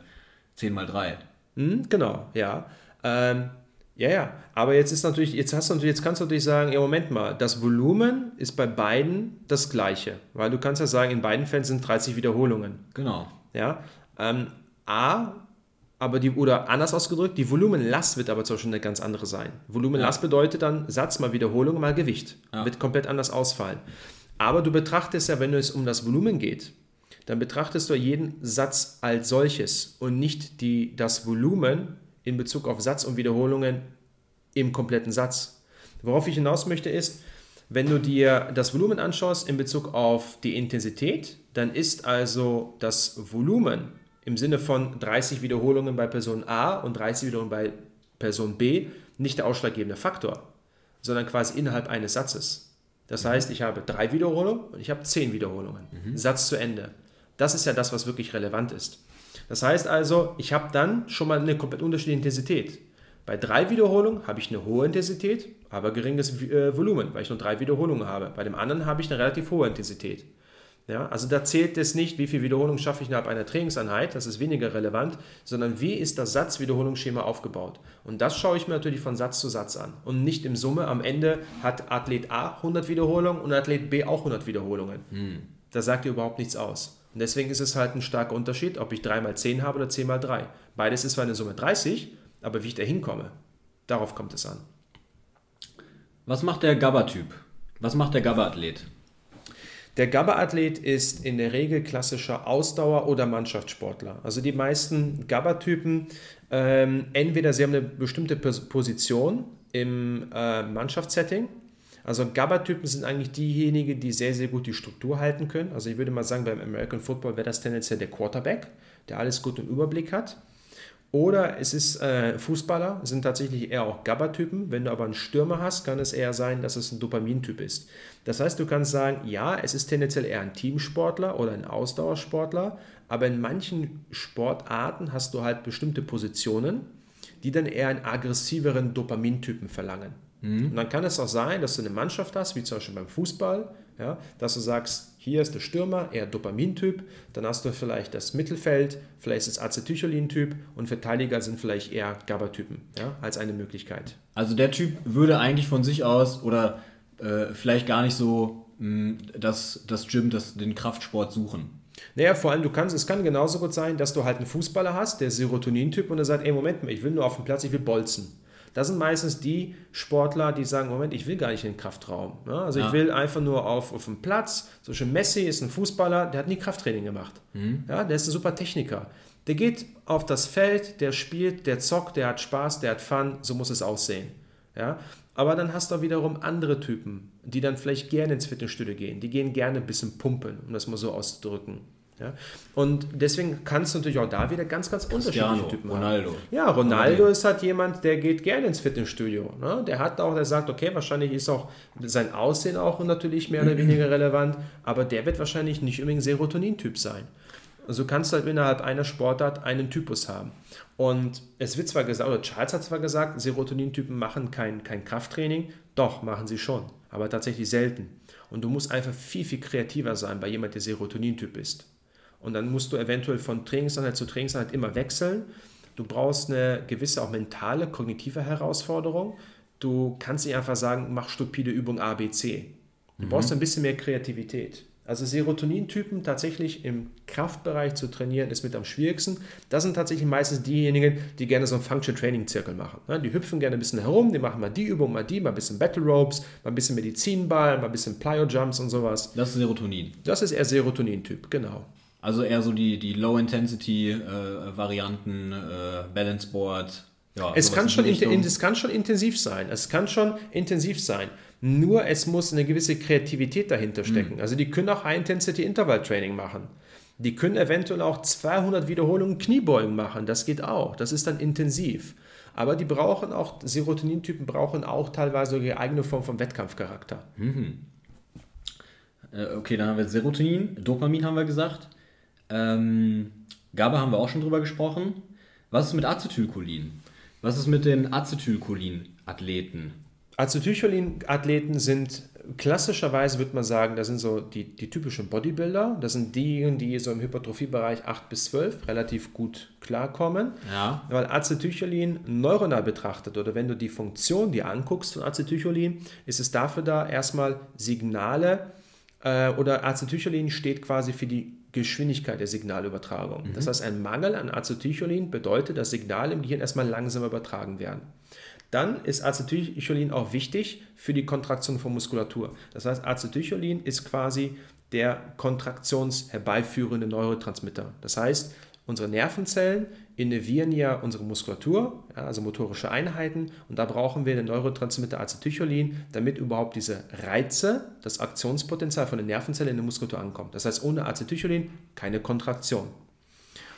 10 0.55 0.73
mal 0.73 0.87
3. 0.87 1.19
Hm, 1.57 1.89
genau, 1.89 2.29
ja. 2.35 2.67
Ähm, 3.03 3.51
ja, 3.97 4.11
ja. 4.11 4.33
Aber 4.55 4.75
jetzt 4.75 4.93
ist 4.93 5.05
natürlich, 5.05 5.35
jetzt 5.35 5.53
hast 5.53 5.71
du 5.71 5.75
jetzt 5.87 6.03
kannst 6.03 6.21
du 6.21 6.25
natürlich 6.25 6.45
sagen, 6.45 6.73
ja, 6.73 6.81
Moment 6.81 7.11
mal, 7.11 7.35
das 7.35 7.63
Volumen 7.63 8.33
ist 8.39 8.53
bei 8.53 8.67
beiden 8.67 9.41
das 9.47 9.71
gleiche. 9.71 10.19
Weil 10.33 10.51
du 10.51 10.59
kannst 10.59 10.81
ja 10.81 10.87
sagen, 10.87 11.13
in 11.13 11.23
beiden 11.23 11.47
Fällen 11.47 11.65
sind 11.65 11.87
30 11.87 12.17
Wiederholungen. 12.17 12.81
Genau. 12.95 13.29
Ja. 13.53 13.85
Ähm, 14.19 14.49
A, 14.87 15.33
aber 15.99 16.19
die, 16.19 16.31
oder 16.31 16.69
anders 16.69 16.93
ausgedrückt, 16.93 17.39
die 17.39 17.49
Volumenlast 17.49 18.17
wird 18.17 18.31
aber 18.31 18.45
zum 18.45 18.57
Beispiel 18.57 18.73
eine 18.73 18.81
ganz 18.81 19.01
andere 19.01 19.27
sein. 19.27 19.53
Volumenlast 19.69 20.19
ja. 20.19 20.23
bedeutet 20.23 20.63
dann 20.63 20.89
Satz 20.89 21.21
mal 21.21 21.33
Wiederholung 21.33 21.81
mal 21.81 21.95
Gewicht. 21.95 22.37
Ja. 22.53 22.65
Wird 22.65 22.81
komplett 22.81 23.07
anders 23.07 23.31
ausfallen. 23.31 23.79
Aber 24.39 24.63
du 24.63 24.73
betrachtest 24.73 25.29
ja, 25.29 25.39
wenn 25.39 25.55
es 25.55 25.71
um 25.71 25.87
das 25.87 26.05
Volumen 26.05 26.41
geht, 26.41 26.73
dann 27.27 27.39
betrachtest 27.39 27.89
du 27.89 27.95
jeden 27.95 28.35
Satz 28.43 28.99
als 29.01 29.29
solches 29.29 29.97
und 30.01 30.19
nicht 30.19 30.61
die, 30.61 30.95
das 30.97 31.27
Volumen 31.27 31.97
in 32.25 32.37
Bezug 32.37 32.67
auf 32.67 32.81
Satz 32.81 33.05
und 33.05 33.17
Wiederholungen 33.17 33.83
im 34.55 34.73
kompletten 34.73 35.13
Satz. 35.13 35.63
Worauf 36.03 36.27
ich 36.27 36.35
hinaus 36.35 36.67
möchte 36.67 36.91
ist, 36.91 37.23
wenn 37.69 37.87
du 37.87 37.99
dir 37.99 38.51
das 38.55 38.75
Volumen 38.75 38.99
anschaust 38.99 39.49
in 39.49 39.57
Bezug 39.57 39.95
auf 39.95 40.39
die 40.43 40.57
Intensität, 40.57 41.39
dann 41.55 41.75
ist 41.75 42.05
also 42.05 42.75
das 42.79 43.33
Volumen 43.33 43.93
im 44.25 44.37
Sinne 44.37 44.59
von 44.59 44.99
30 44.99 45.43
Wiederholungen 45.43 45.97
bei 45.97 46.07
Person 46.07 46.45
A 46.45 46.79
und 46.79 46.95
30 46.95 47.29
Wiederholungen 47.29 47.51
bei 47.51 47.73
Person 48.19 48.57
B 48.57 48.89
nicht 49.19 49.39
der 49.39 49.47
ausschlaggebende 49.47 49.97
Faktor, 49.97 50.53
sondern 51.03 51.27
quasi 51.27 51.59
innerhalb 51.59 51.89
eines 51.89 52.15
Satzes. 52.15 52.75
Das 53.07 53.25
heißt, 53.25 53.51
ich 53.51 53.63
habe 53.63 53.83
drei 53.85 54.13
Wiederholungen 54.13 54.65
und 54.65 54.81
ich 54.81 54.91
habe 54.91 55.03
zehn 55.03 55.33
Wiederholungen. 55.33 55.87
Mhm. 55.93 56.17
Satz 56.17 56.49
zu 56.49 56.57
Ende. 56.57 56.91
Das 57.37 57.55
ist 57.55 57.67
ja 57.67 57.73
das, 57.73 57.93
was 57.93 58.07
wirklich 58.07 58.33
relevant 58.33 58.73
ist. 58.73 58.99
Das 59.49 59.63
heißt 59.63 59.87
also, 59.87 60.35
ich 60.39 60.53
habe 60.53 60.71
dann 60.73 61.09
schon 61.09 61.29
mal 61.29 61.39
eine 61.39 61.57
komplett 61.57 61.83
unterschiedliche 61.83 62.17
Intensität. 62.17 62.79
Bei 63.27 63.37
drei 63.37 63.71
Wiederholungen 63.71 64.27
habe 64.27 64.41
ich 64.41 64.51
eine 64.51 64.65
hohe 64.65 64.87
Intensität, 64.87 65.49
aber 65.71 65.93
geringes 65.93 66.43
äh, 66.43 66.77
Volumen, 66.77 67.15
weil 67.15 67.23
ich 67.23 67.31
nur 67.31 67.39
drei 67.39 67.59
Wiederholungen 67.59 68.07
habe. 68.07 68.33
Bei 68.35 68.45
dem 68.45 68.55
anderen 68.55 68.87
habe 68.87 69.01
ich 69.01 69.11
eine 69.11 69.19
relativ 69.19 69.51
hohe 69.51 69.67
Intensität. 69.67 70.25
Ja, 70.87 71.09
also 71.09 71.27
da 71.27 71.43
zählt 71.45 71.79
es 71.79 71.95
nicht, 71.95 72.19
wie 72.19 72.27
viel 72.27 72.43
Wiederholungen 72.43 72.79
schaffe 72.79 73.03
ich 73.03 73.09
innerhalb 73.09 73.27
einer 73.27 73.47
Trainingseinheit, 73.47 74.15
das 74.15 74.27
ist 74.27 74.39
weniger 74.39 74.75
relevant, 74.75 75.17
sondern 75.43 75.81
wie 75.81 75.95
ist 75.95 76.19
das 76.19 76.35
Satz-Wiederholungsschema 76.35 77.23
aufgebaut. 77.23 77.81
Und 78.05 78.21
das 78.21 78.37
schaue 78.37 78.59
ich 78.59 78.69
mir 78.69 78.75
natürlich 78.75 79.01
von 79.01 79.17
Satz 79.17 79.41
zu 79.41 79.49
Satz 79.49 79.79
an. 79.79 79.95
Und 80.05 80.25
nicht 80.25 80.45
im 80.45 80.57
Summe, 80.57 80.87
am 80.87 81.01
Ende 81.01 81.39
hat 81.63 81.91
Athlet 81.91 82.31
A 82.31 82.57
100 82.57 82.89
Wiederholungen 82.89 83.41
und 83.41 83.51
Athlet 83.55 83.89
B 83.89 84.05
auch 84.05 84.19
100 84.19 84.47
Wiederholungen. 84.47 85.01
Hm. 85.09 85.43
Das 85.71 85.87
sagt 85.87 86.05
dir 86.05 86.11
überhaupt 86.11 86.39
nichts 86.39 86.55
aus. 86.55 87.01
Und 87.15 87.21
deswegen 87.21 87.51
ist 87.51 87.61
es 87.61 87.77
halt 87.77 87.95
ein 87.95 88.03
starker 88.03 88.35
Unterschied, 88.35 88.77
ob 88.77 88.93
ich 88.93 89.01
3 89.01 89.21
mal 89.21 89.37
10 89.37 89.63
habe 89.63 89.79
oder 89.79 89.89
10 89.89 90.07
mal 90.07 90.19
3. 90.19 90.47
Beides 90.75 91.05
ist 91.05 91.13
zwar 91.13 91.25
eine 91.25 91.37
Summe 91.37 91.55
30, 91.55 92.13
aber 92.43 92.63
wie 92.65 92.69
ich 92.69 92.75
da 92.75 92.83
hinkomme, 92.83 93.31
darauf 93.87 94.15
kommt 94.15 94.35
es 94.35 94.45
an. 94.45 94.59
Was 96.27 96.43
macht 96.43 96.65
der 96.65 96.75
GABA-Typ? 96.75 97.27
Was 97.81 97.95
macht 97.95 98.15
der 98.15 98.21
GABA-Athlet? 98.21 98.85
Der 99.97 100.09
GABA-Athlet 100.09 100.79
ist 100.79 101.25
in 101.25 101.39
der 101.39 101.53
Regel 101.53 101.85
klassischer 101.85 102.49
Ausdauer- 102.49 103.07
oder 103.07 103.27
Mannschaftssportler. 103.27 104.19
Also 104.25 104.41
die 104.41 104.53
meisten 104.53 105.29
GABA-Typen, 105.29 106.09
ähm, 106.51 107.07
entweder 107.13 107.53
sie 107.53 107.63
haben 107.63 107.75
eine 107.75 107.83
bestimmte 107.83 108.35
Position 108.37 109.45
im 109.73 110.31
äh, 110.35 110.65
Mannschaftssetting, 110.65 111.49
also 112.05 112.31
GABA-Typen 112.33 112.87
sind 112.87 113.05
eigentlich 113.05 113.33
diejenigen, 113.33 113.99
die 113.99 114.13
sehr, 114.13 114.35
sehr 114.35 114.49
gut 114.49 114.67
die 114.67 114.75
Struktur 114.75 115.19
halten 115.19 115.49
können. 115.49 115.73
Also 115.73 115.89
ich 115.89 115.97
würde 115.97 116.11
mal 116.11 116.23
sagen, 116.23 116.45
beim 116.45 116.61
American 116.61 117.01
Football 117.01 117.37
wäre 117.37 117.47
das 117.47 117.63
tendenziell 117.63 117.99
der 117.99 118.11
Quarterback, 118.11 118.67
der 119.09 119.19
alles 119.19 119.41
gut 119.41 119.59
im 119.59 119.69
Überblick 119.69 120.13
hat. 120.13 120.37
Oder 121.13 121.61
es 121.61 121.73
ist 121.73 122.03
äh, 122.03 122.39
Fußballer, 122.39 123.01
sind 123.05 123.23
tatsächlich 123.23 123.71
eher 123.71 123.85
auch 123.85 124.05
GABA-Typen. 124.05 124.71
Wenn 124.71 124.85
du 124.85 124.91
aber 124.91 125.05
einen 125.05 125.15
Stürmer 125.15 125.61
hast, 125.63 125.85
kann 125.85 125.99
es 125.99 126.13
eher 126.13 126.35
sein, 126.35 126.61
dass 126.61 126.77
es 126.77 126.93
ein 126.93 126.99
Dopamintyp 126.99 127.61
ist. 127.61 127.89
Das 128.25 128.41
heißt, 128.41 128.59
du 128.59 128.67
kannst 128.67 128.91
sagen, 128.91 129.27
ja, 129.27 129.57
es 129.57 129.75
ist 129.75 129.87
tendenziell 129.87 130.27
eher 130.27 130.41
ein 130.41 130.53
Teamsportler 130.53 131.39
oder 131.41 131.53
ein 131.53 131.65
Ausdauersportler, 131.65 132.79
aber 133.09 133.29
in 133.29 133.41
manchen 133.41 134.05
Sportarten 134.11 135.13
hast 135.13 135.33
du 135.35 135.43
halt 135.43 135.63
bestimmte 135.63 136.03
Positionen, 136.03 136.81
die 137.45 137.53
dann 137.53 137.67
eher 137.67 137.89
einen 137.89 138.05
aggressiveren 138.05 138.93
Dopamintypen 138.93 139.69
verlangen. 139.69 140.24
Mhm. 140.45 140.67
Und 140.67 140.77
dann 140.77 140.89
kann 140.89 141.05
es 141.05 141.19
auch 141.19 141.29
sein, 141.29 141.63
dass 141.63 141.77
du 141.77 141.83
eine 141.83 141.91
Mannschaft 141.91 142.37
hast, 142.37 142.55
wie 142.55 142.63
zum 142.63 142.77
Beispiel 142.77 142.95
beim 142.95 143.09
Fußball, 143.09 143.75
ja, 143.99 144.19
dass 144.39 144.55
du 144.55 144.61
sagst, 144.61 145.15
hier 145.17 145.41
ist 145.41 145.55
der 145.55 145.61
Stürmer, 145.61 146.11
eher 146.13 146.27
Dopamintyp, 146.27 147.03
dann 147.33 147.47
hast 147.47 147.65
du 147.65 147.73
vielleicht 147.73 148.13
das 148.13 148.35
Mittelfeld, 148.35 148.99
vielleicht 149.21 149.47
ist 149.47 149.57
es 149.57 149.59
Acetylcholin-Typ 149.59 150.55
und 150.75 150.87
Verteidiger 150.87 151.41
sind 151.41 151.59
vielleicht 151.59 151.93
eher 151.93 152.19
GABA-Typen, 152.27 152.83
ja, 152.99 153.17
als 153.23 153.39
eine 153.39 153.55
Möglichkeit. 153.55 154.17
Also 154.35 154.55
der 154.55 154.71
Typ 154.71 154.99
würde 155.05 155.39
eigentlich 155.39 155.69
von 155.69 155.83
sich 155.83 156.05
aus 156.05 156.43
oder 156.43 156.83
äh, 157.19 157.55
vielleicht 157.55 157.87
gar 157.87 158.03
nicht 158.03 158.15
so 158.15 158.67
mh, 158.79 158.87
hm, 158.87 159.19
das, 159.39 159.85
das 159.87 160.09
Gym, 160.09 160.29
das, 160.29 160.57
den 160.57 160.75
Kraftsport 160.75 161.33
suchen. 161.33 161.71
Naja, 162.17 162.35
vor 162.35 162.51
allem, 162.51 162.63
du 162.63 162.71
kannst, 162.71 162.95
es 162.95 163.07
kann 163.07 163.25
genauso 163.25 163.61
gut 163.61 163.73
sein, 163.73 163.97
dass 163.97 164.13
du 164.13 164.25
halt 164.25 164.39
einen 164.39 164.47
Fußballer 164.47 164.93
hast, 164.93 165.21
der 165.21 165.31
Serotonin-Typ 165.31 166.11
und 166.11 166.19
der 166.19 166.27
sagt, 166.27 166.45
ey, 166.45 166.53
Moment 166.53 166.83
mal, 166.83 166.93
ich 166.93 167.03
will 167.03 167.13
nur 167.13 167.25
auf 167.25 167.37
dem 167.37 167.45
Platz, 167.45 167.65
ich 167.65 167.73
will 167.73 167.79
bolzen. 167.79 168.44
Das 168.75 168.89
sind 168.89 168.99
meistens 168.99 169.41
die 169.41 169.77
Sportler, 169.93 170.53
die 170.53 170.65
sagen, 170.65 170.89
Moment, 170.89 171.15
ich 171.15 171.27
will 171.27 171.37
gar 171.37 171.51
nicht 171.51 171.65
in 171.65 171.73
den 171.73 171.77
Kraftraum. 171.77 172.39
Ne? 172.45 172.61
Also 172.61 172.81
ja. 172.81 172.87
ich 172.87 172.93
will 172.93 173.11
einfach 173.11 173.41
nur 173.41 173.67
auf, 173.67 173.93
auf 173.93 174.05
dem 174.05 174.21
Platz. 174.21 174.69
So 174.83 174.93
schön 174.93 175.13
Messi 175.13 175.43
ist 175.43 175.63
ein 175.63 175.71
Fußballer, 175.71 176.27
der 176.27 176.41
hat 176.41 176.49
nie 176.49 176.57
Krafttraining 176.57 177.05
gemacht. 177.05 177.41
Mhm. 177.53 177.85
Ja, 177.89 178.05
der 178.05 178.17
ist 178.17 178.27
ein 178.27 178.33
super 178.33 178.55
Techniker. 178.55 179.07
Der 179.47 179.55
geht 179.55 179.87
auf 180.07 180.27
das 180.27 180.47
Feld, 180.47 181.01
der 181.01 181.13
spielt, 181.13 181.67
der 181.67 181.79
zockt, 181.79 182.17
der 182.17 182.29
hat 182.29 182.41
Spaß, 182.41 182.81
der 182.81 182.93
hat 182.93 183.01
Fun, 183.01 183.39
so 183.43 183.55
muss 183.55 183.71
es 183.71 183.83
aussehen. 183.83 184.29
Ja? 184.75 184.99
Aber 185.35 185.55
dann 185.55 185.73
hast 185.73 185.91
du 185.91 186.03
wiederum 186.03 186.39
andere 186.43 186.81
Typen, 186.81 187.31
die 187.45 187.61
dann 187.61 187.77
vielleicht 187.77 188.11
gerne 188.11 188.35
ins 188.35 188.47
Fitnessstudio 188.47 188.95
gehen. 188.95 189.21
Die 189.21 189.31
gehen 189.31 189.53
gerne 189.53 189.79
ein 189.79 189.87
bisschen 189.87 190.19
pumpen, 190.19 190.59
um 190.67 190.73
das 190.73 190.87
mal 190.87 190.97
so 190.97 191.13
auszudrücken. 191.13 191.81
Ja? 192.21 192.33
Und 192.75 193.09
deswegen 193.13 193.65
kannst 193.65 193.95
du 193.95 193.99
natürlich 193.99 194.19
auch 194.19 194.29
da 194.29 194.51
wieder 194.51 194.65
ganz, 194.65 194.91
ganz 194.91 195.09
Cristiano, 195.09 195.53
unterschiedliche 195.53 195.77
Typen 195.77 195.91
Ronaldo. 195.91 196.31
haben. 196.31 196.39
Ja, 196.51 196.71
Ronaldo 196.71 197.27
ist 197.27 197.45
halt 197.45 197.63
jemand, 197.63 198.05
der 198.05 198.19
geht 198.19 198.43
gerne 198.43 198.67
ins 198.67 198.81
Fitnessstudio. 198.81 199.53
Ne? 199.61 199.85
Der 199.87 199.99
hat 199.99 200.21
auch, 200.21 200.35
der 200.35 200.45
sagt, 200.45 200.71
okay, 200.71 200.91
wahrscheinlich 200.95 201.33
ist 201.33 201.49
auch 201.49 201.71
sein 202.01 202.33
Aussehen 202.33 202.77
auch 202.77 203.01
natürlich 203.01 203.51
mehr 203.51 203.63
oder 203.63 203.77
weniger 203.77 204.11
relevant, 204.11 204.57
aber 204.85 205.05
der 205.05 205.27
wird 205.27 205.39
wahrscheinlich 205.39 205.83
nicht 205.83 206.01
unbedingt 206.01 206.23
Serotonin-Typ 206.23 206.99
sein. 206.99 207.25
Also 207.87 208.07
kannst 208.07 208.33
du 208.33 208.37
halt 208.37 208.47
innerhalb 208.47 208.81
einer 208.81 209.05
Sportart 209.05 209.65
einen 209.65 209.91
Typus 209.91 210.29
haben. 210.29 210.53
Und 210.97 211.43
es 211.59 211.77
wird 211.77 211.89
zwar 211.89 212.05
gesagt, 212.05 212.31
oder 212.31 212.41
Charles 212.41 212.73
hat 212.73 212.85
zwar 212.85 213.01
gesagt, 213.01 213.41
Serotonin-Typen 213.41 214.17
machen 214.17 214.51
kein, 214.51 214.85
kein 214.85 215.05
Krafttraining, 215.05 215.71
doch, 215.95 216.23
machen 216.23 216.47
sie 216.47 216.59
schon, 216.59 216.85
aber 217.11 217.29
tatsächlich 217.29 217.69
selten. 217.69 218.09
Und 218.51 218.63
du 218.63 218.69
musst 218.69 218.93
einfach 218.93 219.13
viel, 219.13 219.45
viel 219.45 219.61
kreativer 219.61 220.17
sein 220.17 220.41
bei 220.41 220.49
jemand, 220.49 220.75
der 220.75 220.81
Serotonin-Typ 220.81 221.57
ist. 221.57 221.85
Und 222.45 222.53
dann 222.53 222.71
musst 222.71 222.93
du 222.93 222.99
eventuell 222.99 223.39
von 223.39 223.65
Trainingseinheit 223.65 224.17
zu 224.17 224.27
Trainingseinheit 224.27 224.73
immer 224.73 224.95
wechseln. 224.95 225.47
Du 225.97 226.05
brauchst 226.05 226.51
eine 226.51 226.83
gewisse 226.87 227.23
auch 227.23 227.31
mentale, 227.31 227.87
kognitive 227.87 228.43
Herausforderung. 228.43 229.39
Du 229.81 230.17
kannst 230.19 230.45
nicht 230.45 230.55
einfach 230.55 230.77
sagen, 230.77 231.15
mach 231.15 231.31
stupide 231.31 231.71
Übung 231.71 232.01
A, 232.01 232.15
B, 232.15 232.31
C. 232.31 232.75
Du 233.19 233.25
mhm. 233.25 233.31
brauchst 233.31 233.51
ein 233.51 233.59
bisschen 233.59 233.83
mehr 233.83 233.97
Kreativität. 233.97 234.85
Also 235.07 235.27
Serotonin-Typen 235.27 236.23
tatsächlich 236.23 236.85
im 236.85 237.11
Kraftbereich 237.27 237.95
zu 237.95 238.07
trainieren, 238.07 238.51
ist 238.51 238.63
mit 238.63 238.75
am 238.75 238.85
schwierigsten. 238.85 239.39
Das 239.69 239.83
sind 239.83 239.95
tatsächlich 239.95 240.27
meistens 240.27 240.63
diejenigen, 240.63 241.19
die 241.39 241.47
gerne 241.47 241.67
so 241.67 241.75
einen 241.75 241.85
Function-Training-Zirkel 241.85 242.75
machen. 242.75 243.01
Die 243.23 243.33
hüpfen 243.33 243.61
gerne 243.61 243.77
ein 243.77 243.79
bisschen 243.79 244.01
herum, 244.01 244.33
die 244.33 244.39
machen 244.39 244.61
mal 244.61 244.71
die 244.71 244.85
Übung, 244.85 245.13
mal 245.13 245.25
die, 245.25 245.41
mal 245.41 245.51
ein 245.51 245.55
bisschen 245.55 245.79
Battle 245.79 246.03
Ropes, 246.03 246.41
mal 246.63 246.71
ein 246.71 246.75
bisschen 246.75 246.97
Medizinball, 246.97 247.79
mal 247.79 247.87
ein 247.87 247.93
bisschen 247.93 248.19
Plyo-Jumps 248.19 248.81
und 248.81 248.89
sowas. 248.89 249.33
Das 249.35 249.51
ist 249.51 249.57
Serotonin. 249.57 250.13
Das 250.25 250.41
ist 250.41 250.53
eher 250.53 250.65
Serotonin-Typ, 250.65 251.51
genau. 251.51 251.85
Also 252.25 252.43
eher 252.43 252.61
so 252.63 252.73
die, 252.73 252.99
die 252.99 253.13
Low-Intensity-Varianten, 253.13 255.53
äh, 255.53 255.57
äh, 255.57 256.05
Balance-Board. 256.15 257.05
Ja, 257.37 257.53
es, 257.55 257.71
kann 257.71 257.91
schon 257.91 258.07
es 258.07 258.59
kann 258.59 258.75
schon 258.77 258.91
intensiv 258.91 259.39
sein. 259.39 259.67
Es 259.69 259.91
kann 259.91 260.09
schon 260.09 260.33
intensiv 260.51 260.99
sein. 261.03 261.29
Nur 261.61 262.07
es 262.07 262.27
muss 262.27 262.55
eine 262.55 262.65
gewisse 262.65 262.99
Kreativität 262.99 263.71
dahinter 263.71 264.05
stecken. 264.05 264.37
Mhm. 264.37 264.41
Also 264.41 264.57
die 264.57 264.71
können 264.71 264.89
auch 264.89 265.05
High-Intensity-Interval-Training 265.05 266.35
machen. 266.35 266.69
Die 267.19 267.35
können 267.35 267.59
eventuell 267.59 268.01
auch 268.01 268.23
200 268.23 268.89
Wiederholungen 268.89 269.37
Kniebeugen 269.37 269.95
machen. 269.95 270.25
Das 270.25 270.47
geht 270.47 270.65
auch. 270.65 270.97
Das 270.97 271.13
ist 271.13 271.27
dann 271.27 271.41
intensiv. 271.41 272.15
Aber 272.55 272.75
die 272.75 272.87
brauchen 272.87 273.35
auch, 273.35 273.61
Serotonin-Typen 273.63 274.47
brauchen 274.47 274.83
auch 274.83 275.11
teilweise 275.11 275.59
ihre 275.59 275.77
eigene 275.77 276.03
Form 276.03 276.23
von 276.23 276.39
Wettkampfcharakter. 276.39 277.23
Mhm. 277.37 277.81
Äh, 279.31 279.57
okay, 279.57 279.77
dann 279.77 279.89
haben 279.89 279.99
wir 279.99 280.09
Serotonin, 280.09 280.83
Dopamin 280.83 281.27
haben 281.27 281.37
wir 281.37 281.45
gesagt. 281.45 281.91
Ähm, 282.55 283.33
GABA 283.75 283.99
haben 283.99 284.13
wir 284.13 284.19
auch 284.19 284.29
schon 284.29 284.41
drüber 284.41 284.61
gesprochen. 284.61 285.23
Was 285.71 285.89
ist 285.89 285.95
mit 285.95 286.05
Acetylcholin? 286.05 287.01
Was 287.43 287.59
ist 287.59 287.67
mit 287.67 287.85
den 287.85 288.13
Acetylcholin-Athleten? 288.13 289.93
Acetylcholin-Athleten 290.37 291.79
sind 291.81 292.23
klassischerweise, 292.57 293.39
würde 293.39 293.55
man 293.55 293.65
sagen, 293.65 293.97
das 293.97 294.07
sind 294.07 294.19
so 294.19 294.41
die, 294.41 294.77
die 294.77 294.89
typischen 294.91 295.29
Bodybuilder. 295.29 295.97
Das 296.01 296.13
sind 296.13 296.37
diejenigen, 296.37 296.79
die 296.79 296.99
so 296.99 297.11
im 297.11 297.21
Hypertrophiebereich 297.21 298.05
8 298.05 298.29
bis 298.29 298.45
12 298.47 298.87
relativ 298.87 299.35
gut 299.35 299.73
klarkommen. 299.81 300.53
Ja. 300.73 301.03
Weil 301.11 301.27
Acetylcholin 301.27 302.21
neuronal 302.27 302.83
betrachtet 302.83 303.37
oder 303.37 303.55
wenn 303.55 303.67
du 303.67 303.75
die 303.75 303.89
Funktion 303.89 304.53
dir 304.53 304.69
anguckst 304.69 305.15
von 305.15 305.23
Acetylcholin, 305.25 306.03
ist 306.27 306.39
es 306.39 306.51
dafür 306.51 306.83
da, 306.85 307.09
erstmal 307.09 307.59
Signale 307.77 308.73
äh, 309.25 309.49
oder 309.51 309.85
Acetylcholin 309.85 310.51
steht 310.51 310.83
quasi 310.83 311.13
für 311.13 311.27
die 311.27 311.53
Geschwindigkeit 311.75 312.41
der 312.41 312.47
Signalübertragung. 312.47 313.49
Mhm. 313.49 313.53
Das 313.55 313.67
heißt, 313.67 313.83
ein 313.83 314.01
Mangel 314.01 314.35
an 314.35 314.49
Acetylcholin 314.49 315.31
bedeutet, 315.31 315.77
dass 315.77 315.91
Signale 315.91 316.33
im 316.33 316.43
Gehirn 316.43 316.61
erstmal 316.61 316.89
langsamer 316.89 317.27
übertragen 317.27 317.79
werden. 317.79 318.01
Dann 318.71 319.05
ist 319.05 319.23
Acetylcholin 319.23 320.11
auch 320.11 320.33
wichtig 320.33 320.83
für 320.97 321.13
die 321.13 321.27
Kontraktion 321.27 321.79
von 321.79 321.93
Muskulatur. 321.93 322.55
Das 322.73 322.87
heißt, 322.87 323.05
Acetylcholin 323.05 323.85
ist 323.85 324.05
quasi 324.05 324.57
der 324.93 325.35
kontraktionsherbeiführende 325.37 327.07
Neurotransmitter. 327.07 327.93
Das 328.01 328.17
heißt, 328.17 328.55
unsere 328.87 329.09
Nervenzellen 329.09 329.87
innervieren 330.17 330.73
ja 330.73 330.95
unsere 330.95 331.25
Muskulatur, 331.25 332.05
ja, 332.17 332.25
also 332.25 332.41
motorische 332.41 332.91
Einheiten, 332.91 333.51
und 333.69 333.79
da 333.79 333.85
brauchen 333.85 334.27
wir 334.27 334.37
den 334.37 334.47
Neurotransmitter 334.47 335.21
Acetylcholin, 335.21 336.05
damit 336.13 336.39
überhaupt 336.39 336.77
diese 336.77 337.05
Reize, 337.25 337.93
das 338.03 338.21
Aktionspotenzial 338.21 339.07
von 339.07 339.19
den 339.19 339.27
Nervenzellen 339.27 339.71
in 339.71 339.77
der 339.77 339.85
Muskulatur 339.85 340.21
ankommt. 340.21 340.55
Das 340.55 340.65
heißt, 340.65 340.85
ohne 340.85 341.05
Acetylcholin 341.07 341.71
keine 341.95 342.21
Kontraktion. 342.21 342.89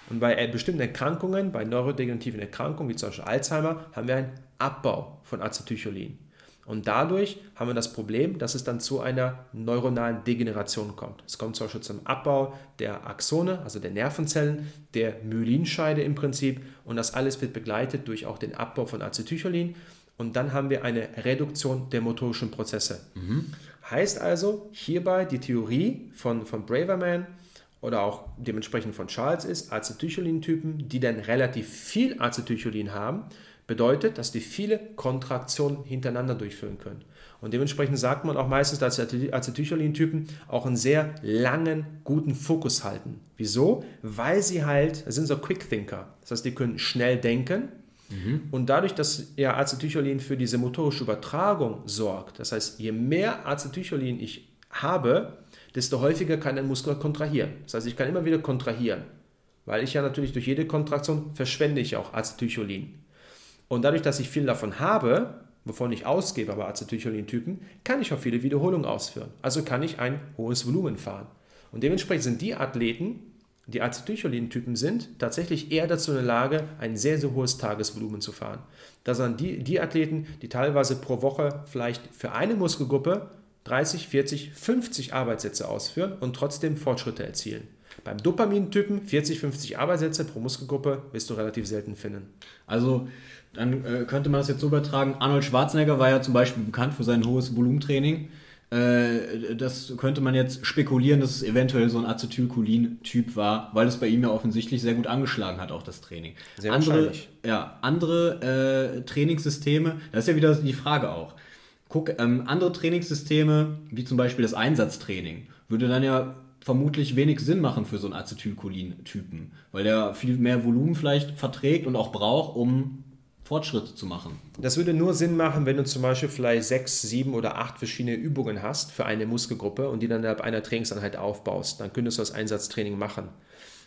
Und 0.09 0.21
bei 0.21 0.37
äh, 0.37 0.47
bestimmten 0.47 0.81
Erkrankungen, 0.81 1.53
bei 1.53 1.65
neurodegenerativen 1.65 2.41
Erkrankungen, 2.41 2.91
wie 2.91 2.97
zum 2.97 3.09
Beispiel 3.09 3.25
Alzheimer, 3.25 3.87
haben 3.93 4.07
wir 4.07 4.17
einen 4.17 4.33
Abbau 4.59 5.21
von 5.25 5.43
Acetylcholin. 5.43 6.19
Und 6.67 6.89
dadurch 6.89 7.39
haben 7.55 7.69
wir 7.69 7.75
das 7.75 7.93
Problem, 7.93 8.39
dass 8.39 8.55
es 8.55 8.65
dann 8.65 8.81
zu 8.81 9.01
einer 9.01 9.47
neuronalen 9.53 10.25
Degeneration 10.25 10.97
kommt. 10.97 11.23
Es 11.27 11.39
kommt 11.39 11.57
zum 11.57 11.67
Beispiel 11.67 11.81
zum 11.81 12.05
Abbau 12.05 12.55
der 12.81 13.07
Axone, 13.07 13.61
also 13.63 13.79
der 13.79 13.93
Nervenzellen, 13.93 14.71
der 14.95 15.17
Myelinscheide 15.23 16.03
im 16.03 16.15
Prinzip. 16.15 16.61
Und 16.85 16.97
das 16.97 17.15
alles 17.15 17.41
wird 17.41 17.53
begleitet 17.53 18.09
durch 18.09 18.27
auch 18.27 18.39
den 18.39 18.55
Abbau 18.55 18.87
von 18.87 19.01
Acetylcholin. 19.01 19.77
Und 20.19 20.35
dann 20.35 20.53
haben 20.53 20.71
wir 20.71 20.85
eine 20.85 21.09
Reduktion 21.25 21.89
der 21.91 22.01
motorischen 22.01 22.51
Prozesse. 22.51 23.01
Mhm. 23.15 23.53
Heißt 23.89 24.21
also, 24.21 24.69
hierbei 24.73 25.25
die 25.25 25.39
Theorie 25.39 26.11
von, 26.15 26.47
von 26.47 26.67
Braverman, 26.67 27.27
oder 27.81 28.03
auch 28.03 28.25
dementsprechend 28.37 28.95
von 28.95 29.07
Charles 29.07 29.45
ist, 29.45 29.73
Acetylcholin-Typen, 29.73 30.89
die 30.89 30.99
dann 30.99 31.21
relativ 31.21 31.69
viel 31.69 32.21
Acetylcholin 32.21 32.93
haben, 32.93 33.25
bedeutet, 33.67 34.19
dass 34.19 34.33
die 34.33 34.41
viele 34.41 34.79
Kontraktionen 34.97 35.85
hintereinander 35.85 36.35
durchführen 36.35 36.79
können. 36.79 37.05
Und 37.41 37.53
dementsprechend 37.53 37.99
sagt 37.99 38.25
man 38.25 38.37
auch 38.37 38.49
meistens, 38.49 38.79
dass 38.79 38.99
Acetylcholin-Typen 38.99 40.29
auch 40.49 40.67
einen 40.67 40.77
sehr 40.77 41.15
langen, 41.23 41.87
guten 42.05 42.35
Fokus 42.35 42.85
halten. 42.85 43.21
Wieso? 43.37 43.85
Weil 44.03 44.43
sie 44.43 44.65
halt, 44.65 45.05
sind 45.07 45.27
so 45.27 45.37
Quick-Thinker. 45.37 46.09
Das 46.23 46.31
heißt, 46.31 46.45
die 46.45 46.55
können 46.55 46.79
schnell 46.79 47.19
denken. 47.19 47.69
Mhm. 48.09 48.49
Und 48.53 48.67
dadurch, 48.67 48.95
dass 48.95 49.33
ja 49.37 49.57
Acetylcholin 49.57 50.21
für 50.21 50.37
diese 50.37 50.59
motorische 50.59 51.05
Übertragung 51.05 51.83
sorgt, 51.87 52.39
das 52.39 52.53
heißt, 52.53 52.79
je 52.79 52.93
mehr 52.93 53.47
Acetylcholin 53.47 54.21
ich 54.21 54.49
habe, 54.71 55.39
desto 55.75 56.01
häufiger 56.01 56.37
kann 56.37 56.57
ein 56.57 56.67
Muskel 56.67 56.95
kontrahieren. 56.97 57.51
Das 57.65 57.75
heißt, 57.75 57.87
ich 57.87 57.97
kann 57.97 58.09
immer 58.09 58.25
wieder 58.25 58.39
kontrahieren, 58.39 59.03
weil 59.65 59.83
ich 59.83 59.95
ja 59.95 60.03
natürlich 60.03 60.33
durch 60.33 60.47
jede 60.47 60.67
Kontraktion 60.67 61.35
verschwende 61.35 61.81
ich 61.81 61.97
auch 61.97 62.15
Acetylcholin. 62.15 62.95
Und 63.69 63.83
dadurch, 63.83 64.03
dass 64.03 64.21
ich 64.21 64.29
viel 64.29 64.47
davon 64.47 64.79
habe, 64.79 65.41
wovon 65.65 65.93
ich 65.93 66.07
ausgebe, 66.07 66.53
aber 66.53 66.69
Acetylcholin-Typen, 66.69 67.61
kann 67.85 68.01
ich 68.01 68.13
auch 68.13 68.19
viele 68.19 68.43
Wiederholungen 68.43 68.87
ausführen. 68.87 69.31
Also 69.43 69.63
kann 69.63 69.83
ich 69.83 69.99
ein 69.99 70.21
hohes 70.37 70.67
Volumen 70.67 70.97
fahren. 70.97 71.27
Und 71.73 71.83
dementsprechend 71.83 72.25
sind 72.25 72.43
die 72.43 72.55
Athleten, 72.55 73.33
die 73.67 73.83
Acetylcholin-Typen 73.83 74.77
sind, 74.77 75.19
tatsächlich 75.19 75.73
eher 75.73 75.89
dazu 75.89 76.13
in 76.13 76.19
der 76.19 76.27
Lage, 76.27 76.65
ein 76.79 76.97
sehr, 76.97 77.19
sehr 77.19 77.35
hohes 77.35 77.59
Tagesvolumen 77.59 78.21
zu 78.21 78.31
fahren. 78.31 78.61
Das 79.03 79.17
sind 79.17 79.41
die, 79.41 79.59
die 79.59 79.81
Athleten, 79.81 80.27
die 80.41 80.49
teilweise 80.49 80.97
pro 80.97 81.21
Woche 81.21 81.65
vielleicht 81.67 82.15
für 82.15 82.33
eine 82.33 82.55
Muskelgruppe 82.55 83.31
30, 83.65 84.07
40, 84.07 84.53
50 84.53 85.15
Arbeitssätze 85.15 85.69
ausführen 85.69 86.13
und 86.21 86.37
trotzdem 86.37 86.77
Fortschritte 86.77 87.27
erzielen. 87.27 87.67
Beim 88.05 88.19
Dopamin-Typen 88.19 89.03
40, 89.03 89.41
50 89.41 89.79
Arbeitssätze 89.79 90.25
pro 90.25 90.39
Muskelgruppe 90.39 91.03
wirst 91.11 91.29
du 91.31 91.35
relativ 91.35 91.67
selten 91.67 91.97
finden. 91.97 92.29
Also 92.67 93.09
dann 93.57 93.85
äh, 93.85 94.05
könnte 94.07 94.31
man 94.31 94.41
das 94.41 94.49
jetzt 94.49 94.61
so 94.61 94.69
übertragen. 94.69 95.17
Arnold 95.19 95.45
Schwarzenegger 95.45 95.99
war 95.99 96.11
ja 96.11 96.23
zum 96.23 96.35
Beispiel 96.35 96.63
bekannt 96.63 96.95
für 96.95 97.05
sein 97.05 97.25
hohes 97.25 97.57
Volumentraining. 97.57 98.29
Äh, 98.71 99.55
das 99.57 99.95
könnte 99.97 100.21
man 100.21 100.35
jetzt 100.35 100.67
spekulieren, 100.67 101.21
dass 101.21 101.37
es 101.37 101.43
eventuell 101.43 101.89
so 101.89 101.99
ein 101.99 102.07
Acetylcholin-Typ 102.07 103.37
war, 103.37 103.71
weil 103.75 103.87
es 103.87 103.97
bei 103.97 104.09
ihm 104.09 104.23
ja 104.23 104.31
offensichtlich 104.31 104.83
sehr 104.83 104.95
gut 104.95 105.07
angeschlagen 105.07 105.61
hat, 105.61 105.73
auch 105.73 105.83
das 105.83 106.01
Training. 106.01 106.35
Sehr 106.59 106.73
andere. 106.73 107.13
Ja, 107.45 107.79
andere 107.81 108.99
äh, 108.99 109.03
Trainingssysteme, 109.03 109.97
das 110.13 110.25
ist 110.25 110.29
ja 110.29 110.37
wieder 110.37 110.55
die 110.55 110.73
Frage 110.73 111.11
auch 111.11 111.35
guck, 111.89 112.19
ähm, 112.19 112.45
andere 112.47 112.73
Trainingssysteme, 112.73 113.79
wie 113.91 114.05
zum 114.05 114.17
Beispiel 114.17 114.43
das 114.43 114.55
Einsatztraining, 114.55 115.47
würde 115.69 115.89
dann 115.89 116.03
ja 116.03 116.37
vermutlich 116.61 117.15
wenig 117.15 117.41
Sinn 117.41 117.61
machen 117.61 117.85
für 117.85 117.99
so 117.99 118.09
einen 118.09 118.17
Acetylcholin-Typen, 118.17 119.53
weil 119.73 119.85
der 119.85 120.15
viel 120.15 120.37
mehr 120.37 120.65
Volumen 120.65 120.95
vielleicht 120.95 121.39
verträgt 121.39 121.87
und 121.87 121.95
auch 121.95 122.11
braucht, 122.11 122.57
um 122.57 123.05
Fortschritte 123.47 123.95
zu 123.95 124.07
machen. 124.07 124.41
Das 124.59 124.77
würde 124.77 124.93
nur 124.93 125.15
Sinn 125.15 125.37
machen, 125.37 125.67
wenn 125.67 125.77
du 125.77 125.85
zum 125.85 126.03
Beispiel 126.03 126.29
vielleicht 126.29 126.65
sechs, 126.65 127.03
sieben 127.03 127.33
oder 127.33 127.57
acht 127.59 127.79
verschiedene 127.79 128.17
Übungen 128.17 128.61
hast 128.61 128.91
für 128.91 129.07
eine 129.07 129.25
Muskelgruppe 129.25 129.89
und 129.89 130.01
die 130.01 130.09
dann 130.09 130.19
innerhalb 130.19 130.41
einer 130.41 130.65
Trainingseinheit 130.65 131.17
aufbaust. 131.17 131.81
Dann 131.81 131.93
könntest 131.93 132.19
du 132.19 132.23
das 132.23 132.33
Einsatztraining 132.33 132.99
machen. 132.99 133.29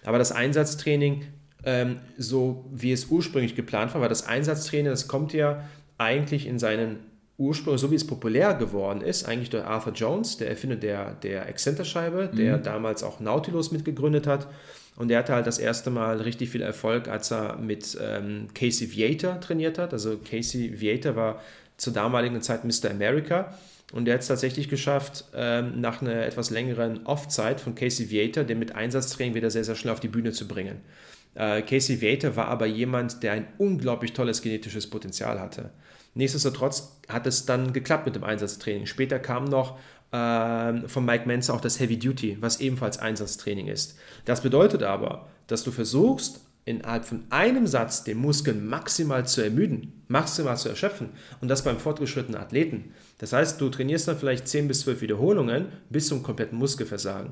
Aber 0.05 0.17
das 0.17 0.31
Einsatztraining, 0.31 1.25
ähm, 1.65 1.99
so 2.17 2.69
wie 2.71 2.93
es 2.93 3.07
ursprünglich 3.07 3.53
geplant 3.53 3.93
war, 3.93 3.99
weil 3.99 4.07
das 4.07 4.25
Einsatztraining, 4.25 4.91
das 4.91 5.09
kommt 5.09 5.33
ja 5.33 5.65
eigentlich 5.97 6.47
in 6.47 6.57
seinen 6.57 6.99
Ursprung, 7.39 7.77
so 7.77 7.89
wie 7.89 7.95
es 7.95 8.05
populär 8.05 8.53
geworden 8.53 9.01
ist, 9.01 9.27
eigentlich 9.27 9.49
durch 9.49 9.63
Arthur 9.63 9.93
Jones, 9.93 10.37
der 10.37 10.49
Erfinder 10.49 10.75
der, 10.75 11.13
der 11.15 11.47
Exzenterscheibe, 11.47 12.29
der 12.37 12.57
mhm. 12.57 12.63
damals 12.63 13.01
auch 13.01 13.19
Nautilus 13.19 13.71
mitgegründet 13.71 14.27
hat. 14.27 14.47
Und 14.97 15.07
der 15.07 15.19
hatte 15.19 15.33
halt 15.33 15.47
das 15.47 15.57
erste 15.57 15.89
Mal 15.89 16.19
richtig 16.19 16.49
viel 16.49 16.61
Erfolg, 16.61 17.07
als 17.07 17.31
er 17.31 17.55
mit 17.55 17.97
ähm, 18.01 18.49
Casey 18.53 18.93
Viator 18.93 19.39
trainiert 19.39 19.77
hat. 19.77 19.93
Also 19.93 20.17
Casey 20.17 20.81
Viator 20.81 21.15
war 21.15 21.41
zur 21.77 21.93
damaligen 21.93 22.41
Zeit 22.41 22.65
Mr. 22.65 22.91
America. 22.91 23.57
Und 23.93 24.05
der 24.05 24.15
hat 24.15 24.21
es 24.21 24.27
tatsächlich 24.27 24.67
geschafft, 24.67 25.23
ähm, 25.33 25.79
nach 25.79 26.01
einer 26.01 26.25
etwas 26.25 26.49
längeren 26.49 27.05
Off-Zeit 27.05 27.61
von 27.61 27.73
Casey 27.73 28.11
Viator, 28.11 28.43
den 28.43 28.59
mit 28.59 28.75
Einsatztraining 28.75 29.33
wieder 29.33 29.49
sehr, 29.49 29.63
sehr 29.63 29.75
schnell 29.75 29.93
auf 29.93 30.01
die 30.01 30.09
Bühne 30.09 30.33
zu 30.33 30.47
bringen. 30.47 30.81
Äh, 31.35 31.61
Casey 31.61 32.01
Viator 32.01 32.35
war 32.35 32.49
aber 32.49 32.65
jemand, 32.65 33.23
der 33.23 33.31
ein 33.31 33.47
unglaublich 33.57 34.11
tolles 34.13 34.41
genetisches 34.41 34.87
Potenzial 34.87 35.39
hatte. 35.39 35.71
Nichtsdestotrotz 36.13 36.99
hat 37.07 37.27
es 37.27 37.45
dann 37.45 37.73
geklappt 37.73 38.05
mit 38.05 38.15
dem 38.15 38.23
Einsatztraining. 38.23 38.85
Später 38.85 39.19
kam 39.19 39.45
noch 39.45 39.77
äh, 40.11 40.87
von 40.87 41.05
Mike 41.05 41.27
Menzer 41.27 41.53
auch 41.53 41.61
das 41.61 41.79
Heavy 41.79 41.97
Duty, 41.97 42.37
was 42.41 42.59
ebenfalls 42.59 42.97
Einsatztraining 42.97 43.67
ist. 43.67 43.97
Das 44.25 44.41
bedeutet 44.41 44.83
aber, 44.83 45.27
dass 45.47 45.63
du 45.63 45.71
versuchst, 45.71 46.41
innerhalb 46.65 47.05
von 47.05 47.23
einem 47.31 47.65
Satz 47.65 48.03
den 48.03 48.19
Muskel 48.19 48.53
maximal 48.53 49.25
zu 49.25 49.41
ermüden, 49.41 50.03
maximal 50.07 50.55
zu 50.57 50.69
erschöpfen 50.69 51.09
und 51.41 51.47
das 51.47 51.63
beim 51.63 51.79
fortgeschrittenen 51.79 52.39
Athleten. 52.39 52.93
Das 53.17 53.33
heißt, 53.33 53.59
du 53.59 53.69
trainierst 53.69 54.07
dann 54.07 54.19
vielleicht 54.19 54.47
10 54.47 54.67
bis 54.67 54.81
12 54.81 55.01
Wiederholungen 55.01 55.69
bis 55.89 56.07
zum 56.07 56.21
kompletten 56.21 56.59
Muskelversagen. 56.59 57.31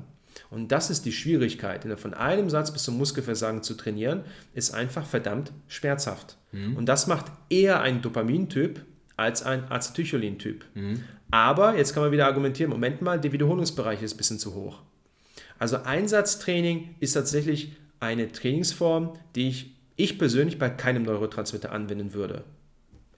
Und 0.49 0.71
das 0.71 0.89
ist 0.89 1.05
die 1.05 1.11
Schwierigkeit. 1.11 1.85
Von 1.99 2.13
einem 2.13 2.49
Satz 2.49 2.71
bis 2.71 2.83
zum 2.83 2.97
Muskelversagen 2.97 3.63
zu 3.63 3.73
trainieren, 3.75 4.23
ist 4.53 4.73
einfach 4.73 5.05
verdammt 5.05 5.51
schmerzhaft. 5.67 6.37
Mhm. 6.51 6.77
Und 6.77 6.85
das 6.87 7.07
macht 7.07 7.25
eher 7.49 7.81
ein 7.81 8.01
Dopamintyp 8.01 8.85
als 9.17 9.43
ein 9.43 9.69
Acetylcholin-Typ. 9.69 10.65
Mhm. 10.75 11.03
Aber 11.31 11.77
jetzt 11.77 11.93
kann 11.93 12.03
man 12.03 12.11
wieder 12.11 12.27
argumentieren, 12.27 12.71
Moment 12.71 13.01
mal, 13.01 13.19
der 13.19 13.33
Wiederholungsbereich 13.33 14.01
ist 14.01 14.13
ein 14.13 14.17
bisschen 14.17 14.39
zu 14.39 14.55
hoch. 14.55 14.81
Also 15.59 15.77
Einsatztraining 15.83 16.95
ist 16.99 17.13
tatsächlich 17.13 17.73
eine 17.99 18.31
Trainingsform, 18.31 19.17
die 19.35 19.49
ich, 19.49 19.75
ich 19.95 20.19
persönlich 20.19 20.59
bei 20.59 20.69
keinem 20.69 21.03
Neurotransmitter 21.03 21.71
anwenden 21.71 22.13
würde. 22.13 22.43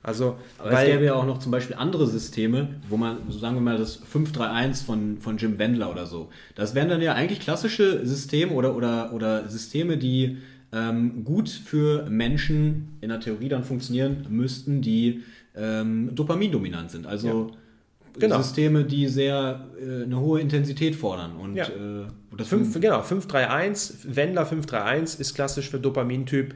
Also, 0.01 0.37
Aber 0.57 0.71
weil, 0.71 0.87
es 0.87 0.93
gäbe 0.93 1.05
ja 1.05 1.15
auch 1.15 1.25
noch 1.25 1.39
zum 1.39 1.51
Beispiel 1.51 1.75
andere 1.75 2.07
Systeme, 2.07 2.69
wo 2.87 2.95
man, 2.95 3.17
sagen 3.29 3.55
wir 3.55 3.61
mal, 3.61 3.77
das 3.77 3.95
531 3.97 4.85
von, 4.85 5.17
von 5.19 5.37
Jim 5.37 5.59
Wendler 5.59 5.91
oder 5.91 6.05
so. 6.05 6.29
Das 6.55 6.73
wären 6.73 6.87
dann 6.87 7.01
ja 7.01 7.13
eigentlich 7.15 7.41
klassische 7.41 8.05
Systeme 8.05 8.53
oder, 8.53 8.75
oder, 8.75 9.11
oder 9.13 9.49
Systeme, 9.49 9.97
die 9.97 10.37
ähm, 10.71 11.25
gut 11.25 11.49
für 11.49 12.09
Menschen 12.09 12.97
in 13.01 13.09
der 13.09 13.19
Theorie 13.19 13.49
dann 13.49 13.63
funktionieren 13.63 14.25
müssten, 14.29 14.81
die 14.81 15.23
ähm, 15.55 16.15
dopamindominant 16.15 16.91
sind. 16.91 17.05
Also 17.05 17.51
ja. 17.51 18.19
genau. 18.19 18.41
Systeme, 18.41 18.85
die 18.85 19.07
sehr 19.07 19.67
äh, 19.81 20.03
eine 20.03 20.19
hohe 20.19 20.39
Intensität 20.39 20.95
fordern. 20.95 21.35
Und, 21.35 21.55
ja. 21.55 21.65
äh, 21.65 22.05
das 22.37 22.47
5, 22.47 22.79
genau, 22.79 23.01
531, 23.01 24.15
Wendler 24.15 24.45
531 24.45 25.19
ist 25.19 25.33
klassisch 25.33 25.69
für 25.69 25.79
Dopamintyp. 25.79 26.53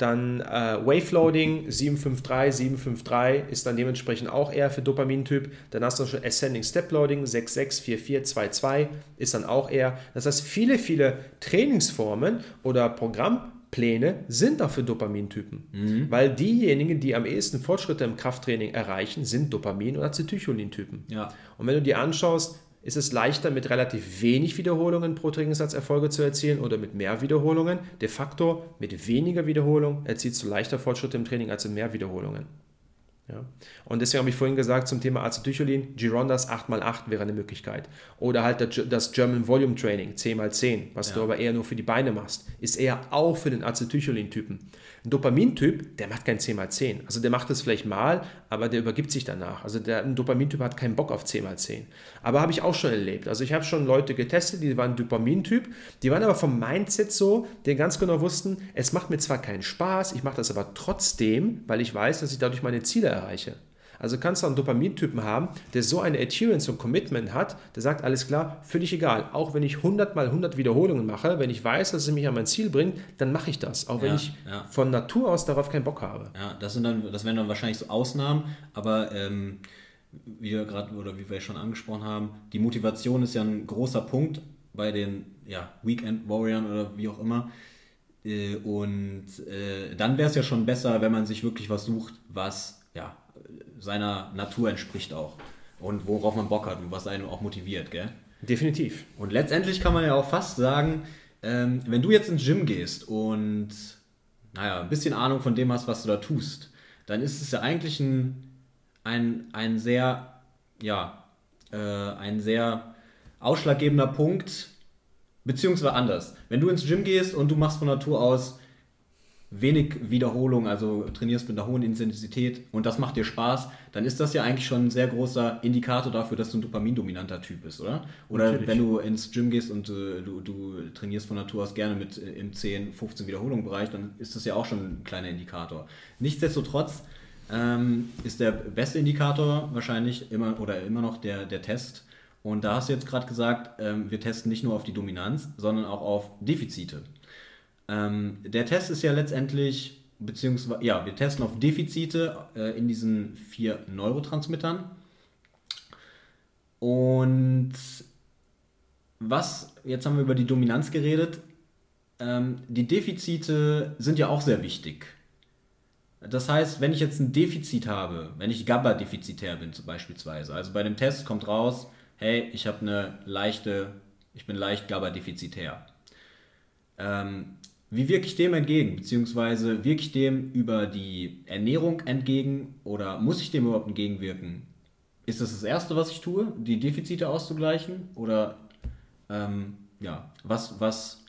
Dann 0.00 0.40
äh, 0.40 0.78
Waveloading 0.82 1.70
753, 1.70 2.54
753 2.54 3.52
ist 3.52 3.66
dann 3.66 3.76
dementsprechend 3.76 4.30
auch 4.30 4.50
eher 4.50 4.70
für 4.70 4.80
Dopamintyp. 4.80 5.52
Dann 5.72 5.84
hast 5.84 6.00
du 6.00 6.06
schon 6.06 6.24
Ascending 6.24 6.62
Step 6.62 6.90
Loading 6.90 7.26
664422 7.26 8.88
ist 9.18 9.34
dann 9.34 9.44
auch 9.44 9.70
eher. 9.70 9.98
Das 10.14 10.24
heißt, 10.24 10.40
viele, 10.40 10.78
viele 10.78 11.18
Trainingsformen 11.40 12.40
oder 12.62 12.88
Programmpläne 12.88 14.24
sind 14.28 14.62
auch 14.62 14.70
für 14.70 14.82
Dopamintypen. 14.82 15.64
Mhm. 15.70 16.06
Weil 16.10 16.34
diejenigen, 16.34 16.98
die 16.98 17.14
am 17.14 17.26
ehesten 17.26 17.60
Fortschritte 17.60 18.04
im 18.04 18.16
Krafttraining 18.16 18.72
erreichen, 18.72 19.26
sind 19.26 19.52
Dopamin- 19.52 19.98
und 19.98 20.02
Acetylcholin-Typen. 20.02 21.04
Ja. 21.08 21.28
Und 21.58 21.66
wenn 21.66 21.74
du 21.74 21.82
dir 21.82 21.98
anschaust, 21.98 22.58
ist 22.82 22.96
es 22.96 23.12
leichter, 23.12 23.50
mit 23.50 23.68
relativ 23.68 24.22
wenig 24.22 24.56
Wiederholungen 24.56 25.14
pro 25.14 25.30
Trainingssatz 25.30 25.74
Erfolge 25.74 26.08
zu 26.08 26.22
erzielen 26.22 26.60
oder 26.60 26.78
mit 26.78 26.94
mehr 26.94 27.20
Wiederholungen. 27.20 27.78
De 28.00 28.08
facto, 28.08 28.64
mit 28.78 29.06
weniger 29.06 29.46
Wiederholung 29.46 30.06
erzielst 30.06 30.42
du 30.42 30.48
leichter 30.48 30.78
Fortschritte 30.78 31.16
im 31.16 31.24
Training 31.24 31.50
als 31.50 31.64
mit 31.64 31.74
mehr 31.74 31.92
Wiederholungen. 31.92 32.46
Ja. 33.30 33.44
Und 33.84 34.00
deswegen 34.00 34.20
habe 34.20 34.30
ich 34.30 34.34
vorhin 34.34 34.56
gesagt, 34.56 34.88
zum 34.88 35.00
Thema 35.00 35.22
Acetylcholin, 35.22 35.94
Girondas 35.94 36.48
8x8 36.48 37.08
wäre 37.08 37.22
eine 37.22 37.32
Möglichkeit. 37.32 37.88
Oder 38.18 38.42
halt 38.42 38.82
das 38.90 39.12
German 39.12 39.46
Volume 39.46 39.74
Training, 39.74 40.14
10x10, 40.14 40.88
was 40.94 41.10
ja. 41.10 41.16
du 41.16 41.22
aber 41.22 41.36
eher 41.36 41.52
nur 41.52 41.64
für 41.64 41.76
die 41.76 41.82
Beine 41.82 42.12
machst, 42.12 42.48
ist 42.60 42.76
eher 42.76 43.00
auch 43.10 43.36
für 43.36 43.50
den 43.50 43.62
Acetylcholin-Typen. 43.62 44.58
Ein 45.04 45.10
Dopamintyp, 45.10 45.96
der 45.96 46.08
macht 46.08 46.26
kein 46.26 46.38
10x10. 46.38 47.06
Also 47.06 47.20
der 47.20 47.30
macht 47.30 47.48
es 47.48 47.62
vielleicht 47.62 47.86
mal, 47.86 48.22
aber 48.50 48.68
der 48.68 48.80
übergibt 48.80 49.10
sich 49.10 49.24
danach. 49.24 49.64
Also 49.64 49.78
der, 49.78 50.04
ein 50.04 50.14
Dopamintyp 50.14 50.60
hat 50.60 50.76
keinen 50.76 50.94
Bock 50.94 51.10
auf 51.10 51.24
10x10. 51.24 51.84
Aber 52.22 52.42
habe 52.42 52.52
ich 52.52 52.60
auch 52.60 52.74
schon 52.74 52.90
erlebt. 52.90 53.26
Also 53.26 53.42
ich 53.42 53.54
habe 53.54 53.64
schon 53.64 53.86
Leute 53.86 54.14
getestet, 54.14 54.62
die 54.62 54.76
waren 54.76 54.96
Dopamintyp, 54.96 55.68
die 56.02 56.10
waren 56.10 56.22
aber 56.22 56.34
vom 56.34 56.58
Mindset 56.58 57.12
so, 57.12 57.46
die 57.64 57.76
ganz 57.76 57.98
genau 57.98 58.20
wussten, 58.20 58.58
es 58.74 58.92
macht 58.92 59.08
mir 59.08 59.18
zwar 59.18 59.40
keinen 59.40 59.62
Spaß, 59.62 60.12
ich 60.12 60.22
mache 60.22 60.36
das 60.36 60.50
aber 60.50 60.74
trotzdem, 60.74 61.64
weil 61.66 61.80
ich 61.80 61.94
weiß, 61.94 62.20
dass 62.20 62.32
ich 62.32 62.38
dadurch 62.38 62.62
meine 62.62 62.82
Ziele 62.82 63.08
erreiche. 63.08 63.54
Also 64.00 64.18
kannst 64.18 64.42
du 64.42 64.46
einen 64.46 64.56
Dopamintypen 64.56 65.22
haben, 65.22 65.48
der 65.74 65.82
so 65.82 66.00
eine 66.00 66.18
Adherence 66.18 66.68
und 66.68 66.78
Commitment 66.78 67.32
hat, 67.32 67.56
der 67.76 67.82
sagt, 67.82 68.02
alles 68.02 68.26
klar, 68.26 68.56
völlig 68.64 68.92
egal. 68.92 69.28
Auch 69.32 69.54
wenn 69.54 69.62
ich 69.62 69.76
100 69.76 70.16
mal 70.16 70.26
100 70.26 70.56
Wiederholungen 70.56 71.06
mache, 71.06 71.38
wenn 71.38 71.50
ich 71.50 71.62
weiß, 71.62 71.92
dass 71.92 72.08
es 72.08 72.12
mich 72.12 72.26
an 72.26 72.34
mein 72.34 72.46
Ziel 72.46 72.70
bringt, 72.70 72.98
dann 73.18 73.30
mache 73.30 73.50
ich 73.50 73.58
das. 73.58 73.88
Auch 73.88 74.00
wenn 74.00 74.08
ja, 74.08 74.14
ich 74.16 74.32
ja. 74.48 74.64
von 74.70 74.90
Natur 74.90 75.30
aus 75.30 75.44
darauf 75.44 75.68
keinen 75.68 75.84
Bock 75.84 76.00
habe. 76.00 76.30
Ja, 76.34 76.56
das, 76.58 76.72
sind 76.72 76.84
dann, 76.84 77.12
das 77.12 77.24
wären 77.24 77.36
dann 77.36 77.48
wahrscheinlich 77.48 77.78
so 77.78 77.88
Ausnahmen, 77.88 78.44
aber 78.72 79.12
ähm, 79.12 79.58
wie 80.24 80.52
wir 80.52 80.64
gerade 80.64 80.94
oder 80.94 81.16
wie 81.18 81.28
wir 81.28 81.40
schon 81.40 81.56
angesprochen 81.56 82.02
haben, 82.02 82.30
die 82.52 82.58
Motivation 82.58 83.22
ist 83.22 83.34
ja 83.34 83.42
ein 83.42 83.66
großer 83.66 84.00
Punkt 84.00 84.40
bei 84.72 84.92
den 84.92 85.26
ja, 85.46 85.72
Weekend 85.82 86.28
Warriors 86.28 86.64
oder 86.64 86.96
wie 86.96 87.08
auch 87.08 87.20
immer. 87.20 87.50
Äh, 88.24 88.56
und 88.56 89.26
äh, 89.46 89.94
dann 89.96 90.18
wäre 90.18 90.28
es 90.28 90.34
ja 90.34 90.42
schon 90.42 90.66
besser, 90.66 91.00
wenn 91.00 91.12
man 91.12 91.26
sich 91.26 91.44
wirklich 91.44 91.68
was 91.68 91.84
sucht, 91.84 92.14
was 92.28 92.82
ja 92.94 93.16
seiner 93.80 94.30
Natur 94.34 94.70
entspricht 94.70 95.12
auch. 95.12 95.36
Und 95.80 96.06
worauf 96.06 96.36
man 96.36 96.48
Bock 96.48 96.66
hat 96.66 96.78
und 96.78 96.90
was 96.90 97.06
einen 97.06 97.24
auch 97.24 97.40
motiviert, 97.40 97.90
gell? 97.90 98.10
Definitiv. 98.42 99.04
Und 99.18 99.32
letztendlich 99.32 99.80
kann 99.80 99.94
man 99.94 100.04
ja 100.04 100.14
auch 100.14 100.28
fast 100.28 100.56
sagen, 100.56 101.02
ähm, 101.42 101.82
wenn 101.86 102.02
du 102.02 102.10
jetzt 102.10 102.28
ins 102.28 102.44
Gym 102.44 102.66
gehst 102.66 103.08
und 103.08 103.68
naja, 104.54 104.82
ein 104.82 104.88
bisschen 104.88 105.14
Ahnung 105.14 105.40
von 105.40 105.54
dem 105.54 105.72
hast, 105.72 105.88
was 105.88 106.02
du 106.02 106.08
da 106.08 106.16
tust, 106.16 106.70
dann 107.06 107.22
ist 107.22 107.40
es 107.40 107.50
ja 107.50 107.60
eigentlich 107.60 108.00
ein, 108.00 108.52
ein, 109.04 109.48
ein 109.52 109.78
sehr, 109.78 110.40
ja, 110.82 111.24
äh, 111.72 111.76
ein 111.76 112.40
sehr 112.40 112.94
ausschlaggebender 113.40 114.08
Punkt, 114.08 114.68
beziehungsweise 115.44 115.94
anders. 115.94 116.36
Wenn 116.48 116.60
du 116.60 116.68
ins 116.68 116.86
Gym 116.86 117.04
gehst 117.04 117.34
und 117.34 117.48
du 117.50 117.56
machst 117.56 117.78
von 117.78 117.88
Natur 117.88 118.20
aus 118.20 118.59
wenig 119.50 120.10
Wiederholung, 120.10 120.68
also 120.68 121.04
trainierst 121.12 121.48
mit 121.48 121.58
einer 121.58 121.66
hohen 121.66 121.82
Intensität 121.82 122.62
und 122.70 122.86
das 122.86 122.98
macht 122.98 123.16
dir 123.16 123.24
Spaß, 123.24 123.68
dann 123.90 124.04
ist 124.04 124.20
das 124.20 124.32
ja 124.32 124.44
eigentlich 124.44 124.66
schon 124.66 124.86
ein 124.86 124.90
sehr 124.90 125.08
großer 125.08 125.58
Indikator 125.62 126.12
dafür, 126.12 126.36
dass 126.36 126.52
du 126.52 126.58
ein 126.58 126.62
dopamindominanter 126.62 127.42
Typ 127.42 127.62
bist, 127.62 127.80
oder? 127.80 128.04
Oder 128.28 128.52
Natürlich. 128.52 128.68
wenn 128.68 128.78
du 128.78 128.98
ins 128.98 129.32
Gym 129.32 129.50
gehst 129.50 129.72
und 129.72 129.88
äh, 129.88 130.22
du, 130.22 130.40
du 130.40 130.90
trainierst 130.94 131.26
von 131.26 131.36
Natur 131.36 131.64
aus 131.64 131.74
gerne 131.74 131.96
mit 131.96 132.16
äh, 132.16 132.30
im 132.32 132.52
10, 132.52 132.92
15 132.92 133.26
Wiederholungen 133.26 133.64
Bereich, 133.64 133.90
dann 133.90 134.12
ist 134.18 134.36
das 134.36 134.44
ja 134.44 134.54
auch 134.54 134.66
schon 134.66 134.78
ein 134.78 135.04
kleiner 135.04 135.28
Indikator. 135.28 135.88
Nichtsdestotrotz 136.20 137.02
ähm, 137.52 138.10
ist 138.22 138.38
der 138.38 138.52
beste 138.52 139.00
Indikator 139.00 139.70
wahrscheinlich 139.72 140.30
immer 140.30 140.60
oder 140.60 140.80
immer 140.82 141.02
noch 141.02 141.16
der, 141.16 141.44
der 141.44 141.60
Test. 141.60 142.04
Und 142.44 142.62
da 142.62 142.76
hast 142.76 142.88
du 142.88 142.92
jetzt 142.92 143.06
gerade 143.06 143.26
gesagt, 143.26 143.80
ähm, 143.80 144.10
wir 144.10 144.20
testen 144.20 144.48
nicht 144.48 144.62
nur 144.62 144.74
auf 144.74 144.84
die 144.84 144.92
Dominanz, 144.92 145.48
sondern 145.56 145.84
auch 145.84 146.00
auf 146.00 146.30
Defizite. 146.40 147.02
Ähm, 147.90 148.38
der 148.44 148.66
Test 148.66 148.90
ist 148.90 149.02
ja 149.02 149.12
letztendlich, 149.12 150.00
beziehungsweise, 150.20 150.84
ja, 150.84 151.04
wir 151.04 151.16
testen 151.16 151.44
auf 151.44 151.58
Defizite 151.58 152.38
äh, 152.54 152.78
in 152.78 152.86
diesen 152.86 153.34
vier 153.34 153.80
Neurotransmittern. 153.88 154.88
Und 156.78 157.72
was, 159.18 159.74
jetzt 159.84 160.06
haben 160.06 160.14
wir 160.16 160.22
über 160.22 160.36
die 160.36 160.46
Dominanz 160.46 160.92
geredet, 160.92 161.40
ähm, 162.20 162.60
die 162.68 162.86
Defizite 162.86 163.96
sind 163.98 164.20
ja 164.20 164.28
auch 164.28 164.40
sehr 164.40 164.62
wichtig. 164.62 165.06
Das 166.20 166.48
heißt, 166.48 166.80
wenn 166.80 166.92
ich 166.92 167.00
jetzt 167.00 167.18
ein 167.18 167.32
Defizit 167.32 167.88
habe, 167.88 168.34
wenn 168.38 168.50
ich 168.50 168.66
GABA-defizitär 168.66 169.56
bin 169.56 169.72
beispielsweise, 169.84 170.54
also 170.54 170.72
bei 170.72 170.84
dem 170.84 170.96
Test 170.96 171.24
kommt 171.24 171.48
raus, 171.48 171.88
hey, 172.18 172.50
ich 172.52 172.66
habe 172.66 172.82
eine 172.82 173.18
leichte, 173.24 173.94
ich 174.34 174.46
bin 174.46 174.54
leicht 174.54 174.86
GABA-defizitär. 174.86 175.86
Ähm, 176.98 177.56
wie 177.90 178.08
wirke 178.08 178.26
ich 178.26 178.36
dem 178.36 178.54
entgegen? 178.54 178.96
Beziehungsweise 178.96 179.84
wirke 179.84 180.00
ich 180.00 180.12
dem 180.12 180.52
über 180.52 180.86
die 180.86 181.42
Ernährung 181.46 182.00
entgegen 182.06 182.76
oder 182.84 183.18
muss 183.18 183.40
ich 183.40 183.50
dem 183.50 183.66
überhaupt 183.66 183.88
entgegenwirken? 183.88 184.62
Ist 185.26 185.40
das 185.40 185.50
das 185.50 185.64
Erste, 185.64 185.96
was 185.96 186.10
ich 186.10 186.20
tue, 186.20 186.52
die 186.56 186.78
Defizite 186.78 187.28
auszugleichen? 187.28 188.08
Oder 188.14 188.58
ähm, 189.28 189.76
ja, 190.00 190.32
was, 190.44 190.80
was 190.80 191.24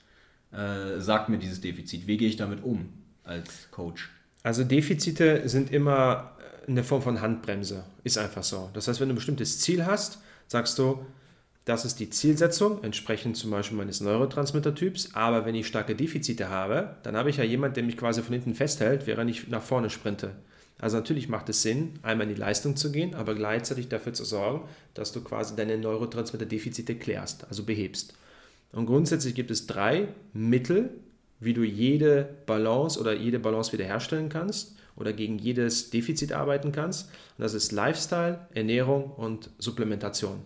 äh, 0.51 0.99
sagt 0.99 1.29
mir 1.29 1.39
dieses 1.39 1.61
Defizit? 1.61 2.07
Wie 2.07 2.17
gehe 2.17 2.29
ich 2.29 2.37
damit 2.37 2.63
um 2.63 2.89
als 3.23 3.69
Coach? 3.71 4.11
Also 4.43 4.63
Defizite 4.63 5.47
sind 5.49 5.71
immer 5.71 6.35
eine 6.67 6.83
Form 6.83 7.01
von 7.01 7.21
Handbremse, 7.21 7.83
ist 8.03 8.17
einfach 8.17 8.43
so. 8.43 8.69
Das 8.73 8.87
heißt, 8.87 8.99
wenn 8.99 9.09
du 9.09 9.13
ein 9.13 9.15
bestimmtes 9.15 9.59
Ziel 9.59 9.85
hast, 9.85 10.19
sagst 10.47 10.77
du, 10.77 11.05
das 11.65 11.85
ist 11.85 11.99
die 11.99 12.09
Zielsetzung, 12.09 12.83
entsprechend 12.83 13.37
zum 13.37 13.51
Beispiel 13.51 13.77
meines 13.77 14.01
Neurotransmittertyps. 14.01 15.11
Aber 15.13 15.45
wenn 15.45 15.55
ich 15.55 15.67
starke 15.67 15.95
Defizite 15.95 16.49
habe, 16.49 16.95
dann 17.03 17.15
habe 17.15 17.29
ich 17.29 17.37
ja 17.37 17.43
jemanden, 17.43 17.75
der 17.75 17.83
mich 17.83 17.97
quasi 17.97 18.21
von 18.21 18.33
hinten 18.33 18.55
festhält, 18.55 19.05
während 19.05 19.29
ich 19.29 19.47
nach 19.47 19.61
vorne 19.61 19.89
sprinte. 19.89 20.31
Also 20.79 20.97
natürlich 20.97 21.29
macht 21.29 21.47
es 21.49 21.61
Sinn, 21.61 21.99
einmal 22.01 22.27
in 22.27 22.33
die 22.33 22.41
Leistung 22.41 22.75
zu 22.75 22.91
gehen, 22.91 23.13
aber 23.13 23.35
gleichzeitig 23.35 23.87
dafür 23.87 24.13
zu 24.13 24.25
sorgen, 24.25 24.67
dass 24.95 25.11
du 25.11 25.21
quasi 25.21 25.55
deine 25.55 25.77
Neurotransmitterdefizite 25.77 26.95
klärst, 26.95 27.45
also 27.47 27.63
behebst. 27.63 28.15
Und 28.71 28.87
grundsätzlich 28.87 29.35
gibt 29.35 29.51
es 29.51 29.67
drei 29.67 30.07
Mittel, 30.33 30.89
wie 31.39 31.53
du 31.53 31.63
jede 31.63 32.27
Balance 32.47 32.99
oder 32.99 33.13
jede 33.13 33.37
Balance 33.37 33.71
wiederherstellen 33.73 34.29
kannst 34.29 34.75
oder 34.95 35.13
gegen 35.13 35.37
jedes 35.37 35.91
Defizit 35.91 36.31
arbeiten 36.31 36.71
kannst. 36.71 37.09
Und 37.37 37.43
das 37.43 37.53
ist 37.53 37.71
Lifestyle, 37.71 38.47
Ernährung 38.53 39.11
und 39.11 39.51
Supplementation. 39.59 40.39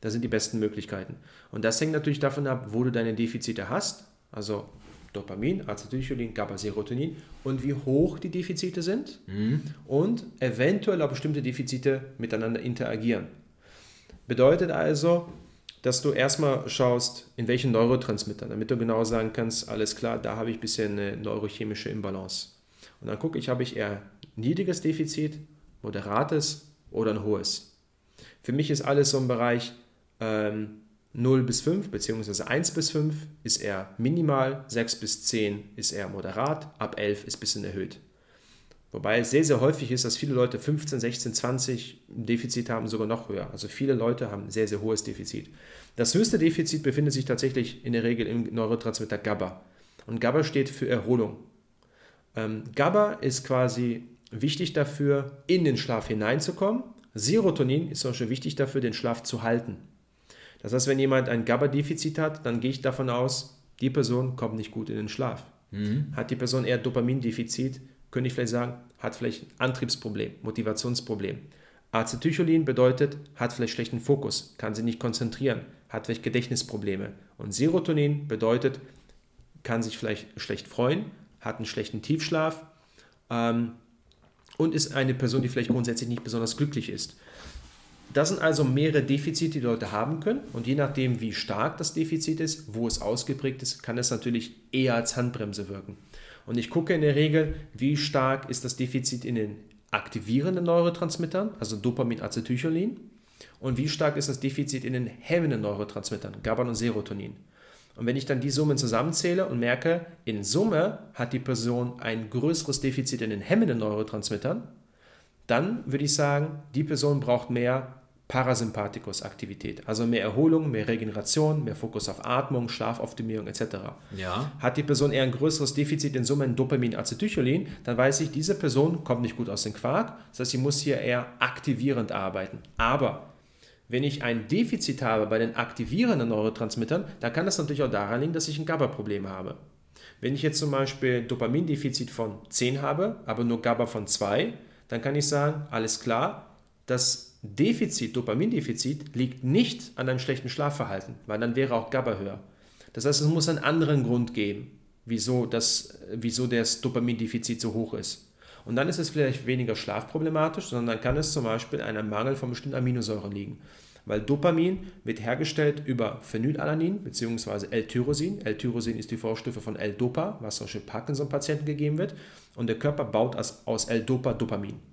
Das 0.00 0.12
sind 0.12 0.22
die 0.22 0.28
besten 0.28 0.58
Möglichkeiten. 0.58 1.16
Und 1.50 1.64
das 1.64 1.80
hängt 1.80 1.92
natürlich 1.92 2.20
davon 2.20 2.46
ab, 2.46 2.68
wo 2.70 2.84
du 2.84 2.90
deine 2.90 3.14
Defizite 3.14 3.68
hast. 3.68 4.04
Also 4.32 4.68
Dopamin, 5.12 5.68
Acetylcholin, 5.68 6.34
GABA, 6.34 6.56
Serotonin 6.56 7.16
und 7.42 7.64
wie 7.64 7.74
hoch 7.74 8.18
die 8.18 8.28
Defizite 8.28 8.82
sind 8.82 9.18
mhm. 9.26 9.62
und 9.86 10.24
eventuell 10.38 11.02
auch 11.02 11.08
bestimmte 11.08 11.42
Defizite 11.42 12.02
miteinander 12.18 12.60
interagieren. 12.60 13.26
Bedeutet 14.28 14.70
also, 14.70 15.28
dass 15.82 16.02
du 16.02 16.12
erstmal 16.12 16.68
schaust, 16.68 17.26
in 17.36 17.48
welchen 17.48 17.72
Neurotransmitter, 17.72 18.46
damit 18.46 18.70
du 18.70 18.76
genau 18.76 19.02
sagen 19.02 19.32
kannst, 19.32 19.68
alles 19.68 19.96
klar, 19.96 20.18
da 20.18 20.36
habe 20.36 20.50
ich 20.50 20.58
ein 20.58 20.60
bisschen 20.60 20.92
eine 20.92 21.16
neurochemische 21.16 21.88
Imbalance. 21.88 22.50
Und 23.00 23.08
dann 23.08 23.18
gucke 23.18 23.38
ich, 23.38 23.48
habe 23.48 23.62
ich 23.62 23.76
eher 23.76 24.02
niedriges 24.36 24.80
Defizit, 24.80 25.38
moderates 25.82 26.66
oder 26.90 27.12
ein 27.12 27.24
hohes. 27.24 27.72
Für 28.42 28.52
mich 28.52 28.70
ist 28.70 28.82
alles 28.82 29.10
so 29.10 29.18
im 29.18 29.26
Bereich 29.26 29.72
ähm, 30.20 30.82
0 31.12 31.42
bis 31.42 31.60
5 31.62 31.90
bzw. 31.90 32.44
1 32.44 32.70
bis 32.72 32.90
5 32.90 33.14
ist 33.42 33.58
eher 33.58 33.94
minimal, 33.98 34.64
6 34.68 34.96
bis 34.96 35.24
10 35.24 35.70
ist 35.76 35.92
eher 35.92 36.08
moderat, 36.08 36.72
ab 36.78 36.98
11 36.98 37.24
ist 37.24 37.36
ein 37.36 37.40
bisschen 37.40 37.64
erhöht. 37.64 37.98
Wobei 38.92 39.20
es 39.20 39.30
sehr, 39.30 39.44
sehr 39.44 39.60
häufig 39.60 39.92
ist, 39.92 40.04
dass 40.04 40.16
viele 40.16 40.34
Leute 40.34 40.58
15, 40.58 40.98
16, 40.98 41.34
20 41.34 42.00
Defizit 42.08 42.70
haben, 42.70 42.88
sogar 42.88 43.06
noch 43.06 43.28
höher. 43.28 43.48
Also 43.52 43.68
viele 43.68 43.94
Leute 43.94 44.30
haben 44.32 44.50
sehr, 44.50 44.66
sehr 44.66 44.80
hohes 44.80 45.04
Defizit. 45.04 45.48
Das 45.94 46.14
höchste 46.14 46.38
Defizit 46.38 46.82
befindet 46.82 47.12
sich 47.12 47.24
tatsächlich 47.24 47.84
in 47.84 47.92
der 47.92 48.02
Regel 48.02 48.26
im 48.26 48.52
Neurotransmitter 48.52 49.18
GABA. 49.18 49.64
Und 50.06 50.20
GABA 50.20 50.42
steht 50.42 50.68
für 50.68 50.88
Erholung. 50.88 51.36
Ähm, 52.34 52.64
GABA 52.74 53.14
ist 53.14 53.44
quasi 53.44 54.02
wichtig 54.32 54.72
dafür, 54.72 55.42
in 55.46 55.64
den 55.64 55.76
Schlaf 55.76 56.08
hineinzukommen. 56.08 56.82
Serotonin 57.14 57.90
ist 57.90 58.00
zum 58.00 58.10
Beispiel 58.10 58.28
wichtig 58.28 58.56
dafür, 58.56 58.80
den 58.80 58.92
Schlaf 58.92 59.22
zu 59.22 59.42
halten. 59.42 59.76
Das 60.62 60.72
heißt, 60.72 60.86
wenn 60.86 60.98
jemand 60.98 61.28
ein 61.28 61.44
GABA-Defizit 61.44 62.18
hat, 62.18 62.44
dann 62.44 62.60
gehe 62.60 62.70
ich 62.70 62.82
davon 62.82 63.10
aus, 63.10 63.60
die 63.80 63.90
Person 63.90 64.36
kommt 64.36 64.56
nicht 64.56 64.70
gut 64.70 64.90
in 64.90 64.96
den 64.96 65.08
Schlaf. 65.08 65.44
Mhm. 65.70 66.14
Hat 66.14 66.30
die 66.30 66.36
Person 66.36 66.64
eher 66.64 66.78
Dopamindefizit, 66.78 67.80
könnte 68.10 68.28
ich 68.28 68.34
vielleicht 68.34 68.50
sagen, 68.50 68.74
hat 68.98 69.16
vielleicht 69.16 69.44
ein 69.44 69.70
Antriebsproblem, 69.70 70.32
Motivationsproblem. 70.42 71.38
Acetylcholin 71.92 72.64
bedeutet, 72.64 73.16
hat 73.36 73.52
vielleicht 73.52 73.74
schlechten 73.74 74.00
Fokus, 74.00 74.54
kann 74.58 74.74
sich 74.74 74.84
nicht 74.84 75.00
konzentrieren, 75.00 75.62
hat 75.88 76.06
vielleicht 76.06 76.22
Gedächtnisprobleme. 76.22 77.12
Und 77.38 77.52
Serotonin 77.52 78.28
bedeutet, 78.28 78.78
kann 79.62 79.82
sich 79.82 79.98
vielleicht 79.98 80.40
schlecht 80.40 80.68
freuen, 80.68 81.06
hat 81.40 81.56
einen 81.56 81.66
schlechten 81.66 82.02
Tiefschlaf 82.02 82.64
ähm, 83.28 83.72
und 84.56 84.74
ist 84.74 84.94
eine 84.94 85.14
Person, 85.14 85.42
die 85.42 85.48
vielleicht 85.48 85.70
grundsätzlich 85.70 86.08
nicht 86.08 86.24
besonders 86.24 86.56
glücklich 86.56 86.90
ist. 86.90 87.16
Das 88.12 88.28
sind 88.28 88.40
also 88.40 88.64
mehrere 88.64 89.02
Defizite, 89.02 89.60
die, 89.60 89.64
Leute 89.64 89.92
haben 89.92 90.20
können. 90.20 90.40
Und 90.52 90.66
je 90.66 90.74
nachdem, 90.74 91.20
wie 91.20 91.32
stark 91.32 91.76
das 91.76 91.94
Defizit 91.94 92.40
ist, 92.40 92.74
wo 92.74 92.86
es 92.86 93.00
ausgeprägt 93.00 93.62
ist, 93.62 93.82
kann 93.82 93.98
es 93.98 94.10
natürlich 94.10 94.56
eher 94.72 94.96
als 94.96 95.16
Handbremse 95.16 95.68
wirken. 95.68 95.96
Und 96.46 96.58
ich 96.58 96.70
gucke 96.70 96.94
in 96.94 97.02
der 97.02 97.14
Regel, 97.14 97.54
wie 97.74 97.96
stark 97.96 98.50
ist 98.50 98.64
das 98.64 98.76
Defizit 98.76 99.24
in 99.24 99.36
den 99.36 99.56
aktivierenden 99.92 100.64
Neurotransmittern, 100.64 101.50
also 101.60 101.76
Dopamin, 101.76 102.20
Acetylcholin, 102.20 102.98
und 103.60 103.78
wie 103.78 103.88
stark 103.88 104.16
ist 104.16 104.28
das 104.28 104.40
Defizit 104.40 104.84
in 104.84 104.92
den 104.92 105.06
hemmenden 105.06 105.60
Neurotransmittern, 105.60 106.36
GABA 106.42 106.62
und 106.62 106.74
Serotonin. 106.74 107.36
Und 107.96 108.06
wenn 108.06 108.16
ich 108.16 108.26
dann 108.26 108.40
die 108.40 108.50
Summen 108.50 108.78
zusammenzähle 108.78 109.46
und 109.46 109.60
merke, 109.60 110.06
in 110.24 110.42
Summe 110.42 111.00
hat 111.14 111.32
die 111.32 111.38
Person 111.38 112.00
ein 112.00 112.30
größeres 112.30 112.80
Defizit 112.80 113.20
in 113.20 113.30
den 113.30 113.40
hemmenden 113.40 113.78
Neurotransmittern, 113.78 114.68
dann 115.46 115.84
würde 115.86 116.04
ich 116.04 116.14
sagen, 116.14 116.62
die 116.74 116.84
Person 116.84 117.20
braucht 117.20 117.50
mehr 117.50 117.99
Parasympathikus-Aktivität, 118.30 119.82
also 119.88 120.06
mehr 120.06 120.22
Erholung, 120.22 120.70
mehr 120.70 120.86
Regeneration, 120.86 121.64
mehr 121.64 121.74
Fokus 121.74 122.08
auf 122.08 122.24
Atmung, 122.24 122.68
Schlafoptimierung 122.68 123.48
etc. 123.48 123.62
Ja. 124.16 124.52
Hat 124.60 124.76
die 124.76 124.84
Person 124.84 125.10
eher 125.10 125.24
ein 125.24 125.32
größeres 125.32 125.74
Defizit 125.74 126.14
in 126.14 126.22
Summe 126.24 126.44
in 126.44 126.54
Dopamin, 126.54 126.94
Acetylcholin, 126.94 127.66
dann 127.82 127.96
weiß 127.96 128.20
ich, 128.20 128.30
diese 128.30 128.54
Person 128.54 129.02
kommt 129.02 129.22
nicht 129.22 129.36
gut 129.36 129.50
aus 129.50 129.64
dem 129.64 129.72
Quark, 129.72 130.16
das 130.30 130.40
heißt, 130.40 130.52
sie 130.52 130.58
muss 130.58 130.78
hier 130.78 130.98
eher 130.98 131.26
aktivierend 131.40 132.12
arbeiten. 132.12 132.58
Aber 132.76 133.30
wenn 133.88 134.04
ich 134.04 134.22
ein 134.22 134.46
Defizit 134.46 135.02
habe 135.02 135.26
bei 135.26 135.38
den 135.38 135.56
aktivierenden 135.56 136.28
Neurotransmittern, 136.28 137.06
dann 137.18 137.32
kann 137.32 137.46
das 137.46 137.58
natürlich 137.58 137.82
auch 137.82 137.90
daran 137.90 138.20
liegen, 138.20 138.32
dass 138.32 138.46
ich 138.46 138.60
ein 138.60 138.64
GABA-Problem 138.64 139.28
habe. 139.28 139.56
Wenn 140.20 140.34
ich 140.34 140.42
jetzt 140.42 140.60
zum 140.60 140.70
Beispiel 140.70 141.22
Dopamindefizit 141.22 142.12
von 142.12 142.38
10 142.48 142.80
habe, 142.80 143.16
aber 143.26 143.42
nur 143.42 143.60
GABA 143.60 143.86
von 143.86 144.06
2, 144.06 144.52
dann 144.86 145.02
kann 145.02 145.16
ich 145.16 145.26
sagen, 145.26 145.66
alles 145.72 145.98
klar, 145.98 146.46
das 146.86 147.29
Defizit, 147.42 148.14
Dopamindefizit, 148.16 149.16
liegt 149.16 149.44
nicht 149.44 149.92
an 149.96 150.08
einem 150.08 150.18
schlechten 150.18 150.48
Schlafverhalten, 150.48 151.14
weil 151.26 151.40
dann 151.40 151.56
wäre 151.56 151.74
auch 151.74 151.90
GABA 151.90 152.18
höher. 152.18 152.40
Das 152.92 153.04
heißt, 153.06 153.22
es 153.22 153.28
muss 153.28 153.48
einen 153.48 153.58
anderen 153.58 154.02
Grund 154.02 154.34
geben, 154.34 154.78
wieso 155.06 155.46
das, 155.46 155.98
wieso 156.12 156.46
das 156.46 156.80
Dopamindefizit 156.80 157.60
so 157.60 157.72
hoch 157.72 157.94
ist. 157.94 158.26
Und 158.64 158.76
dann 158.76 158.88
ist 158.88 158.98
es 158.98 159.10
vielleicht 159.10 159.46
weniger 159.46 159.74
schlafproblematisch, 159.74 160.66
sondern 160.66 160.96
dann 160.96 161.00
kann 161.00 161.16
es 161.16 161.32
zum 161.32 161.44
Beispiel 161.44 161.80
an 161.80 161.96
einem 161.96 162.10
Mangel 162.10 162.36
von 162.36 162.50
bestimmten 162.50 162.76
Aminosäuren 162.76 163.32
liegen. 163.32 163.58
Weil 164.04 164.20
Dopamin 164.20 164.80
wird 165.04 165.20
hergestellt 165.20 165.82
über 165.86 166.20
Phenylalanin 166.22 167.04
bzw. 167.04 167.66
L-Tyrosin. 167.70 168.44
L-Tyrosin 168.44 168.98
ist 168.98 169.10
die 169.10 169.16
Vorstufe 169.16 169.60
von 169.60 169.76
L-Dopa, 169.76 170.38
was 170.40 170.56
zum 170.56 170.66
Beispiel 170.66 170.82
Parkinson-Patienten 170.82 171.64
gegeben 171.64 171.98
wird. 171.98 172.14
Und 172.56 172.66
der 172.66 172.78
Körper 172.78 173.04
baut 173.04 173.36
aus 173.36 173.84
L-Dopa 173.86 174.34
Dopamin. 174.34 174.89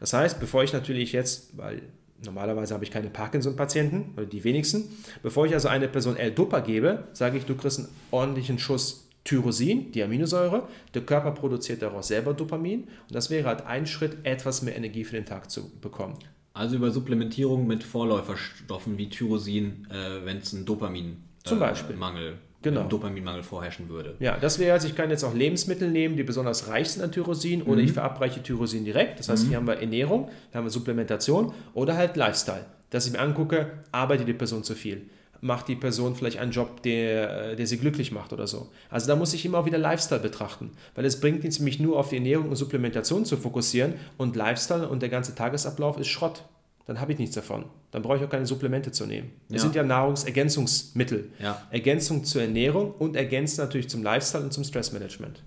Das 0.00 0.12
heißt, 0.12 0.40
bevor 0.40 0.62
ich 0.62 0.72
natürlich 0.72 1.12
jetzt, 1.12 1.56
weil 1.56 1.82
normalerweise 2.24 2.74
habe 2.74 2.84
ich 2.84 2.90
keine 2.90 3.10
Parkinson-Patienten 3.10 4.14
oder 4.16 4.26
die 4.26 4.44
wenigsten, 4.44 4.84
bevor 5.22 5.46
ich 5.46 5.54
also 5.54 5.68
eine 5.68 5.88
Person 5.88 6.16
L-Dopa 6.16 6.60
gebe, 6.60 7.04
sage 7.12 7.38
ich, 7.38 7.44
du 7.44 7.54
kriegst 7.54 7.78
einen 7.78 7.88
ordentlichen 8.10 8.58
Schuss 8.58 9.06
Tyrosin, 9.24 9.90
die 9.92 10.02
Aminosäure. 10.02 10.68
Der 10.94 11.02
Körper 11.02 11.32
produziert 11.32 11.82
daraus 11.82 12.08
selber 12.08 12.32
Dopamin 12.32 12.84
und 12.84 13.14
das 13.14 13.28
wäre 13.28 13.48
halt 13.48 13.66
ein 13.66 13.86
Schritt, 13.86 14.18
etwas 14.22 14.62
mehr 14.62 14.76
Energie 14.76 15.04
für 15.04 15.16
den 15.16 15.26
Tag 15.26 15.50
zu 15.50 15.70
bekommen. 15.80 16.18
Also 16.54 16.76
über 16.76 16.90
Supplementierung 16.90 17.66
mit 17.66 17.84
Vorläuferstoffen 17.84 18.96
wie 18.96 19.10
Tyrosin, 19.10 19.86
äh, 19.90 20.24
wenn 20.24 20.38
es 20.38 20.54
einen 20.54 20.64
Dopamin 20.64 21.18
Zum 21.44 21.58
Beispiel. 21.58 21.96
Mangel 21.96 22.38
genau. 22.62 22.84
Dopaminmangel 22.84 23.42
vorherrschen 23.42 23.88
würde. 23.88 24.14
Ja, 24.18 24.36
das 24.36 24.58
wäre 24.58 24.74
also, 24.74 24.88
ich 24.88 24.94
kann 24.94 25.10
jetzt 25.10 25.24
auch 25.24 25.34
Lebensmittel 25.34 25.90
nehmen, 25.90 26.16
die 26.16 26.22
besonders 26.22 26.68
reich 26.68 26.90
sind 26.90 27.02
an 27.02 27.12
Tyrosin, 27.12 27.62
oder 27.62 27.80
mhm. 27.80 27.86
ich 27.86 27.92
verabreiche 27.92 28.42
Tyrosin 28.42 28.84
direkt. 28.84 29.18
Das 29.18 29.28
heißt, 29.28 29.44
mhm. 29.44 29.48
hier 29.48 29.56
haben 29.58 29.66
wir 29.66 29.80
Ernährung, 29.80 30.28
hier 30.50 30.58
haben 30.58 30.66
wir 30.66 30.70
Supplementation 30.70 31.52
oder 31.74 31.96
halt 31.96 32.16
Lifestyle. 32.16 32.64
Dass 32.90 33.06
ich 33.06 33.12
mir 33.12 33.20
angucke, 33.20 33.70
arbeitet 33.92 34.28
die 34.28 34.32
Person 34.32 34.64
zu 34.64 34.74
viel? 34.74 35.02
Macht 35.42 35.68
die 35.68 35.76
Person 35.76 36.16
vielleicht 36.16 36.38
einen 36.38 36.50
Job, 36.50 36.82
der, 36.82 37.56
der 37.56 37.66
sie 37.66 37.76
glücklich 37.76 38.10
macht 38.10 38.32
oder 38.32 38.46
so? 38.46 38.68
Also 38.88 39.06
da 39.06 39.16
muss 39.16 39.34
ich 39.34 39.44
immer 39.44 39.58
auch 39.58 39.66
wieder 39.66 39.76
Lifestyle 39.76 40.20
betrachten, 40.20 40.70
weil 40.94 41.04
es 41.04 41.20
bringt 41.20 41.44
nichts, 41.44 41.60
mich 41.60 41.78
nur 41.78 41.98
auf 41.98 42.08
die 42.08 42.16
Ernährung 42.16 42.48
und 42.48 42.56
Supplementation 42.56 43.26
zu 43.26 43.36
fokussieren 43.36 43.94
und 44.16 44.34
Lifestyle 44.34 44.88
und 44.88 45.02
der 45.02 45.10
ganze 45.10 45.34
Tagesablauf 45.34 45.98
ist 45.98 46.08
Schrott 46.08 46.42
dann 46.86 47.00
habe 47.00 47.12
ich 47.12 47.18
nichts 47.18 47.34
davon. 47.34 47.64
Dann 47.96 48.02
brauche 48.02 48.18
ich 48.18 48.24
auch 48.24 48.28
keine 48.28 48.44
Supplemente 48.44 48.92
zu 48.92 49.06
nehmen. 49.06 49.30
Das 49.48 49.56
ja. 49.56 49.62
sind 49.62 49.74
ja 49.74 49.82
Nahrungsergänzungsmittel. 49.82 51.30
Ja. 51.38 51.62
Ergänzung 51.70 52.24
zur 52.24 52.42
Ernährung 52.42 52.92
und 52.92 53.16
ergänzt 53.16 53.56
natürlich 53.56 53.88
zum 53.88 54.02
Lifestyle 54.02 54.44
und 54.44 54.52
zum 54.52 54.64
Stressmanagement. 54.64 55.40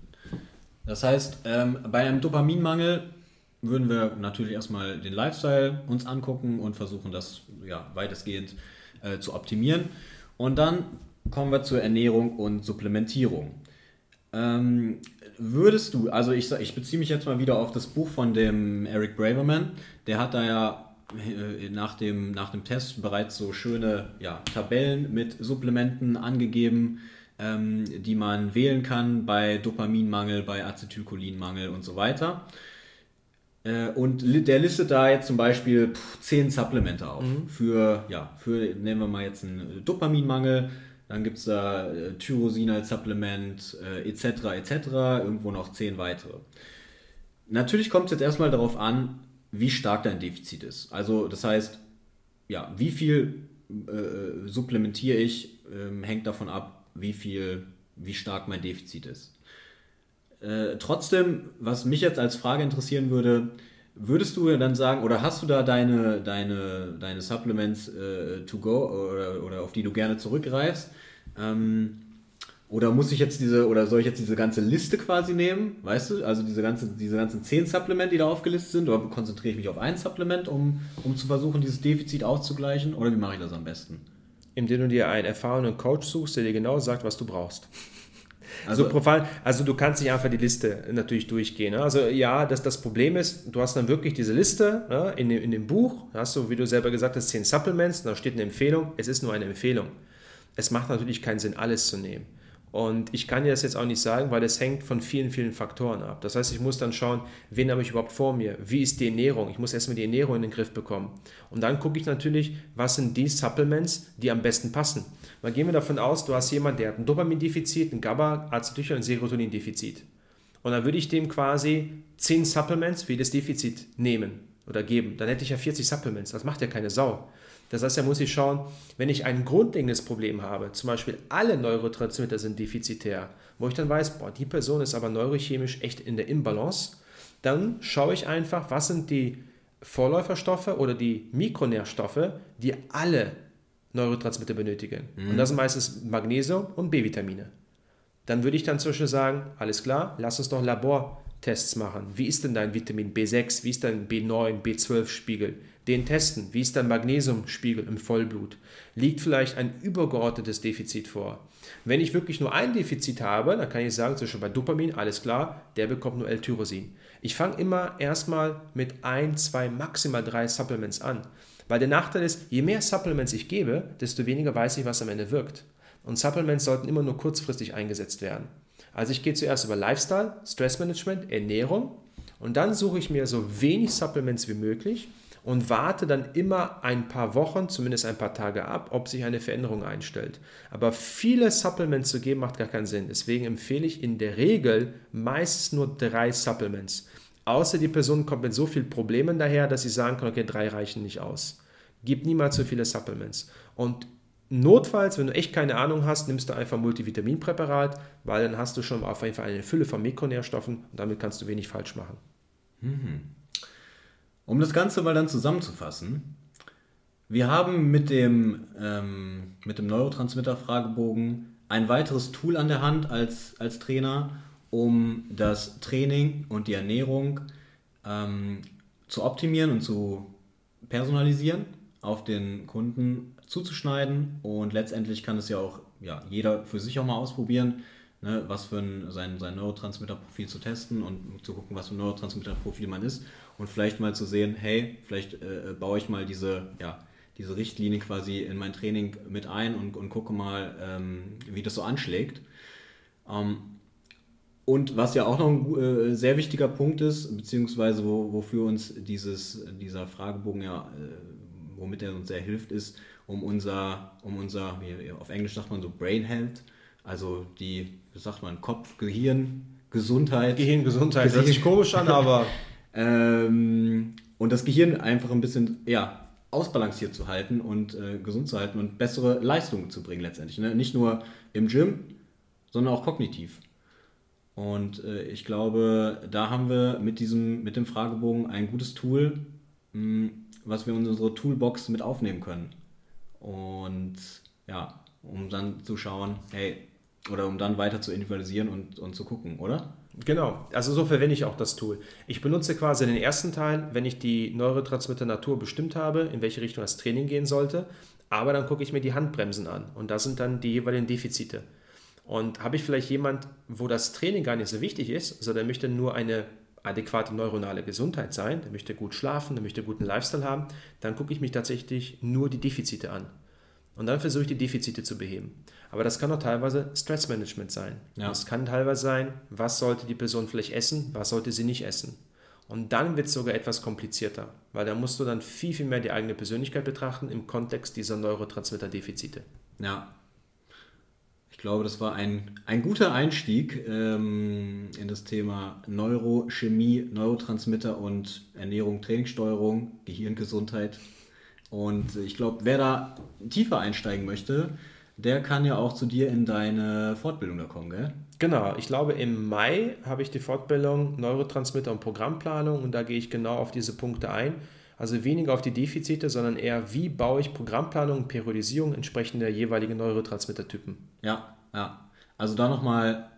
Das 0.84 1.04
heißt, 1.04 1.42
ähm, 1.44 1.78
bei 1.92 2.00
einem 2.00 2.20
Dopaminmangel 2.20 3.04
würden 3.62 3.88
wir 3.88 4.16
natürlich 4.16 4.52
erstmal 4.52 4.98
den 4.98 5.12
Lifestyle 5.12 5.82
uns 5.86 6.06
angucken 6.06 6.58
und 6.58 6.74
versuchen, 6.74 7.12
das 7.12 7.42
ja, 7.64 7.86
weitestgehend 7.94 8.56
äh, 9.02 9.20
zu 9.20 9.32
optimieren. 9.32 9.84
Und 10.36 10.58
dann 10.58 10.86
kommen 11.30 11.52
wir 11.52 11.62
zur 11.62 11.80
Ernährung 11.80 12.36
und 12.36 12.64
Supplementierung. 12.64 13.54
Ähm, 14.32 14.98
würdest 15.38 15.94
du, 15.94 16.10
also 16.10 16.32
ich, 16.32 16.50
ich 16.50 16.74
beziehe 16.74 16.98
mich 16.98 17.10
jetzt 17.10 17.26
mal 17.26 17.38
wieder 17.38 17.60
auf 17.60 17.70
das 17.70 17.86
Buch 17.86 18.08
von 18.08 18.34
dem 18.34 18.86
Eric 18.86 19.16
Braverman, 19.16 19.70
der 20.08 20.18
hat 20.18 20.34
da 20.34 20.44
ja 20.44 20.89
nach 21.70 21.94
dem, 21.94 22.32
nach 22.32 22.50
dem 22.50 22.64
Test 22.64 23.02
bereits 23.02 23.36
so 23.36 23.52
schöne 23.52 24.10
ja, 24.20 24.42
Tabellen 24.52 25.12
mit 25.12 25.36
Supplementen 25.40 26.16
angegeben, 26.16 27.00
ähm, 27.38 27.84
die 28.02 28.14
man 28.14 28.54
wählen 28.54 28.82
kann 28.82 29.26
bei 29.26 29.58
Dopaminmangel, 29.58 30.42
bei 30.42 30.64
Acetylcholinmangel 30.64 31.68
und 31.68 31.84
so 31.84 31.96
weiter. 31.96 32.46
Äh, 33.64 33.88
und 33.88 34.22
der 34.24 34.58
listet 34.58 34.90
da 34.90 35.10
jetzt 35.10 35.26
zum 35.26 35.36
Beispiel 35.36 35.88
pff, 35.94 36.20
10 36.20 36.50
Supplemente 36.50 37.08
auf. 37.08 37.24
Mhm. 37.24 37.48
Für, 37.48 38.04
ja, 38.08 38.30
für, 38.38 38.74
nehmen 38.74 39.00
wir 39.00 39.08
mal 39.08 39.24
jetzt 39.24 39.44
einen 39.44 39.84
Dopaminmangel, 39.84 40.70
dann 41.08 41.24
gibt 41.24 41.38
es 41.38 41.44
da 41.44 41.92
äh, 41.92 42.12
Tyrosin 42.14 42.70
als 42.70 42.88
Supplement, 42.88 43.76
äh, 43.82 44.08
etc. 44.08 44.44
etc. 44.56 44.86
Irgendwo 45.24 45.50
noch 45.50 45.72
10 45.72 45.98
weitere. 45.98 46.38
Natürlich 47.48 47.90
kommt 47.90 48.06
es 48.06 48.12
jetzt 48.12 48.22
erstmal 48.22 48.50
darauf 48.50 48.78
an, 48.78 49.18
wie 49.52 49.70
stark 49.70 50.02
dein 50.02 50.20
Defizit 50.20 50.62
ist. 50.62 50.92
Also 50.92 51.28
das 51.28 51.44
heißt, 51.44 51.78
ja, 52.48 52.72
wie 52.76 52.90
viel 52.90 53.48
äh, 53.70 54.48
supplementiere 54.48 55.18
ich, 55.18 55.60
äh, 55.70 56.04
hängt 56.04 56.26
davon 56.26 56.48
ab, 56.48 56.84
wie 56.94 57.12
viel, 57.12 57.66
wie 57.96 58.14
stark 58.14 58.48
mein 58.48 58.62
Defizit 58.62 59.06
ist. 59.06 59.34
Äh, 60.40 60.76
trotzdem, 60.78 61.50
was 61.58 61.84
mich 61.84 62.00
jetzt 62.00 62.18
als 62.18 62.36
Frage 62.36 62.62
interessieren 62.62 63.10
würde, 63.10 63.50
würdest 63.94 64.36
du 64.36 64.56
dann 64.56 64.74
sagen, 64.74 65.02
oder 65.02 65.22
hast 65.22 65.42
du 65.42 65.46
da 65.46 65.62
deine, 65.62 66.20
deine, 66.20 66.96
deine 66.98 67.20
Supplements 67.20 67.88
äh, 67.88 68.46
to 68.46 68.58
go 68.58 68.88
oder, 69.12 69.42
oder 69.44 69.62
auf 69.62 69.72
die 69.72 69.82
du 69.82 69.92
gerne 69.92 70.16
zurückgreifst? 70.16 70.90
Ähm, 71.38 72.00
Oder 72.70 72.92
muss 72.92 73.10
ich 73.10 73.18
jetzt 73.18 73.40
diese, 73.40 73.66
oder 73.66 73.88
soll 73.88 73.98
ich 73.98 74.06
jetzt 74.06 74.20
diese 74.20 74.36
ganze 74.36 74.60
Liste 74.60 74.96
quasi 74.96 75.34
nehmen? 75.34 75.78
Weißt 75.82 76.10
du? 76.10 76.24
Also 76.24 76.44
diese, 76.44 76.62
ganze, 76.62 76.86
diese 76.86 77.16
ganzen 77.16 77.42
zehn 77.42 77.66
Supplemente, 77.66 78.12
die 78.12 78.18
da 78.18 78.28
aufgelistet 78.28 78.70
sind, 78.70 78.88
oder 78.88 79.00
konzentriere 79.08 79.50
ich 79.50 79.56
mich 79.56 79.68
auf 79.68 79.76
ein 79.76 79.96
Supplement, 79.96 80.46
um, 80.46 80.80
um 81.02 81.16
zu 81.16 81.26
versuchen, 81.26 81.60
dieses 81.60 81.80
Defizit 81.80 82.22
auszugleichen? 82.22 82.94
Oder 82.94 83.10
wie 83.10 83.16
mache 83.16 83.34
ich 83.34 83.40
das 83.40 83.52
am 83.52 83.64
besten? 83.64 84.00
Indem 84.54 84.82
du 84.82 84.88
dir 84.88 85.08
einen 85.08 85.26
erfahrenen 85.26 85.76
Coach 85.76 86.06
suchst, 86.06 86.36
der 86.36 86.44
dir 86.44 86.52
genau 86.52 86.78
sagt, 86.78 87.02
was 87.02 87.16
du 87.16 87.26
brauchst. 87.26 87.68
Also, 88.66 88.84
so 88.84 88.88
profil, 88.88 89.24
also 89.42 89.64
du 89.64 89.74
kannst 89.74 90.00
nicht 90.00 90.12
einfach 90.12 90.30
die 90.30 90.36
Liste 90.36 90.84
natürlich 90.92 91.26
durchgehen. 91.26 91.72
Ne? 91.72 91.82
Also 91.82 92.06
ja, 92.06 92.46
das, 92.46 92.62
das 92.62 92.80
Problem 92.80 93.16
ist, 93.16 93.46
du 93.50 93.60
hast 93.60 93.74
dann 93.74 93.88
wirklich 93.88 94.14
diese 94.14 94.32
Liste 94.32 94.86
ne? 94.88 95.14
in, 95.16 95.28
dem, 95.28 95.42
in 95.42 95.50
dem 95.50 95.66
Buch, 95.66 96.04
hast 96.14 96.36
du, 96.36 96.50
wie 96.50 96.56
du 96.56 96.66
selber 96.66 96.90
gesagt 96.90 97.16
hast, 97.16 97.30
zehn 97.30 97.44
Supplements, 97.44 98.02
da 98.02 98.14
steht 98.14 98.34
eine 98.34 98.42
Empfehlung, 98.42 98.92
es 98.96 99.08
ist 99.08 99.22
nur 99.22 99.32
eine 99.32 99.46
Empfehlung. 99.46 99.88
Es 100.56 100.70
macht 100.70 100.88
natürlich 100.88 101.22
keinen 101.22 101.38
Sinn, 101.38 101.56
alles 101.56 101.86
zu 101.86 101.96
nehmen. 101.96 102.26
Und 102.72 103.12
ich 103.12 103.26
kann 103.26 103.42
dir 103.42 103.50
das 103.50 103.62
jetzt 103.62 103.76
auch 103.76 103.84
nicht 103.84 104.00
sagen, 104.00 104.30
weil 104.30 104.40
das 104.40 104.60
hängt 104.60 104.84
von 104.84 105.00
vielen, 105.00 105.30
vielen 105.30 105.52
Faktoren 105.52 106.02
ab. 106.02 106.20
Das 106.20 106.36
heißt, 106.36 106.52
ich 106.52 106.60
muss 106.60 106.78
dann 106.78 106.92
schauen, 106.92 107.22
wen 107.50 107.70
habe 107.70 107.82
ich 107.82 107.90
überhaupt 107.90 108.12
vor 108.12 108.32
mir? 108.32 108.56
Wie 108.64 108.82
ist 108.82 109.00
die 109.00 109.08
Ernährung? 109.08 109.50
Ich 109.50 109.58
muss 109.58 109.74
erstmal 109.74 109.96
die 109.96 110.04
Ernährung 110.04 110.36
in 110.36 110.42
den 110.42 110.50
Griff 110.52 110.70
bekommen. 110.70 111.10
Und 111.50 111.62
dann 111.62 111.80
gucke 111.80 111.98
ich 111.98 112.06
natürlich, 112.06 112.54
was 112.76 112.94
sind 112.94 113.16
die 113.16 113.26
Supplements, 113.26 114.12
die 114.18 114.30
am 114.30 114.40
besten 114.40 114.70
passen. 114.70 115.04
Mal 115.42 115.52
gehen 115.52 115.66
wir 115.66 115.72
davon 115.72 115.98
aus, 115.98 116.24
du 116.24 116.34
hast 116.34 116.52
jemanden, 116.52 116.78
der 116.78 116.88
hat 116.90 116.98
ein 116.98 117.06
Dopamindefizit, 117.06 117.92
ein 117.92 118.00
GABA, 118.00 118.48
Acetylcholine, 118.50 119.00
ein 119.00 119.02
Serotonindefizit. 119.02 120.04
Und 120.62 120.72
dann 120.72 120.84
würde 120.84 120.98
ich 120.98 121.08
dem 121.08 121.28
quasi 121.28 121.90
10 122.18 122.44
Supplements 122.44 123.02
für 123.04 123.16
das 123.16 123.30
Defizit 123.30 123.86
nehmen 123.96 124.40
oder 124.66 124.82
geben. 124.82 125.16
Dann 125.16 125.28
hätte 125.28 125.42
ich 125.42 125.50
ja 125.50 125.56
40 125.56 125.86
Supplements. 125.86 126.32
Das 126.32 126.44
macht 126.44 126.60
ja 126.60 126.66
keine 126.66 126.90
Sau. 126.90 127.28
Das 127.70 127.82
heißt, 127.82 127.98
da 127.98 128.02
muss 128.02 128.20
ich 128.20 128.32
schauen, 128.32 128.66
wenn 128.98 129.08
ich 129.08 129.24
ein 129.24 129.44
grundlegendes 129.44 130.02
Problem 130.02 130.42
habe, 130.42 130.72
zum 130.72 130.88
Beispiel 130.88 131.18
alle 131.28 131.56
Neurotransmitter 131.56 132.38
sind 132.38 132.58
defizitär, 132.58 133.30
wo 133.58 133.68
ich 133.68 133.74
dann 133.74 133.88
weiß, 133.88 134.18
boah, 134.18 134.30
die 134.30 134.44
Person 134.44 134.80
ist 134.82 134.94
aber 134.94 135.08
neurochemisch 135.08 135.80
echt 135.80 136.00
in 136.00 136.16
der 136.16 136.28
Imbalance, 136.28 136.96
dann 137.42 137.76
schaue 137.80 138.12
ich 138.12 138.26
einfach, 138.26 138.70
was 138.70 138.88
sind 138.88 139.08
die 139.08 139.44
Vorläuferstoffe 139.82 140.68
oder 140.68 140.94
die 140.94 141.28
Mikronährstoffe, 141.32 142.32
die 142.58 142.74
alle 142.90 143.32
Neurotransmitter 143.92 144.54
benötigen. 144.54 145.08
Mhm. 145.16 145.30
Und 145.30 145.36
das 145.36 145.48
sind 145.48 145.56
meistens 145.56 146.02
Magnesium 146.04 146.66
und 146.76 146.90
B-Vitamine. 146.90 147.50
Dann 148.26 148.44
würde 148.44 148.56
ich 148.56 148.62
dann 148.64 148.78
Beispiel 148.90 149.06
sagen, 149.06 149.46
alles 149.58 149.82
klar, 149.82 150.16
lass 150.18 150.38
uns 150.38 150.48
doch 150.48 150.62
Labortests 150.62 151.76
machen. 151.76 152.06
Wie 152.14 152.26
ist 152.26 152.44
denn 152.44 152.54
dein 152.54 152.74
Vitamin 152.74 153.14
B6? 153.14 153.64
Wie 153.64 153.70
ist 153.70 153.82
dein 153.84 154.08
B9, 154.08 154.62
B12-Spiegel? 154.62 155.56
Den 155.90 156.06
testen. 156.06 156.50
Wie 156.52 156.60
ist 156.60 156.76
dein 156.76 156.86
Magnesiumspiegel 156.86 157.84
im 157.84 157.98
Vollblut? 157.98 158.58
Liegt 158.94 159.20
vielleicht 159.20 159.58
ein 159.58 159.74
übergeordnetes 159.82 160.60
Defizit 160.60 161.08
vor? 161.08 161.44
Wenn 161.84 162.00
ich 162.00 162.14
wirklich 162.14 162.38
nur 162.38 162.54
ein 162.54 162.74
Defizit 162.74 163.20
habe, 163.20 163.56
dann 163.56 163.68
kann 163.68 163.84
ich 163.84 163.92
sagen, 163.92 164.16
zum 164.16 164.26
Beispiel 164.26 164.40
bei 164.40 164.48
Dopamin, 164.50 164.94
alles 164.94 165.20
klar, 165.20 165.62
der 165.74 165.88
bekommt 165.88 166.18
nur 166.18 166.28
L-Tyrosin. 166.28 166.92
Ich 167.22 167.34
fange 167.34 167.58
immer 167.58 167.96
erstmal 167.98 168.60
mit 168.72 169.02
ein, 169.02 169.36
zwei, 169.36 169.68
maximal 169.68 170.22
drei 170.22 170.46
Supplements 170.46 171.00
an. 171.00 171.22
Weil 171.66 171.80
der 171.80 171.88
Nachteil 171.88 172.22
ist, 172.22 172.42
je 172.50 172.62
mehr 172.62 172.82
Supplements 172.82 173.32
ich 173.32 173.48
gebe, 173.48 173.90
desto 174.00 174.26
weniger 174.26 174.54
weiß 174.54 174.78
ich, 174.78 174.84
was 174.84 175.02
am 175.02 175.08
Ende 175.08 175.32
wirkt. 175.32 175.64
Und 176.04 176.20
Supplements 176.20 176.66
sollten 176.66 176.86
immer 176.86 177.02
nur 177.02 177.16
kurzfristig 177.16 177.74
eingesetzt 177.74 178.22
werden. 178.22 178.46
Also 178.94 179.10
ich 179.10 179.24
gehe 179.24 179.34
zuerst 179.34 179.64
über 179.64 179.74
Lifestyle, 179.74 180.36
Stressmanagement, 180.46 181.32
Ernährung 181.32 181.96
und 182.38 182.56
dann 182.56 182.74
suche 182.74 183.00
ich 183.00 183.10
mir 183.10 183.26
so 183.26 183.60
wenig 183.60 183.92
Supplements 183.92 184.46
wie 184.46 184.54
möglich 184.54 185.08
und 185.42 185.70
warte 185.70 186.06
dann 186.06 186.32
immer 186.34 186.84
ein 186.84 187.08
paar 187.08 187.34
Wochen, 187.34 187.68
zumindest 187.68 188.04
ein 188.04 188.16
paar 188.16 188.34
Tage 188.34 188.64
ab, 188.64 188.88
ob 188.92 189.08
sich 189.08 189.24
eine 189.24 189.40
Veränderung 189.40 189.84
einstellt. 189.84 190.40
Aber 190.70 190.92
viele 190.92 191.50
Supplements 191.50 192.10
zu 192.10 192.20
geben 192.20 192.40
macht 192.40 192.58
gar 192.58 192.68
keinen 192.68 192.86
Sinn. 192.86 193.08
Deswegen 193.08 193.46
empfehle 193.46 193.86
ich 193.86 194.02
in 194.02 194.18
der 194.18 194.36
Regel 194.36 194.94
meistens 195.12 195.72
nur 195.72 195.96
drei 195.96 196.32
Supplements. 196.32 197.08
Außer 197.44 197.78
die 197.78 197.88
Person 197.88 198.26
kommt 198.26 198.42
mit 198.42 198.54
so 198.54 198.66
vielen 198.66 198.90
Problemen 198.90 199.38
daher, 199.38 199.66
dass 199.66 199.82
sie 199.82 199.88
sagen 199.88 200.18
kann, 200.18 200.28
okay, 200.28 200.44
drei 200.44 200.68
reichen 200.68 201.02
nicht 201.02 201.20
aus. 201.20 201.62
Gib 202.04 202.26
niemals 202.26 202.56
so 202.56 202.64
viele 202.64 202.84
Supplements. 202.84 203.50
Und 203.74 204.06
notfalls, 204.50 205.18
wenn 205.18 205.28
du 205.28 205.34
echt 205.34 205.52
keine 205.52 205.76
Ahnung 205.76 206.04
hast, 206.04 206.28
nimmst 206.28 206.50
du 206.50 206.52
einfach 206.52 206.78
Multivitaminpräparat, 206.78 207.98
weil 208.24 208.44
dann 208.44 208.58
hast 208.58 208.76
du 208.76 208.82
schon 208.82 209.04
auf 209.04 209.22
jeden 209.22 209.34
Fall 209.34 209.48
eine 209.48 209.62
Fülle 209.62 209.86
von 209.86 210.02
Mikronährstoffen 210.02 210.84
und 210.90 211.00
damit 211.00 211.18
kannst 211.18 211.40
du 211.40 211.46
wenig 211.46 211.68
falsch 211.68 211.96
machen. 211.96 212.18
Mhm. 212.82 213.20
Um 214.50 214.58
das 214.58 214.72
Ganze 214.72 215.02
mal 215.02 215.14
dann 215.14 215.28
zusammenzufassen, 215.28 216.34
wir 217.28 217.46
haben 217.46 217.92
mit 217.92 218.10
dem, 218.10 218.64
ähm, 218.76 219.54
mit 219.64 219.78
dem 219.78 219.86
Neurotransmitter-Fragebogen 219.86 221.54
ein 221.68 221.88
weiteres 221.88 222.32
Tool 222.32 222.56
an 222.56 222.66
der 222.66 222.82
Hand 222.82 223.08
als, 223.08 223.54
als 223.60 223.78
Trainer, 223.78 224.40
um 224.70 225.22
das 225.30 225.78
Training 225.78 226.46
und 226.48 226.66
die 226.66 226.72
Ernährung 226.72 227.42
ähm, 228.04 228.62
zu 229.06 229.22
optimieren 229.22 229.70
und 229.70 229.82
zu 229.82 230.34
personalisieren, 230.88 231.66
auf 232.00 232.24
den 232.24 232.66
Kunden 232.66 233.36
zuzuschneiden. 233.46 234.40
Und 234.42 234.72
letztendlich 234.72 235.22
kann 235.22 235.36
es 235.36 235.48
ja 235.48 235.58
auch 235.58 235.78
ja, 236.00 236.24
jeder 236.28 236.64
für 236.64 236.80
sich 236.80 236.98
auch 236.98 237.06
mal 237.06 237.14
ausprobieren, 237.14 237.84
ne, 238.20 238.42
was 238.48 238.64
für 238.64 238.80
ein, 238.80 239.12
sein, 239.12 239.38
sein 239.38 239.54
Neurotransmitterprofil 239.54 240.48
zu 240.48 240.58
testen 240.58 241.04
und 241.04 241.46
zu 241.46 241.54
gucken, 241.54 241.76
was 241.76 241.86
für 241.86 241.94
ein 241.94 241.98
Neurotransmitterprofil 241.98 242.88
man 242.88 243.04
ist 243.04 243.22
und 243.60 243.68
vielleicht 243.68 244.00
mal 244.00 244.14
zu 244.14 244.24
sehen, 244.24 244.54
hey, 244.58 244.96
vielleicht 245.02 245.34
äh, 245.34 245.74
baue 245.78 245.98
ich 245.98 246.08
mal 246.08 246.24
diese, 246.24 246.68
ja, 246.80 246.98
diese 247.36 247.58
Richtlinie 247.58 247.98
quasi 247.98 248.38
in 248.38 248.56
mein 248.56 248.72
Training 248.72 249.14
mit 249.28 249.46
ein 249.46 249.74
und, 249.74 249.98
und 249.98 250.08
gucke 250.08 250.32
mal, 250.32 250.74
ähm, 250.80 251.36
wie 251.46 251.62
das 251.62 251.74
so 251.74 251.82
anschlägt. 251.82 252.40
Ähm, 253.28 253.58
und 254.64 254.96
was 254.96 255.14
ja 255.14 255.26
auch 255.26 255.38
noch 255.38 255.48
ein 255.48 255.76
äh, 255.76 256.16
sehr 256.16 256.38
wichtiger 256.38 256.68
Punkt 256.68 257.02
ist, 257.02 257.36
beziehungsweise 257.36 258.02
wo, 258.02 258.32
wofür 258.32 258.64
uns 258.64 258.94
dieses, 258.96 259.66
dieser 259.78 260.06
Fragebogen 260.06 260.62
ja, 260.62 260.90
äh, 260.96 261.10
womit 261.76 262.02
er 262.02 262.14
uns 262.14 262.28
sehr 262.28 262.40
hilft, 262.40 262.72
ist, 262.72 262.98
um 263.26 263.42
unser, 263.42 264.12
um 264.22 264.38
unser, 264.38 264.80
wie, 264.80 265.12
auf 265.12 265.28
Englisch 265.28 265.52
sagt 265.52 265.70
man 265.70 265.82
so 265.82 265.90
Brain 265.90 266.24
Health, 266.24 266.62
also 267.04 267.44
die, 267.58 267.92
wie 268.14 268.18
sagt 268.18 268.42
man, 268.42 268.62
Kopf, 268.62 268.96
Gehirn, 268.96 269.66
Gesundheit. 269.90 270.56
Gehirngesundheit, 270.56 271.24
Gehirn. 271.24 271.44
hört 271.44 271.46
sich 271.46 271.62
komisch 271.62 271.94
an, 271.94 272.08
aber. 272.08 272.46
ähm, 272.94 274.14
und 274.38 274.52
das 274.52 274.64
Gehirn 274.64 275.00
einfach 275.00 275.30
ein 275.30 275.40
bisschen, 275.40 275.78
ja, 275.86 276.28
ausbalanciert 276.50 277.14
zu 277.14 277.28
halten 277.28 277.60
und 277.60 277.94
äh, 277.94 278.18
gesund 278.18 278.48
zu 278.48 278.58
halten 278.58 278.78
und 278.78 278.98
bessere 278.98 279.38
Leistungen 279.38 279.90
zu 279.90 280.02
bringen 280.02 280.22
letztendlich. 280.22 280.58
Ne? 280.58 280.74
Nicht 280.74 280.94
nur 280.94 281.22
im 281.52 281.68
Gym, 281.68 282.00
sondern 282.70 282.92
auch 282.92 283.04
kognitiv. 283.04 283.60
Und 284.56 285.04
äh, 285.04 285.22
ich 285.22 285.44
glaube, 285.44 286.26
da 286.30 286.50
haben 286.50 286.68
wir 286.68 286.98
mit 286.98 287.20
diesem, 287.20 287.62
mit 287.62 287.76
dem 287.76 287.86
Fragebogen 287.86 288.46
ein 288.46 288.70
gutes 288.70 288.94
Tool, 288.94 289.38
mh, 289.92 290.00
hm, 290.00 290.30
was 290.64 290.86
wir 290.86 290.94
in 290.94 291.06
unsere 291.06 291.34
Toolbox 291.34 291.88
mit 291.88 292.02
aufnehmen 292.02 292.40
können. 292.40 292.70
Und 293.38 294.16
ja, 294.66 295.00
um 295.22 295.48
dann 295.48 295.84
zu 295.84 295.96
schauen, 295.96 296.36
hey, 296.52 296.88
oder 297.30 297.46
um 297.46 297.58
dann 297.58 297.78
weiter 297.78 298.00
zu 298.00 298.12
individualisieren 298.12 298.68
und, 298.68 298.98
und 298.98 299.14
zu 299.14 299.24
gucken, 299.24 299.58
oder? 299.58 299.94
Genau, 300.24 300.66
also 300.72 300.92
so 300.92 301.04
verwende 301.04 301.34
ich 301.34 301.44
auch 301.44 301.56
das 301.56 301.76
Tool. 301.76 302.00
Ich 302.26 302.40
benutze 302.40 302.76
quasi 302.76 303.06
den 303.06 303.16
ersten 303.16 303.52
Teil, 303.52 303.88
wenn 303.92 304.04
ich 304.04 304.18
die 304.18 304.50
Neurotransmitter 304.50 305.24
Natur 305.24 305.58
bestimmt 305.58 305.94
habe, 305.94 306.22
in 306.32 306.42
welche 306.42 306.60
Richtung 306.60 306.82
das 306.82 306.96
Training 306.96 307.26
gehen 307.26 307.46
sollte, 307.46 307.86
aber 308.28 308.52
dann 308.52 308.66
gucke 308.66 308.82
ich 308.82 308.92
mir 308.92 309.00
die 309.00 309.14
Handbremsen 309.14 309.66
an 309.66 309.84
und 309.94 310.10
das 310.10 310.24
sind 310.24 310.40
dann 310.40 310.60
die 310.60 310.72
jeweiligen 310.72 311.06
Defizite. 311.06 311.62
Und 312.24 312.60
habe 312.60 312.76
ich 312.76 312.82
vielleicht 312.82 313.10
jemand, 313.10 313.48
wo 313.68 313.88
das 313.88 314.12
Training 314.12 314.44
gar 314.44 314.56
nicht 314.56 314.68
so 314.68 314.80
wichtig 314.80 315.10
ist, 315.10 315.46
der 315.46 315.64
möchte 315.64 315.88
nur 315.88 316.14
eine 316.14 316.44
adäquate 316.82 317.34
neuronale 317.34 317.82
Gesundheit 317.82 318.32
sein, 318.34 318.62
der 318.62 318.70
möchte 318.70 318.94
gut 318.94 319.14
schlafen, 319.14 319.54
der 319.54 319.62
möchte 319.62 319.82
guten 319.82 320.04
Lifestyle 320.04 320.44
haben, 320.44 320.66
dann 321.00 321.16
gucke 321.16 321.32
ich 321.32 321.40
mich 321.40 321.50
tatsächlich 321.50 322.18
nur 322.22 322.48
die 322.48 322.58
Defizite 322.58 323.10
an. 323.10 323.26
Und 323.96 324.06
dann 324.06 324.20
versuche 324.20 324.42
ich 324.42 324.48
die 324.48 324.58
Defizite 324.58 325.02
zu 325.02 325.18
beheben. 325.18 325.64
Aber 325.90 326.04
das 326.04 326.18
kann 326.18 326.30
auch 326.32 326.38
teilweise 326.38 326.90
Stressmanagement 326.94 327.70
sein. 327.70 328.00
Ja. 328.16 328.30
Es 328.30 328.46
kann 328.46 328.66
teilweise 328.66 329.02
sein, 329.02 329.32
was 329.50 329.78
sollte 329.78 330.06
die 330.06 330.14
Person 330.14 330.48
vielleicht 330.48 330.72
essen, 330.72 331.10
was 331.12 331.30
sollte 331.30 331.52
sie 331.52 331.64
nicht 331.64 331.84
essen. 331.84 332.16
Und 332.68 332.92
dann 332.92 333.16
wird 333.16 333.26
es 333.26 333.32
sogar 333.32 333.54
etwas 333.54 333.82
komplizierter, 333.82 334.54
weil 334.72 334.86
da 334.86 334.94
musst 334.94 335.18
du 335.18 335.24
dann 335.24 335.42
viel, 335.42 335.74
viel 335.74 335.86
mehr 335.86 335.98
die 335.98 336.12
eigene 336.12 336.34
Persönlichkeit 336.34 336.84
betrachten 336.84 337.28
im 337.28 337.48
Kontext 337.48 337.96
dieser 337.96 338.16
Neurotransmitter-Defizite. 338.16 339.42
Ja, 339.80 340.14
ich 341.50 341.58
glaube, 341.58 341.82
das 341.84 342.00
war 342.00 342.14
ein, 342.14 342.60
ein 342.64 342.80
guter 342.80 343.12
Einstieg 343.12 343.84
ähm, 343.86 344.88
in 344.98 345.08
das 345.08 345.24
Thema 345.24 345.82
Neurochemie, 345.86 347.08
Neurotransmitter 347.12 347.98
und 347.98 348.46
Ernährung, 348.54 349.02
Trainingssteuerung, 349.02 350.00
Gehirngesundheit. 350.04 350.98
Und 351.70 352.16
ich 352.16 352.36
glaube, 352.36 352.64
wer 352.64 352.78
da 352.78 353.14
tiefer 353.48 353.78
einsteigen 353.78 354.26
möchte, 354.26 354.70
der 355.16 355.42
kann 355.42 355.64
ja 355.64 355.76
auch 355.76 355.92
zu 355.92 356.06
dir 356.06 356.28
in 356.28 356.44
deine 356.44 357.16
Fortbildung 357.16 357.58
da 357.58 357.64
kommen, 357.64 357.90
gell? 357.90 358.12
Genau, 358.38 358.74
ich 358.76 358.86
glaube, 358.86 359.12
im 359.12 359.48
Mai 359.48 359.96
habe 360.04 360.22
ich 360.22 360.30
die 360.30 360.38
Fortbildung 360.38 361.20
Neurotransmitter 361.20 361.92
und 361.92 362.00
Programmplanung 362.00 362.82
und 362.82 362.92
da 362.92 363.02
gehe 363.02 363.18
ich 363.18 363.30
genau 363.30 363.56
auf 363.56 363.70
diese 363.70 363.96
Punkte 363.96 364.30
ein. 364.30 364.54
Also 364.96 365.24
weniger 365.24 365.54
auf 365.54 365.62
die 365.62 365.72
Defizite, 365.72 366.28
sondern 366.30 366.56
eher, 366.56 366.92
wie 366.92 367.08
baue 367.08 367.40
ich 367.40 367.54
Programmplanung 367.54 368.18
und 368.18 368.28
Periodisierung 368.28 368.94
entsprechend 368.94 369.42
der 369.42 369.50
jeweiligen 369.50 369.96
Neurotransmittertypen. 369.96 370.96
Ja, 371.22 371.56
ja. 371.74 372.10
also 372.36 372.54
da 372.54 372.68
nochmal 372.68 373.30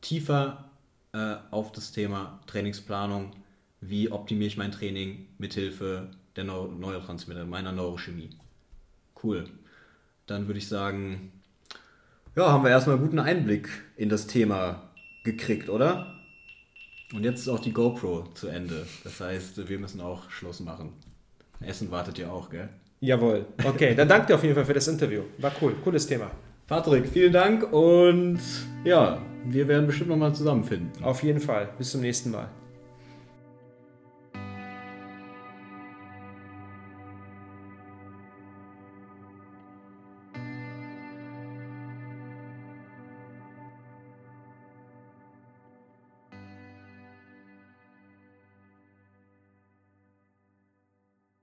tiefer 0.00 0.70
äh, 1.12 1.36
auf 1.50 1.72
das 1.72 1.92
Thema 1.92 2.40
Trainingsplanung. 2.46 3.32
Wie 3.80 4.10
optimiere 4.10 4.48
ich 4.48 4.56
mein 4.56 4.72
Training 4.72 5.26
mithilfe 5.38 6.10
der 6.36 6.44
Neu 6.44 6.68
Neurotransmitter, 6.68 7.44
meiner 7.44 7.72
Neurochemie? 7.72 8.30
Cool. 9.22 9.44
Dann 10.26 10.46
würde 10.46 10.58
ich 10.58 10.68
sagen, 10.68 11.32
ja, 12.36 12.50
haben 12.50 12.64
wir 12.64 12.70
erstmal 12.70 12.96
einen 12.96 13.04
guten 13.04 13.18
Einblick 13.18 13.68
in 13.96 14.08
das 14.08 14.26
Thema 14.26 14.90
gekriegt, 15.24 15.68
oder? 15.68 16.14
Und 17.14 17.24
jetzt 17.24 17.40
ist 17.40 17.48
auch 17.48 17.60
die 17.60 17.72
GoPro 17.72 18.28
zu 18.34 18.48
Ende. 18.48 18.86
Das 19.04 19.20
heißt, 19.20 19.68
wir 19.68 19.78
müssen 19.78 20.00
auch 20.00 20.28
Schluss 20.30 20.60
machen. 20.60 20.92
Essen 21.60 21.90
wartet 21.90 22.18
ja 22.18 22.30
auch, 22.30 22.50
gell? 22.50 22.68
Jawohl. 23.00 23.46
Okay, 23.64 23.94
dann 23.94 24.08
danke 24.08 24.26
dir 24.26 24.34
auf 24.34 24.42
jeden 24.42 24.54
Fall 24.54 24.64
für 24.64 24.74
das 24.74 24.88
Interview. 24.88 25.22
War 25.38 25.52
cool. 25.60 25.74
Cooles 25.84 26.06
Thema. 26.06 26.30
Patrick, 26.66 27.06
vielen 27.06 27.32
Dank 27.32 27.72
und 27.72 28.40
ja, 28.84 29.22
wir 29.44 29.68
werden 29.68 29.86
bestimmt 29.86 30.10
nochmal 30.10 30.34
zusammenfinden. 30.34 30.90
Auf 31.04 31.22
jeden 31.22 31.40
Fall. 31.40 31.68
Bis 31.78 31.92
zum 31.92 32.00
nächsten 32.00 32.32
Mal. 32.32 32.50